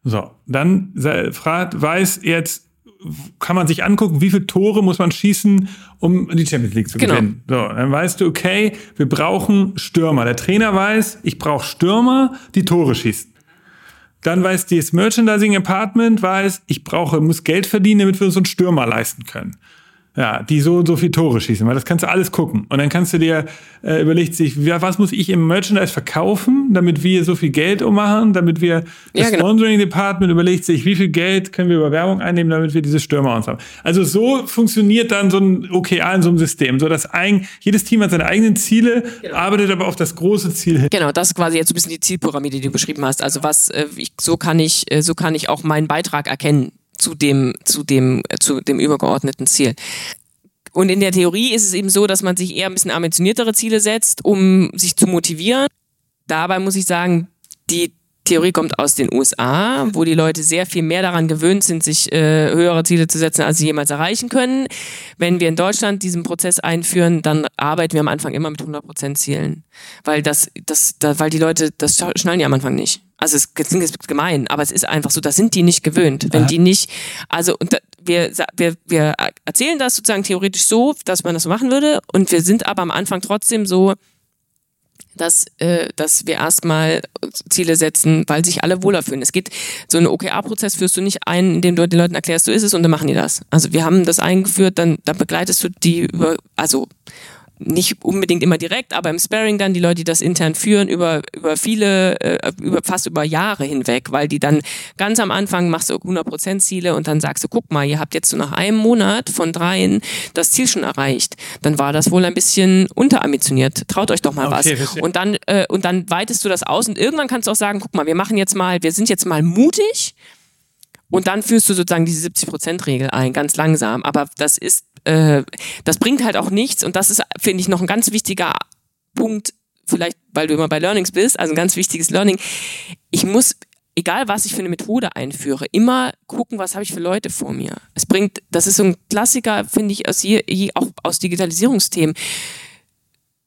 So, 0.05 0.31
dann 0.47 0.93
fragt, 1.31 1.81
weiß 1.81 2.21
jetzt, 2.25 2.69
kann 3.39 3.57
man 3.57 3.67
sich 3.67 3.85
angucken, 3.85 4.21
wie 4.21 4.31
viele 4.31 4.47
Tore 4.47 4.83
muss 4.83 4.99
man 4.99 5.11
schießen, 5.11 5.69
um 5.99 6.29
die 6.29 6.47
Champions 6.47 6.75
League 6.75 6.89
zu 6.89 6.99
genau. 6.99 7.15
gewinnen. 7.15 7.43
So, 7.49 7.55
dann 7.55 7.91
weißt 7.91 8.21
du, 8.21 8.27
okay, 8.27 8.73
wir 8.97 9.09
brauchen 9.09 9.73
Stürmer. 9.77 10.25
Der 10.25 10.37
Trainer 10.37 10.75
weiß, 10.75 11.21
ich 11.23 11.39
brauche 11.39 11.65
Stürmer, 11.65 12.35
die 12.55 12.65
Tore 12.65 12.95
schießen. 12.95 13.33
Dann 14.23 14.45
weiß 14.45 14.67
das 14.67 14.93
Merchandising 14.93 15.57
Apartment, 15.57 16.23
weiß, 16.23 16.63
ich 16.67 16.85
brauche, 16.85 17.21
muss 17.21 17.43
Geld 17.43 17.67
verdienen, 17.67 18.01
damit 18.01 18.21
wir 18.21 18.27
uns 18.29 18.37
einen 18.37 18.47
Stürmer 18.47 18.87
leisten 18.87 19.25
können. 19.25 19.57
Ja, 20.15 20.43
die 20.43 20.61
so 20.61 20.77
und 20.77 20.87
so 20.87 20.97
viel 20.97 21.11
Tore 21.11 21.41
schießen, 21.41 21.67
weil 21.67 21.75
das 21.75 21.87
kannst 21.87 22.03
du 22.03 22.09
alles 22.09 22.31
gucken. 22.31 22.67
Und 22.69 22.77
dann 22.79 22.91
kannst 22.91 23.15
du 23.15 23.19
dir 23.19 23.47
äh, 23.83 24.03
überlegt 24.03 24.35
sich, 24.35 24.55
was 24.67 24.99
muss 24.99 25.11
ich 25.11 25.31
im 25.31 25.47
Merchandise 25.47 25.91
verkaufen, 25.91 26.69
damit 26.73 27.03
wir 27.03 27.25
so 27.25 27.35
viel 27.35 27.49
Geld 27.49 27.81
ummachen, 27.81 28.35
damit 28.35 28.61
wir 28.61 28.81
das 28.81 28.91
ja, 29.15 29.31
genau. 29.31 29.47
Sponsoring 29.47 29.79
Department 29.79 30.31
überlegt 30.31 30.67
sich, 30.67 30.85
wie 30.85 30.97
viel 30.97 31.09
Geld 31.09 31.53
können 31.55 31.71
wir 31.71 31.79
über 31.79 31.91
Werbung 31.91 32.21
einnehmen, 32.21 32.51
damit 32.51 32.75
wir 32.75 32.83
diese 32.83 33.01
Stürmer 33.01 33.35
uns 33.35 33.49
haben. 33.49 33.59
Also 33.85 34.05
so 34.05 34.47
funktioniert 34.47 35.11
dann 35.11 35.31
so 35.31 35.39
ein 35.39 35.71
OKR 35.71 36.15
in 36.15 36.21
so 36.21 36.29
einem 36.29 36.39
System, 36.39 36.79
so 36.79 36.91
dass 36.91 37.07
ein, 37.07 37.49
jedes 37.61 37.85
Team 37.85 38.03
hat 38.03 38.11
seine 38.11 38.27
eigenen 38.27 38.55
Ziele, 38.57 39.05
genau. 39.23 39.35
arbeitet 39.35 39.71
aber 39.71 39.89
auf 39.89 39.97
das 39.97 40.15
große 40.15 40.53
Ziel 40.53 40.79
hin. 40.79 40.89
Genau, 40.91 41.11
das 41.11 41.29
ist 41.29 41.35
quasi 41.37 41.57
jetzt 41.57 41.69
so 41.69 41.73
ein 41.73 41.77
bisschen 41.77 41.93
die 41.93 42.01
Zielpyramide, 42.01 42.57
die 42.57 42.67
du 42.67 42.71
beschrieben 42.71 43.03
hast. 43.07 43.23
Also 43.23 43.43
was, 43.43 43.71
äh, 43.71 43.87
ich, 43.97 44.13
so 44.21 44.37
kann 44.37 44.59
ich, 44.59 44.93
äh, 44.93 45.01
so 45.01 45.15
kann 45.15 45.35
ich 45.35 45.49
auch 45.49 45.63
meinen 45.63 45.89
Beitrag 45.89 46.29
erkennen 46.29 46.73
zu 46.99 47.15
dem, 47.15 47.55
zu 47.65 47.83
dem, 47.83 48.23
zu 48.41 48.61
dem 48.61 48.79
übergeordneten 48.81 49.47
Ziel. 49.47 49.75
Und 50.73 50.89
in 50.89 51.01
der 51.01 51.13
Theorie 51.13 51.55
ist 51.55 51.65
es 51.65 51.75
eben 51.75 51.91
so, 51.91 52.07
dass 52.07 52.23
man 52.23 52.37
sich 52.37 52.57
eher 52.57 52.67
ein 52.67 52.75
bisschen 52.75 52.91
ambitioniertere 52.91 53.53
Ziele 53.53 53.81
setzt, 53.81 54.25
um 54.25 54.71
sich 54.75 54.97
zu 54.97 55.07
motivieren. 55.07 55.67
Dabei 56.27 56.59
muss 56.59 56.77
ich 56.77 56.87
sagen, 56.87 57.29
die 57.69 57.93
Theorie 58.25 58.53
kommt 58.53 58.79
aus 58.79 58.95
den 58.95 59.13
USA, 59.13 59.89
wo 59.93 60.05
die 60.05 60.15
Leute 60.15 60.43
sehr 60.43 60.65
viel 60.65 60.83
mehr 60.83 61.03
daran 61.03 61.27
gewöhnt 61.27 61.65
sind, 61.65 61.83
sich 61.83 62.13
äh, 62.13 62.53
höhere 62.53 62.85
Ziele 62.85 63.09
zu 63.09 63.19
setzen, 63.19 63.43
als 63.43 63.59
sie 63.59 63.67
jemals 63.67 63.91
erreichen 63.91 64.29
können. 64.29 64.69
Wenn 65.19 65.41
wir 65.41 65.49
in 65.49 65.57
Deutschland 65.57 66.03
diesen 66.03 66.23
Prozess 66.23 66.61
einführen, 66.61 67.23
dann 67.23 67.47
arbeiten 67.57 67.95
wir 67.95 68.01
am 68.01 68.09
Anfang 68.09 68.33
immer 68.33 68.51
mit 68.51 68.63
100% 68.63 69.17
Zielen, 69.17 69.65
weil 70.05 70.23
das, 70.23 70.51
das, 70.67 70.99
da, 70.99 71.19
weil 71.19 71.31
die 71.31 71.39
Leute, 71.39 71.71
das 71.77 72.05
schnallen 72.17 72.39
die 72.39 72.45
am 72.45 72.55
Anfang 72.55 72.77
nicht. 72.77 73.03
Also 73.23 73.37
es 73.37 73.55
klingt 73.55 74.09
gemein, 74.09 74.49
aber 74.49 74.65
es 74.65 74.73
ist 74.73 74.85
einfach 74.89 75.13
so, 75.13 75.21
da 75.21 75.31
sind 75.31 75.55
die 75.55 75.63
nicht 75.63 75.85
gewöhnt. 75.85 76.27
Wenn 76.33 76.49
die 76.49 76.59
nicht, 76.59 76.91
also 77.29 77.57
und 77.57 77.79
wir, 78.03 78.33
wir, 78.57 78.75
wir 78.85 79.15
erzählen 79.45 79.79
das 79.79 79.95
sozusagen 79.95 80.25
theoretisch 80.25 80.65
so, 80.65 80.97
dass 81.05 81.23
man 81.23 81.35
das 81.35 81.45
so 81.45 81.49
machen 81.49 81.71
würde 81.71 82.01
und 82.13 82.33
wir 82.33 82.43
sind 82.43 82.67
aber 82.67 82.83
am 82.83 82.91
Anfang 82.91 83.21
trotzdem 83.21 83.65
so, 83.65 83.95
dass, 85.15 85.45
äh, 85.59 85.91
dass 85.95 86.27
wir 86.27 86.35
erstmal 86.35 87.01
Ziele 87.49 87.77
setzen, 87.77 88.25
weil 88.27 88.45
sich 88.45 88.65
alle 88.65 88.83
wohler 88.83 89.05
fühlen. 89.05 89.23
Es 89.23 89.31
geht, 89.31 89.51
so 89.87 89.99
einen 89.99 90.09
OKR-Prozess 90.09 90.75
führst 90.75 90.97
du 90.97 91.01
nicht 91.01 91.19
ein, 91.25 91.55
indem 91.55 91.77
du 91.77 91.87
den 91.87 92.01
Leuten 92.01 92.17
erklärst, 92.17 92.47
so 92.47 92.51
ist 92.51 92.65
es 92.65 92.75
und 92.75 92.83
dann 92.83 92.91
machen 92.91 93.07
die 93.07 93.15
das. 93.15 93.43
Also 93.51 93.73
wir 93.73 93.85
haben 93.85 94.05
das 94.05 94.19
eingeführt, 94.19 94.79
dann, 94.79 94.99
dann 95.05 95.17
begleitest 95.17 95.63
du 95.63 95.69
die 95.69 96.01
über, 96.01 96.39
also 96.57 96.89
nicht 97.65 98.05
unbedingt 98.05 98.43
immer 98.43 98.59
direkt, 98.59 98.93
aber 98.93 99.11
im 99.11 99.19
Sparring 99.19 99.59
dann 99.59 99.75
die 99.75 99.81
Leute, 99.81 99.97
die 99.97 100.05
das 100.05 100.21
intern 100.21 100.55
führen, 100.55 100.89
über, 100.89 101.23
über 101.35 101.57
viele, 101.57 102.21
äh, 102.21 102.53
über, 102.61 102.81
fast 102.83 103.07
über 103.07 103.25
Jahre 103.25 103.65
hinweg, 103.65 104.13
weil 104.13 104.29
die 104.29 104.39
dann 104.39 104.61
ganz 104.97 105.21
am 105.21 105.31
Anfang 105.31 105.69
machst 105.69 105.91
du 105.91 105.95
100% 105.95 106.59
Ziele 106.59 106.95
und 106.95 107.09
dann 107.09 107.21
sagst 107.21 107.45
du, 107.45 107.49
guck 107.49 107.71
mal, 107.73 107.85
ihr 107.85 107.99
habt 107.99 108.15
jetzt 108.15 108.31
so 108.31 108.37
nach 108.37 108.53
einem 108.53 108.77
Monat 108.77 109.31
von 109.31 109.53
dreien 109.53 110.01
das 110.35 110.51
Ziel 110.53 110.67
schon 110.67 110.83
erreicht. 110.83 111.37
Dann 111.63 111.79
war 111.79 111.93
das 111.93 112.11
wohl 112.11 112.25
ein 112.25 112.35
bisschen 112.35 112.89
unterambitioniert. 112.95 113.89
Traut 113.89 114.11
euch 114.11 114.23
doch 114.23 114.35
mal 114.35 114.47
okay, 114.47 114.79
was. 114.79 115.01
Und 115.01 115.17
dann, 115.17 115.37
äh, 115.47 115.67
und 115.69 115.85
dann 115.85 116.09
weitest 116.11 116.45
du 116.45 116.49
das 116.49 116.63
aus 116.63 116.89
und 116.89 116.99
irgendwann 116.99 117.29
kannst 117.29 117.47
du 117.47 117.53
auch 117.53 117.57
sagen, 117.57 117.81
guck 117.81 117.95
mal, 117.95 118.07
wir 118.07 118.15
machen 118.15 118.37
jetzt 118.37 118.55
mal, 118.55 118.83
wir 118.83 118.93
sind 118.93 119.09
jetzt 119.09 119.27
mal 119.27 119.43
mutig 119.43 120.15
und 121.13 121.27
dann 121.27 121.43
führst 121.43 121.69
du 121.69 121.75
sozusagen 121.75 122.07
diese 122.07 122.27
70%-Regel 122.29 123.11
ein, 123.11 123.35
ganz 123.35 123.55
langsam. 123.57 124.03
Aber 124.03 124.29
das 124.39 124.57
ist 124.57 124.87
äh, 125.05 125.43
das 125.85 125.99
bringt 125.99 126.25
halt 126.25 126.37
auch 126.37 126.51
nichts 126.51 126.85
und 126.85 126.97
das 126.97 127.11
ist, 127.11 127.23
finde 127.41 127.61
ich, 127.61 127.69
noch 127.69 127.81
ein 127.81 127.87
ganz 127.87 128.13
wichtiger 128.13 128.55
Punkt, 129.15 129.55
vielleicht 129.87 130.17
weil 130.33 130.47
du 130.47 130.55
immer 130.55 130.69
bei 130.69 130.79
Learnings 130.79 131.13
bist, 131.13 131.39
also 131.39 131.53
ein 131.53 131.57
ganz 131.57 131.77
wichtiges 131.77 132.11
Learning. 132.11 132.39
Ich 133.11 133.25
muss 133.25 133.57
egal 133.95 134.29
was 134.29 134.45
ich 134.45 134.53
für 134.53 134.61
eine 134.61 134.69
Methode 134.69 135.15
einführe, 135.17 135.67
immer 135.73 136.13
gucken, 136.27 136.59
was 136.59 136.75
habe 136.75 136.83
ich 136.83 136.93
für 136.93 137.01
Leute 137.01 137.31
vor 137.31 137.53
mir. 137.53 137.77
Es 137.95 138.07
bringt, 138.07 138.43
das 138.51 138.67
ist 138.67 138.77
so 138.77 138.85
ein 138.85 138.97
Klassiker, 139.11 139.65
finde 139.65 139.93
ich, 139.93 140.09
aus 140.09 140.23
je, 140.23 140.71
auch 140.75 140.89
aus 141.03 141.19
Digitalisierungsthemen. 141.19 142.15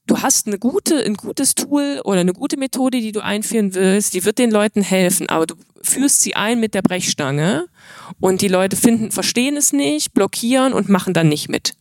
Du 0.07 0.21
hast 0.21 0.45
eine 0.47 0.59
gute, 0.59 1.03
ein 1.03 1.15
gutes 1.15 1.55
Tool 1.55 1.99
oder 2.03 2.19
eine 2.19 2.33
gute 2.33 2.57
Methode, 2.57 2.99
die 2.99 3.11
du 3.11 3.23
einführen 3.23 3.73
willst, 3.73 4.13
die 4.13 4.23
wird 4.23 4.37
den 4.37 4.51
Leuten 4.51 4.81
helfen, 4.81 5.29
aber 5.29 5.47
du 5.47 5.55
führst 5.81 6.21
sie 6.21 6.35
ein 6.35 6.59
mit 6.59 6.73
der 6.75 6.83
Brechstange 6.83 7.67
und 8.19 8.41
die 8.41 8.47
Leute 8.47 8.75
finden, 8.75 9.11
verstehen 9.11 9.57
es 9.57 9.73
nicht, 9.73 10.13
blockieren 10.13 10.73
und 10.73 10.89
machen 10.89 11.13
dann 11.13 11.29
nicht 11.29 11.49
mit 11.49 11.73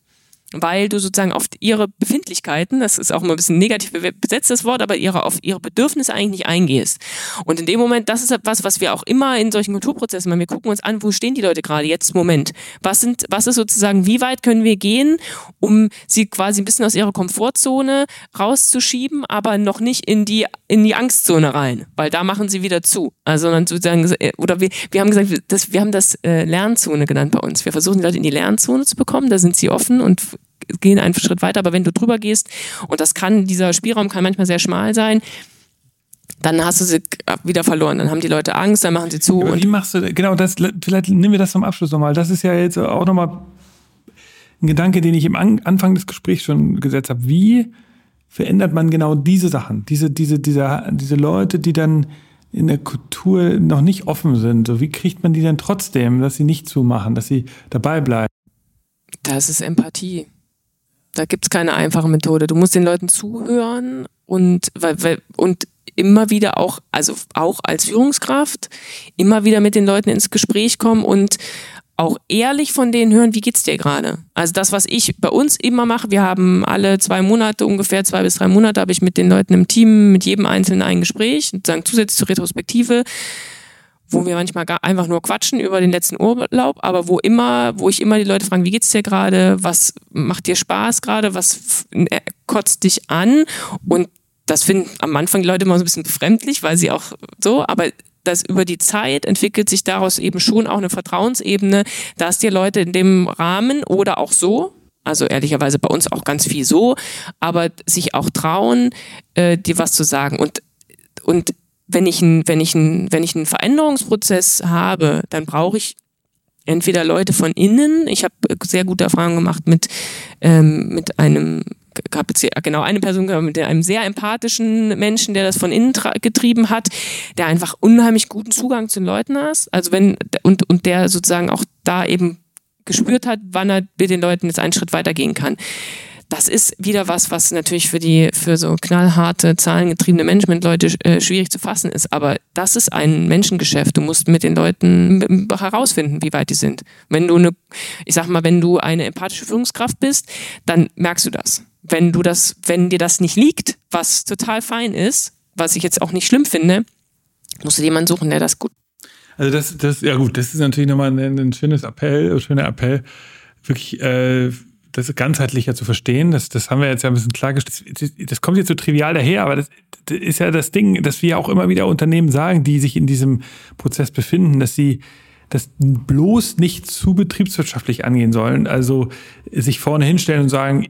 weil 0.62 0.88
du 0.88 0.98
sozusagen 0.98 1.32
auf 1.32 1.46
ihre 1.60 1.88
Befindlichkeiten, 1.88 2.80
das 2.80 2.98
ist 2.98 3.12
auch 3.12 3.22
immer 3.22 3.34
ein 3.34 3.36
bisschen 3.36 3.58
negativ 3.58 3.92
besetztes 4.20 4.64
Wort, 4.64 4.82
aber 4.82 4.96
ihre, 4.96 5.24
auf 5.24 5.38
ihre 5.42 5.60
Bedürfnisse 5.60 6.12
eigentlich 6.12 6.34
nicht 6.34 6.46
eingehst. 6.46 6.98
Und 7.44 7.60
in 7.60 7.66
dem 7.66 7.78
Moment, 7.80 8.08
das 8.08 8.22
ist 8.22 8.30
etwas, 8.30 8.64
was 8.64 8.80
wir 8.80 8.94
auch 8.94 9.02
immer 9.04 9.38
in 9.38 9.52
solchen 9.52 9.72
Kulturprozessen 9.72 10.28
machen. 10.28 10.40
Wir 10.40 10.46
gucken 10.46 10.70
uns 10.70 10.82
an, 10.82 11.02
wo 11.02 11.10
stehen 11.10 11.34
die 11.34 11.40
Leute 11.40 11.62
gerade 11.62 11.86
jetzt 11.86 12.10
im 12.10 12.18
Moment? 12.18 12.52
Was 12.82 13.00
sind, 13.00 13.24
was 13.30 13.46
ist 13.46 13.56
sozusagen, 13.56 14.06
wie 14.06 14.20
weit 14.20 14.42
können 14.42 14.64
wir 14.64 14.76
gehen, 14.76 15.18
um 15.60 15.88
sie 16.06 16.26
quasi 16.26 16.62
ein 16.62 16.64
bisschen 16.64 16.84
aus 16.84 16.94
ihrer 16.94 17.12
Komfortzone 17.12 18.06
rauszuschieben, 18.38 19.24
aber 19.26 19.58
noch 19.58 19.80
nicht 19.80 20.08
in 20.08 20.24
die, 20.24 20.46
in 20.68 20.84
die 20.84 20.94
Angstzone 20.94 21.54
rein, 21.54 21.86
weil 21.96 22.10
da 22.10 22.24
machen 22.24 22.48
sie 22.48 22.62
wieder 22.62 22.82
zu. 22.82 23.12
Also 23.24 23.50
dann 23.50 23.66
sozusagen, 23.66 24.04
äh, 24.20 24.32
oder 24.38 24.60
wir, 24.60 24.68
wir 24.90 25.00
haben 25.00 25.10
gesagt, 25.10 25.44
das, 25.48 25.72
wir 25.72 25.80
haben 25.80 25.92
das 25.92 26.16
äh, 26.24 26.44
Lernzone 26.44 27.06
genannt 27.06 27.32
bei 27.32 27.40
uns. 27.40 27.64
Wir 27.64 27.72
versuchen 27.72 27.98
die 27.98 28.04
Leute 28.04 28.16
in 28.16 28.22
die 28.22 28.30
Lernzone 28.30 28.84
zu 28.84 28.96
bekommen, 28.96 29.30
da 29.30 29.38
sind 29.38 29.56
sie 29.56 29.70
offen 29.70 30.00
und 30.00 30.22
gehen 30.80 30.98
einen 30.98 31.14
Schritt 31.14 31.42
weiter, 31.42 31.60
aber 31.60 31.72
wenn 31.72 31.84
du 31.84 31.92
drüber 31.92 32.18
gehst, 32.18 32.48
und 32.88 33.00
das 33.00 33.14
kann, 33.14 33.44
dieser 33.44 33.72
Spielraum 33.72 34.08
kann 34.08 34.22
manchmal 34.22 34.46
sehr 34.46 34.58
schmal 34.58 34.94
sein, 34.94 35.20
dann 36.42 36.64
hast 36.64 36.80
du 36.80 36.84
sie 36.84 37.02
wieder 37.42 37.64
verloren. 37.64 37.98
Dann 37.98 38.10
haben 38.10 38.20
die 38.20 38.28
Leute 38.28 38.54
Angst, 38.54 38.84
dann 38.84 38.94
machen 38.94 39.10
sie 39.10 39.20
zu. 39.20 39.42
Aber 39.42 39.56
wie 39.56 39.66
machst 39.66 39.94
du, 39.94 40.12
genau, 40.12 40.34
das, 40.34 40.56
vielleicht 40.82 41.08
nehmen 41.08 41.32
wir 41.32 41.38
das 41.38 41.52
zum 41.52 41.64
Abschluss 41.64 41.90
nochmal. 41.90 42.12
Das 42.14 42.30
ist 42.30 42.42
ja 42.42 42.54
jetzt 42.54 42.76
auch 42.78 43.06
nochmal 43.06 43.40
ein 44.60 44.66
Gedanke, 44.66 45.00
den 45.00 45.14
ich 45.14 45.24
im 45.24 45.36
Anfang 45.36 45.94
des 45.94 46.06
Gesprächs 46.06 46.42
schon 46.42 46.80
gesetzt 46.80 47.10
habe. 47.10 47.26
Wie 47.26 47.72
verändert 48.28 48.72
man 48.72 48.90
genau 48.90 49.14
diese 49.14 49.48
Sachen? 49.48 49.86
Diese, 49.86 50.10
diese, 50.10 50.38
diese, 50.38 50.84
diese 50.90 51.16
Leute, 51.16 51.58
die 51.58 51.72
dann 51.72 52.06
in 52.52 52.68
der 52.68 52.78
Kultur 52.78 53.58
noch 53.58 53.80
nicht 53.80 54.06
offen 54.06 54.36
sind. 54.36 54.66
So, 54.66 54.80
wie 54.80 54.88
kriegt 54.88 55.22
man 55.22 55.32
die 55.32 55.42
denn 55.42 55.58
trotzdem, 55.58 56.20
dass 56.20 56.36
sie 56.36 56.44
nicht 56.44 56.68
zumachen, 56.68 57.14
dass 57.14 57.26
sie 57.26 57.46
dabei 57.70 58.00
bleiben? 58.00 58.28
Das 59.22 59.48
ist 59.48 59.60
Empathie. 59.60 60.26
Da 61.14 61.24
gibt 61.24 61.44
es 61.44 61.50
keine 61.50 61.74
einfache 61.74 62.08
Methode. 62.08 62.46
Du 62.46 62.54
musst 62.54 62.74
den 62.74 62.84
Leuten 62.84 63.08
zuhören 63.08 64.06
und, 64.26 64.68
weil, 64.74 65.02
weil, 65.02 65.22
und 65.36 65.66
immer 65.96 66.30
wieder 66.30 66.58
auch, 66.58 66.80
also 66.90 67.14
auch 67.34 67.60
als 67.62 67.84
Führungskraft, 67.84 68.68
immer 69.16 69.44
wieder 69.44 69.60
mit 69.60 69.74
den 69.74 69.86
Leuten 69.86 70.10
ins 70.10 70.30
Gespräch 70.30 70.78
kommen 70.78 71.04
und 71.04 71.36
auch 71.96 72.16
ehrlich 72.28 72.72
von 72.72 72.90
denen 72.90 73.12
hören, 73.12 73.34
wie 73.34 73.40
geht's 73.40 73.62
dir 73.62 73.76
gerade? 73.76 74.18
Also 74.34 74.52
das, 74.52 74.72
was 74.72 74.84
ich 74.86 75.14
bei 75.18 75.28
uns 75.28 75.56
immer 75.56 75.86
mache, 75.86 76.10
wir 76.10 76.22
haben 76.22 76.64
alle 76.64 76.98
zwei 76.98 77.22
Monate, 77.22 77.66
ungefähr 77.66 78.02
zwei 78.02 78.22
bis 78.22 78.34
drei 78.34 78.48
Monate, 78.48 78.80
habe 78.80 78.90
ich 78.90 79.00
mit 79.00 79.16
den 79.16 79.28
Leuten 79.28 79.54
im 79.54 79.68
Team, 79.68 80.10
mit 80.10 80.24
jedem 80.24 80.46
Einzelnen 80.46 80.82
ein 80.82 81.00
Gespräch, 81.00 81.50
sozusagen 81.50 81.84
zusätzlich 81.84 82.18
zur 82.18 82.28
Retrospektive, 82.28 83.04
wo 84.14 84.24
wir 84.24 84.34
manchmal 84.34 84.64
gar 84.64 84.82
einfach 84.82 85.06
nur 85.06 85.20
quatschen 85.22 85.60
über 85.60 85.80
den 85.80 85.90
letzten 85.90 86.20
Urlaub, 86.20 86.78
aber 86.80 87.08
wo 87.08 87.18
immer, 87.18 87.78
wo 87.78 87.88
ich 87.88 88.00
immer 88.00 88.18
die 88.18 88.24
Leute 88.24 88.46
fragen, 88.46 88.64
wie 88.64 88.70
geht's 88.70 88.90
dir 88.90 89.02
gerade? 89.02 89.56
Was 89.60 89.94
macht 90.10 90.46
dir 90.46 90.56
Spaß 90.56 91.02
gerade? 91.02 91.34
Was 91.34 91.86
äh, 91.92 92.20
kotzt 92.46 92.84
dich 92.84 93.10
an? 93.10 93.44
Und 93.88 94.08
das 94.46 94.62
finden 94.62 94.90
am 95.00 95.16
Anfang 95.16 95.42
die 95.42 95.48
Leute 95.48 95.64
immer 95.64 95.76
so 95.76 95.82
ein 95.82 95.84
bisschen 95.84 96.02
befremdlich, 96.02 96.62
weil 96.62 96.76
sie 96.76 96.90
auch 96.90 97.02
so, 97.42 97.66
aber 97.66 97.90
das 98.24 98.42
über 98.42 98.64
die 98.64 98.78
Zeit 98.78 99.26
entwickelt 99.26 99.68
sich 99.68 99.84
daraus 99.84 100.18
eben 100.18 100.40
schon 100.40 100.66
auch 100.66 100.78
eine 100.78 100.90
Vertrauensebene, 100.90 101.84
dass 102.16 102.38
dir 102.38 102.50
Leute 102.50 102.80
in 102.80 102.92
dem 102.92 103.28
Rahmen 103.28 103.84
oder 103.84 104.18
auch 104.18 104.32
so, 104.32 104.72
also 105.04 105.26
ehrlicherweise 105.26 105.78
bei 105.78 105.88
uns 105.88 106.10
auch 106.10 106.24
ganz 106.24 106.46
viel 106.46 106.64
so, 106.64 106.96
aber 107.40 107.70
sich 107.86 108.14
auch 108.14 108.30
trauen, 108.30 108.90
äh, 109.34 109.58
dir 109.58 109.78
was 109.78 109.92
zu 109.92 110.04
sagen. 110.04 110.38
Und, 110.38 110.62
und 111.22 111.54
wenn 111.86 112.06
ich, 112.06 112.22
ein, 112.22 112.46
wenn, 112.46 112.60
ich 112.60 112.74
ein, 112.74 113.08
wenn 113.10 113.22
ich 113.22 113.34
einen 113.34 113.46
Veränderungsprozess 113.46 114.62
habe, 114.64 115.22
dann 115.30 115.46
brauche 115.46 115.76
ich 115.76 115.96
entweder 116.66 117.04
Leute 117.04 117.32
von 117.32 117.52
innen, 117.52 118.06
ich 118.08 118.24
habe 118.24 118.34
sehr 118.64 118.84
gute 118.84 119.04
Erfahrungen 119.04 119.36
gemacht 119.36 119.68
mit, 119.68 119.88
ähm, 120.40 120.88
mit 120.88 121.18
einem 121.18 121.62
genau 122.62 122.82
eine 122.82 123.00
Person 123.00 123.26
mit 123.44 123.58
einem 123.58 123.82
sehr 123.82 124.04
empathischen 124.04 124.98
Menschen, 124.98 125.34
der 125.34 125.44
das 125.44 125.58
von 125.58 125.70
innen 125.70 125.92
getrieben 126.20 126.70
hat, 126.70 126.88
der 127.38 127.46
einfach 127.46 127.74
unheimlich 127.80 128.28
guten 128.28 128.50
Zugang 128.50 128.88
zu 128.88 129.00
den 129.00 129.06
Leuten 129.06 129.36
hat. 129.36 129.68
Also 129.70 129.92
wenn 129.92 130.16
und 130.42 130.68
und 130.68 130.86
der 130.86 131.08
sozusagen 131.08 131.50
auch 131.50 131.64
da 131.84 132.04
eben 132.04 132.38
gespürt 132.84 133.26
hat, 133.26 133.38
wann 133.50 133.70
er 133.70 133.82
mit 133.98 134.10
den 134.10 134.20
Leuten 134.20 134.46
jetzt 134.46 134.58
einen 134.58 134.72
Schritt 134.72 134.92
weitergehen 134.92 135.34
kann. 135.34 135.56
Das 136.28 136.48
ist 136.48 136.74
wieder 136.78 137.06
was, 137.06 137.30
was 137.30 137.50
natürlich 137.50 137.88
für 137.88 137.98
die 137.98 138.30
für 138.32 138.56
so 138.56 138.76
knallharte, 138.80 139.56
zahlengetriebene 139.56 140.24
Management-Leute 140.24 140.94
äh, 141.00 141.20
schwierig 141.20 141.50
zu 141.50 141.58
fassen 141.58 141.90
ist. 141.92 142.12
Aber 142.12 142.36
das 142.54 142.76
ist 142.76 142.92
ein 142.92 143.28
Menschengeschäft. 143.28 143.96
Du 143.96 144.00
musst 144.00 144.28
mit 144.28 144.42
den 144.42 144.54
Leuten 144.54 145.48
herausfinden, 145.50 146.22
wie 146.22 146.32
weit 146.32 146.50
die 146.50 146.54
sind. 146.54 146.82
Wenn 147.08 147.28
du 147.28 147.36
eine, 147.36 147.50
ich 148.04 148.14
sag 148.14 148.28
mal, 148.28 148.42
wenn 148.42 148.60
du 148.60 148.78
eine 148.78 149.04
empathische 149.04 149.44
Führungskraft 149.44 150.00
bist, 150.00 150.26
dann 150.66 150.88
merkst 150.96 151.26
du 151.26 151.30
das 151.30 151.62
wenn 151.84 152.12
du 152.12 152.22
das, 152.22 152.56
wenn 152.66 152.88
dir 152.88 152.98
das 152.98 153.20
nicht 153.20 153.36
liegt, 153.36 153.78
was 153.90 154.24
total 154.24 154.62
fein 154.62 154.94
ist, 154.94 155.34
was 155.54 155.76
ich 155.76 155.82
jetzt 155.82 156.02
auch 156.02 156.12
nicht 156.12 156.26
schlimm 156.26 156.46
finde, 156.46 156.84
musst 157.62 157.78
du 157.78 157.82
jemanden 157.82 158.06
suchen, 158.06 158.30
der 158.30 158.40
das 158.40 158.58
gut. 158.58 158.72
Also 159.36 159.52
das, 159.52 159.76
das, 159.76 160.00
ja 160.00 160.16
gut, 160.16 160.36
das 160.36 160.54
ist 160.54 160.60
natürlich 160.60 160.88
nochmal 160.88 161.10
ein, 161.10 161.38
ein 161.38 161.52
schönes 161.52 161.82
Appell, 161.82 162.32
ein 162.32 162.40
schöner 162.40 162.66
Appell, 162.66 163.04
wirklich 163.62 164.00
äh, 164.00 164.50
das 164.94 165.12
ganzheitlicher 165.14 165.74
zu 165.74 165.84
verstehen. 165.84 166.30
Das, 166.30 166.48
das 166.48 166.70
haben 166.70 166.80
wir 166.80 166.88
jetzt 166.88 167.02
ja 167.02 167.10
ein 167.10 167.14
bisschen 167.14 167.32
klargestellt. 167.32 168.00
Das, 168.00 168.12
das 168.16 168.40
kommt 168.40 168.56
jetzt 168.56 168.68
so 168.68 168.74
trivial 168.74 169.14
daher, 169.14 169.42
aber 169.42 169.56
das, 169.56 169.68
das 170.06 170.18
ist 170.18 170.38
ja 170.38 170.50
das 170.50 170.70
Ding, 170.70 171.02
dass 171.02 171.20
wir 171.20 171.38
auch 171.38 171.48
immer 171.48 171.68
wieder 171.68 171.86
Unternehmen 171.86 172.30
sagen, 172.30 172.64
die 172.64 172.78
sich 172.78 172.96
in 172.96 173.06
diesem 173.06 173.42
Prozess 173.76 174.10
befinden, 174.10 174.60
dass 174.60 174.74
sie 174.74 175.00
das 175.48 175.70
bloß 175.78 176.58
nicht 176.58 176.86
zu 176.86 177.14
betriebswirtschaftlich 177.14 178.04
angehen 178.04 178.32
sollen. 178.32 178.66
Also 178.66 179.08
sich 179.50 179.80
vorne 179.80 180.04
hinstellen 180.04 180.42
und 180.42 180.48
sagen, 180.48 180.86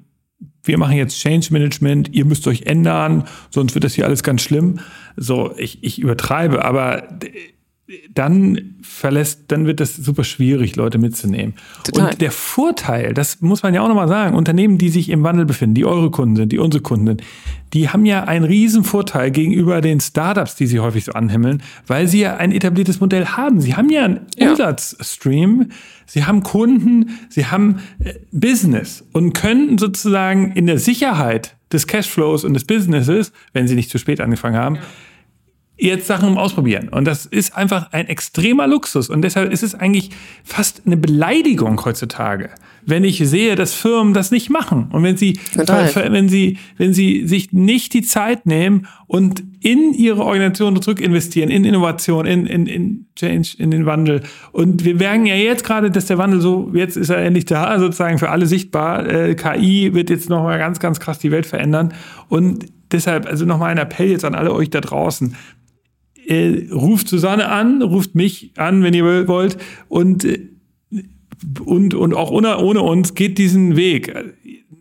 wir 0.63 0.79
machen 0.79 0.97
jetzt 0.97 1.19
Change 1.19 1.49
Management, 1.51 2.15
ihr 2.15 2.25
müsst 2.25 2.47
euch 2.47 2.63
ändern, 2.63 3.25
sonst 3.51 3.75
wird 3.75 3.85
das 3.85 3.95
hier 3.95 4.07
alles 4.07 4.23
ganz 4.23 4.43
schlimm. 4.43 4.81
So, 5.17 5.55
ich, 5.57 5.83
ich 5.83 5.99
übertreibe, 5.99 6.65
aber 6.65 7.09
dann 8.15 8.77
verlässt, 8.81 9.45
dann 9.49 9.67
wird 9.67 9.79
das 9.79 9.95
super 9.95 10.25
schwierig, 10.25 10.75
Leute 10.75 10.97
mitzunehmen. 10.97 11.55
Total. 11.85 12.11
Und 12.11 12.21
der 12.23 12.31
Vorteil, 12.31 13.13
das 13.13 13.43
muss 13.43 13.63
man 13.63 13.75
ja 13.75 13.83
auch 13.83 13.89
nochmal 13.89 14.09
sagen, 14.09 14.35
Unternehmen, 14.35 14.79
die 14.79 14.89
sich 14.89 15.11
im 15.11 15.23
Wandel 15.23 15.45
befinden, 15.45 15.75
die 15.75 15.85
eure 15.85 16.11
Kunden 16.11 16.37
sind, 16.37 16.53
die 16.53 16.59
unsere 16.59 16.83
Kunden 16.83 17.07
sind, 17.07 17.23
die 17.75 17.91
haben 17.91 18.07
ja 18.07 18.25
einen 18.25 18.47
riesen 18.47 18.85
Vorteil 18.85 19.31
gegenüber 19.31 19.83
den 19.83 20.01
Startups, 20.01 20.57
die 20.57 20.67
sie 20.67 20.81
häufig 20.81 21.05
so 21.05 21.13
anhimmeln, 21.13 21.63
weil 21.87 22.09
sie 22.09 22.21
ja 22.21 22.37
ein 22.37 22.53
etabliertes 22.53 23.01
Modell 23.01 23.27
haben. 23.27 23.61
Sie 23.61 23.75
haben 23.75 23.91
ja 23.91 24.05
einen 24.05 24.21
ja. 24.39 24.51
Umsatzstream, 24.51 25.71
sie 26.07 26.25
haben 26.25 26.43
Kunden, 26.43 27.19
sie 27.29 27.47
haben 27.47 27.81
äh, 28.03 28.15
Business 28.33 29.05
und 29.13 29.35
können 29.35 29.77
sozusagen 29.77 30.53
in 30.53 30.67
der 30.67 30.79
Sicherheit 30.79 31.57
des 31.71 31.87
Cashflows 31.87 32.45
und 32.45 32.55
des 32.55 32.65
Businesses, 32.65 33.33
wenn 33.53 33.69
sie 33.69 33.75
nicht 33.75 33.91
zu 33.91 33.99
spät 33.99 34.23
angefangen 34.23 34.57
haben, 34.57 34.77
ja 34.77 34.83
jetzt 35.77 36.07
Sachen 36.07 36.39
ausprobieren. 36.39 36.89
Und 36.89 37.05
das 37.05 37.27
ist 37.27 37.57
einfach 37.57 37.93
ein 37.93 38.07
extremer 38.07 38.67
Luxus. 38.69 39.11
Und 39.11 39.23
deshalb 39.23 39.53
ist 39.53 39.65
es 39.65 39.75
eigentlich 39.75 40.11
fast 40.45 40.83
eine 40.87 40.97
Beleidigung 40.97 41.85
heutzutage, 41.85 42.51
wenn 42.87 43.03
ich 43.03 43.19
sehe, 43.19 43.57
dass 43.57 43.75
Firmen 43.75 44.15
das 44.15 44.31
nicht 44.31 44.51
machen. 44.51 44.89
Und 44.93 45.03
wenn 45.03 45.17
sie, 45.17 45.41
wenn 45.55 46.29
sie, 46.29 46.59
wenn 46.77 46.95
sie 46.95 47.27
sich 47.27 47.53
nicht 47.53 47.93
die 47.93 48.03
Zeit 48.03 48.47
nehmen 48.47 48.87
und 49.09 49.43
in 49.61 49.95
ihre 49.95 50.25
Organisation 50.25 50.81
zurück 50.81 51.01
investieren, 51.01 51.51
in 51.51 51.65
Innovation, 51.65 52.25
in, 52.25 52.47
in, 52.47 52.67
in 52.67 53.07
Change, 53.17 53.57
in 53.59 53.73
den 53.73 53.85
Wandel. 53.85 54.23
Und 54.53 54.85
wir 54.85 54.95
merken 54.95 55.27
ja 55.27 55.35
jetzt 55.35 55.65
gerade, 55.65 55.91
dass 55.91 56.07
der 56.07 56.19
Wandel 56.19 56.41
so, 56.41 56.71
jetzt 56.73 56.97
ist 56.97 57.11
er 57.11 57.19
endlich 57.19 57.47
da, 57.47 57.81
sozusagen 57.81 58.19
für 58.19 58.31
alle 58.31 58.47
sichtbar. 58.47 59.09
Äh, 59.09 59.35
KI 59.35 59.93
wird 59.93 60.09
jetzt 60.09 60.29
nochmal 60.29 60.59
ganz, 60.59 60.79
ganz 60.79 61.01
krass 61.01 61.19
die 61.19 61.33
Welt 61.33 61.47
verändern. 61.47 61.95
Und 62.29 62.67
deshalb, 62.93 63.27
also 63.27 63.45
nochmal 63.45 63.71
ein 63.71 63.79
Appell 63.79 64.11
jetzt 64.11 64.25
an 64.25 64.37
alle 64.37 64.53
euch 64.53 64.71
da 64.71 64.81
draußen 64.81 65.35
äh, 66.27 66.69
ruft 66.73 67.09
Susanne 67.09 67.49
an, 67.49 67.83
ruft 67.83 68.15
mich 68.15 68.53
an, 68.57 68.83
wenn 68.83 68.95
ihr 68.95 69.29
wollt, 69.29 69.57
und, 69.89 70.25
äh, 70.25 70.49
und, 71.65 71.95
und 71.95 72.15
auch 72.15 72.31
ohne, 72.31 72.59
ohne 72.59 72.83
uns 72.83 73.15
geht 73.15 73.39
diesen 73.39 73.77
Weg. 73.77 74.15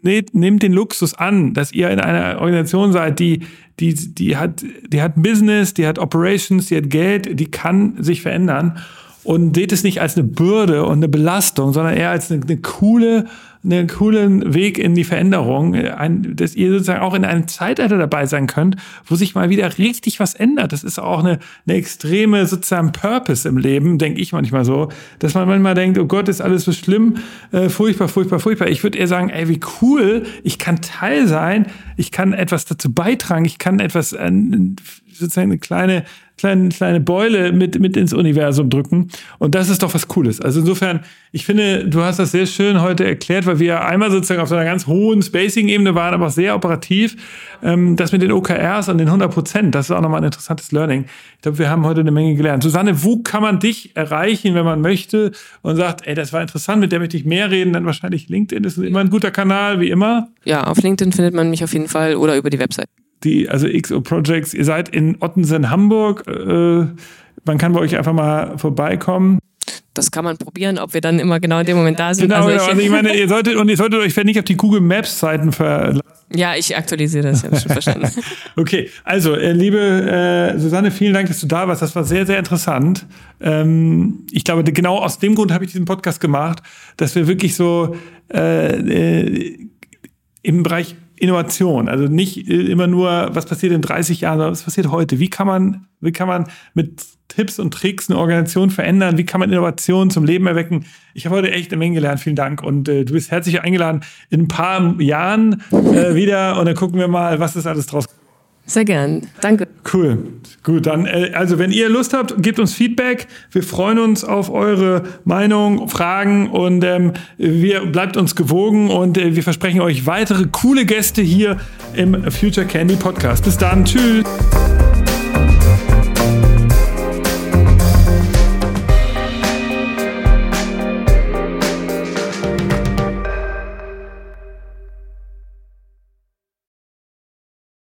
Nehmt, 0.02 0.64
den 0.64 0.74
Luxus 0.74 1.14
an, 1.14 1.54
dass 1.54 1.72
ihr 1.72 1.90
in 1.90 2.00
einer 2.02 2.42
Organisation 2.42 2.92
seid, 2.92 3.20
die, 3.20 3.40
die, 3.80 3.94
die 3.94 4.36
hat, 4.36 4.66
die 4.88 5.02
hat 5.02 5.14
Business, 5.16 5.74
die 5.74 5.88
hat 5.88 5.98
Operations, 5.98 6.66
die 6.66 6.76
hat 6.76 6.90
Geld, 6.90 7.40
die 7.40 7.50
kann 7.50 8.04
sich 8.04 8.22
verändern 8.22 8.78
und 9.24 9.56
seht 9.56 9.72
es 9.72 9.84
nicht 9.84 10.02
als 10.02 10.18
eine 10.18 10.28
Bürde 10.28 10.84
und 10.86 10.98
eine 10.98 11.08
Belastung, 11.08 11.72
sondern 11.74 11.96
eher 11.96 12.10
als 12.10 12.32
eine, 12.32 12.42
eine 12.44 12.58
coole 12.58 13.26
einen 13.64 13.88
coolen 13.88 14.54
Weg 14.54 14.78
in 14.78 14.94
die 14.94 15.06
Veränderung, 15.06 15.74
ein, 15.74 16.36
dass 16.36 16.54
ihr 16.54 16.72
sozusagen 16.72 17.02
auch 17.02 17.14
in 17.14 17.24
einem 17.24 17.48
Zeitalter 17.48 17.98
dabei 17.98 18.26
sein 18.26 18.48
könnt, 18.48 18.76
wo 19.06 19.16
sich 19.16 19.36
mal 19.36 19.50
wieder 19.50 19.78
richtig 19.78 20.20
was 20.20 20.34
ändert. 20.34 20.74
Das 20.74 20.84
ist 20.84 21.00
auch 21.00 21.20
eine, 21.20 21.40
eine 21.66 21.78
extreme 21.78 22.46
sozusagen 22.46 22.92
Purpose 22.92 23.48
im 23.48 23.58
Leben, 23.58 23.98
denke 23.98 24.20
ich 24.20 24.34
manchmal 24.34 24.66
so, 24.66 24.90
dass 25.20 25.34
man 25.34 25.48
manchmal 25.48 25.76
denkt, 25.76 25.98
oh 25.98 26.06
Gott, 26.06 26.28
ist 26.28 26.42
alles 26.42 26.66
so 26.66 26.74
schlimm, 26.74 27.16
äh, 27.52 27.70
furchtbar, 27.70 28.10
furchtbar, 28.10 28.40
furchtbar. 28.40 28.68
Ich 28.68 28.84
würde 28.84 28.98
eher 28.98 29.08
sagen, 29.08 29.30
ey, 29.30 29.48
wie 29.48 29.62
cool, 29.82 30.24
ich 30.44 30.60
kann 30.60 30.82
Teil 30.82 31.28
sein, 31.28 31.68
ich 31.96 32.12
kann 32.12 32.34
etwas 32.34 32.66
dazu 32.66 32.94
beitragen, 32.94 33.46
ich 33.46 33.60
kann 33.60 33.80
etwas, 33.80 34.12
äh, 34.12 34.32
sozusagen 35.18 35.52
eine 35.52 35.60
kleine 35.60 36.04
kleine, 36.38 36.70
kleine 36.70 37.00
Beule 37.00 37.52
mit, 37.52 37.80
mit 37.80 37.96
ins 37.96 38.14
Universum 38.14 38.70
drücken. 38.70 39.10
Und 39.40 39.56
das 39.56 39.70
ist 39.70 39.84
doch 39.84 39.94
was 39.94 40.08
Cooles. 40.08 40.42
Also 40.42 40.62
insofern, 40.62 41.02
ich 41.32 41.46
finde, 41.46 41.88
du 41.88 42.02
hast 42.02 42.20
das 42.20 42.32
sehr 42.32 42.46
schön 42.46 42.82
heute 42.82 43.06
erklärt, 43.06 43.46
weil 43.46 43.60
wir 43.60 43.86
einmal 43.86 44.12
sozusagen 44.12 44.42
auf 44.42 44.50
so 44.50 44.56
einer 44.56 44.66
ganz 44.66 44.88
hohen 44.88 45.22
Spacing-Ebene 45.22 45.96
waren, 45.96 46.14
aber 46.14 46.28
auch 46.28 46.32
sehr 46.32 46.56
operativ. 46.56 47.16
Ähm, 47.62 47.96
das 47.96 48.12
mit 48.12 48.22
den 48.22 48.32
OKRs 48.32 48.90
und 48.90 48.98
den 48.98 49.08
100 49.08 49.32
Prozent, 49.32 49.76
das 49.76 49.90
ist 49.90 49.92
auch 49.96 50.02
nochmal 50.02 50.22
ein 50.22 50.26
interessantes 50.26 50.72
Learning. 50.72 51.06
Ich 51.36 51.42
glaube, 51.42 51.60
wir 51.60 51.70
haben 51.70 51.86
heute 51.86 52.02
eine 52.02 52.12
Menge 52.12 52.36
gelernt. 52.36 52.64
Susanne, 52.64 53.04
wo 53.04 53.20
kann 53.20 53.42
man 53.42 53.60
dich 53.60 53.96
erreichen, 53.96 54.56
wenn 54.56 54.66
man 54.66 54.82
möchte 54.82 55.32
und 55.62 55.76
sagt, 55.76 56.08
ey, 56.08 56.16
das 56.16 56.34
war 56.34 56.42
interessant, 56.42 56.82
mit 56.82 56.92
der 56.92 57.00
möchte 57.00 57.18
ich 57.18 57.26
mehr 57.26 57.52
reden, 57.52 57.74
dann 57.74 57.86
wahrscheinlich 57.86 58.30
LinkedIn 58.30 58.64
ist 58.64 58.78
immer 58.78 59.00
ein 59.00 59.10
guter 59.10 59.32
Kanal, 59.32 59.80
wie 59.80 59.90
immer. 59.90 60.30
Ja, 60.44 60.66
auf 60.66 60.82
LinkedIn 60.82 61.14
findet 61.14 61.34
man 61.34 61.50
mich 61.50 61.64
auf 61.64 61.74
jeden 61.74 61.88
Fall 61.88 62.16
oder 62.16 62.38
über 62.38 62.50
die 62.50 62.60
Website 62.60 62.90
die, 63.24 63.50
also 63.50 63.68
XO 63.68 64.02
Projects, 64.02 64.54
ihr 64.54 64.66
seid 64.66 64.90
in 64.90 65.18
Ottensen, 65.22 65.70
Hamburg. 65.70 66.26
Äh, 66.28 66.86
man 67.46 67.58
kann 67.58 67.74
bei 67.74 67.80
euch 67.80 67.98
einfach 67.98 68.14
mal 68.14 68.58
vorbeikommen. 68.58 69.40
das 69.94 70.12
kann 70.12 70.24
man 70.24 70.38
probieren, 70.38 70.80
ob 70.80 70.94
wir 70.94 71.02
dann 71.02 71.20
immer 71.20 71.40
genau 71.40 71.60
in 71.60 71.66
dem 71.66 71.78
Moment 71.78 72.00
da 72.00 72.14
sind. 72.14 72.30
Genau, 72.30 72.38
also, 72.38 72.50
genau. 72.50 72.64
Ich, 72.64 72.70
also 72.70 72.82
ich 72.82 72.90
meine, 72.90 73.16
ihr 73.16 73.28
solltet 73.28 73.56
und 73.56 73.70
ihr 73.70 73.78
solltet 73.78 74.00
euch 74.00 74.16
nicht 74.24 74.40
auf 74.40 74.46
die 74.46 74.56
Google 74.56 74.82
Maps 74.82 75.20
Seiten 75.20 75.52
verlassen. 75.52 76.02
Ja, 76.36 76.56
ich 76.56 76.76
aktualisiere 76.76 77.30
das, 77.30 77.44
ja, 77.44 77.50
schon 77.50 77.72
verstanden. 77.72 78.10
okay, 78.56 78.90
also 79.04 79.36
äh, 79.36 79.52
liebe 79.52 79.78
äh, 79.78 80.60
Susanne, 80.60 80.90
vielen 80.90 81.14
Dank, 81.14 81.28
dass 81.28 81.40
du 81.40 81.48
da 81.48 81.68
warst. 81.68 81.82
Das 81.82 81.96
war 81.96 82.04
sehr, 82.04 82.26
sehr 82.26 82.40
interessant. 82.40 83.06
Ähm, 83.40 84.26
ich 84.32 84.44
glaube, 84.44 84.64
genau 84.64 84.98
aus 84.98 85.20
dem 85.20 85.36
Grund 85.36 85.52
habe 85.52 85.66
ich 85.66 85.72
diesen 85.72 85.86
Podcast 85.86 86.20
gemacht, 86.20 86.64
dass 86.98 87.14
wir 87.14 87.28
wirklich 87.28 87.56
so 87.56 87.96
äh, 88.34 88.78
äh, 88.78 89.70
im 90.42 90.64
Bereich 90.64 90.96
Innovation. 91.16 91.88
Also 91.88 92.06
nicht 92.06 92.50
äh, 92.50 92.72
immer 92.72 92.88
nur, 92.88 93.30
was 93.34 93.46
passiert 93.46 93.74
in 93.74 93.82
30 93.82 94.22
Jahren, 94.22 94.38
sondern 94.38 94.52
was 94.52 94.64
passiert 94.64 94.92
heute. 94.92 95.20
Wie 95.20 95.30
kann 95.30 95.48
man, 95.48 95.88
wie 96.02 96.12
kann 96.12 96.28
man 96.28 96.48
mit 96.74 97.04
Tipps 97.28 97.60
und 97.60 97.74
Tricks 97.74 98.10
eine 98.10 98.20
Organisation 98.20 98.70
verändern? 98.70 99.18
Wie 99.18 99.26
kann 99.26 99.40
man 99.40 99.52
Innovation 99.52 100.10
zum 100.10 100.26
Leben 100.26 100.48
erwecken? 100.48 100.86
Ich 101.14 101.26
habe 101.26 101.36
heute 101.36 101.52
echt 101.52 101.72
eine 101.72 101.80
Menge 101.80 101.96
gelernt. 101.96 102.20
Vielen 102.20 102.36
Dank. 102.36 102.62
Und 102.64 102.88
äh, 102.90 103.06
du 103.06 103.14
bist 103.14 103.32
herzlich 103.32 103.62
eingeladen 103.62 104.02
in 104.30 104.42
ein 104.42 104.48
paar 104.48 105.00
Jahren 105.02 105.64
äh, 105.72 106.16
wieder 106.16 106.60
und 106.60 106.66
dann 106.66 106.76
gucken 106.76 107.00
wir 107.00 107.08
mal, 107.08 107.40
was 107.40 107.56
ist 107.56 107.68
alles 107.68 107.86
draus 107.86 108.06
sehr 108.66 108.86
gern. 108.86 109.28
Danke. 109.42 109.68
Cool. 109.94 110.20
Gut, 110.64 110.86
dann, 110.86 111.06
äh, 111.06 111.32
also 111.34 111.60
wenn 111.60 111.72
ihr 111.72 111.90
Lust 111.90 112.14
habt, 112.14 112.42
gebt 112.42 112.60
uns 112.60 112.74
Feedback. 112.74 113.28
Wir 113.52 113.64
freuen 113.64 114.00
uns 114.00 114.24
auf 114.24 114.50
eure 114.50 115.04
Meinung, 115.26 115.90
Fragen 115.90 116.50
und 116.50 116.84
ähm, 116.84 117.14
wir 117.38 117.86
bleibt 117.86 118.16
uns 118.16 118.36
gewogen 118.36 118.90
und 118.90 119.18
äh, 119.18 119.36
wir 119.36 119.44
versprechen 119.44 119.82
euch 119.82 120.06
weitere 120.06 120.46
coole 120.52 120.86
Gäste 120.86 121.22
hier 121.22 121.58
im 121.94 122.32
Future 122.32 122.66
Candy 122.66 122.96
Podcast. 122.96 123.44
Bis 123.44 123.58
dann. 123.58 123.84
Tschüss. 123.84 124.24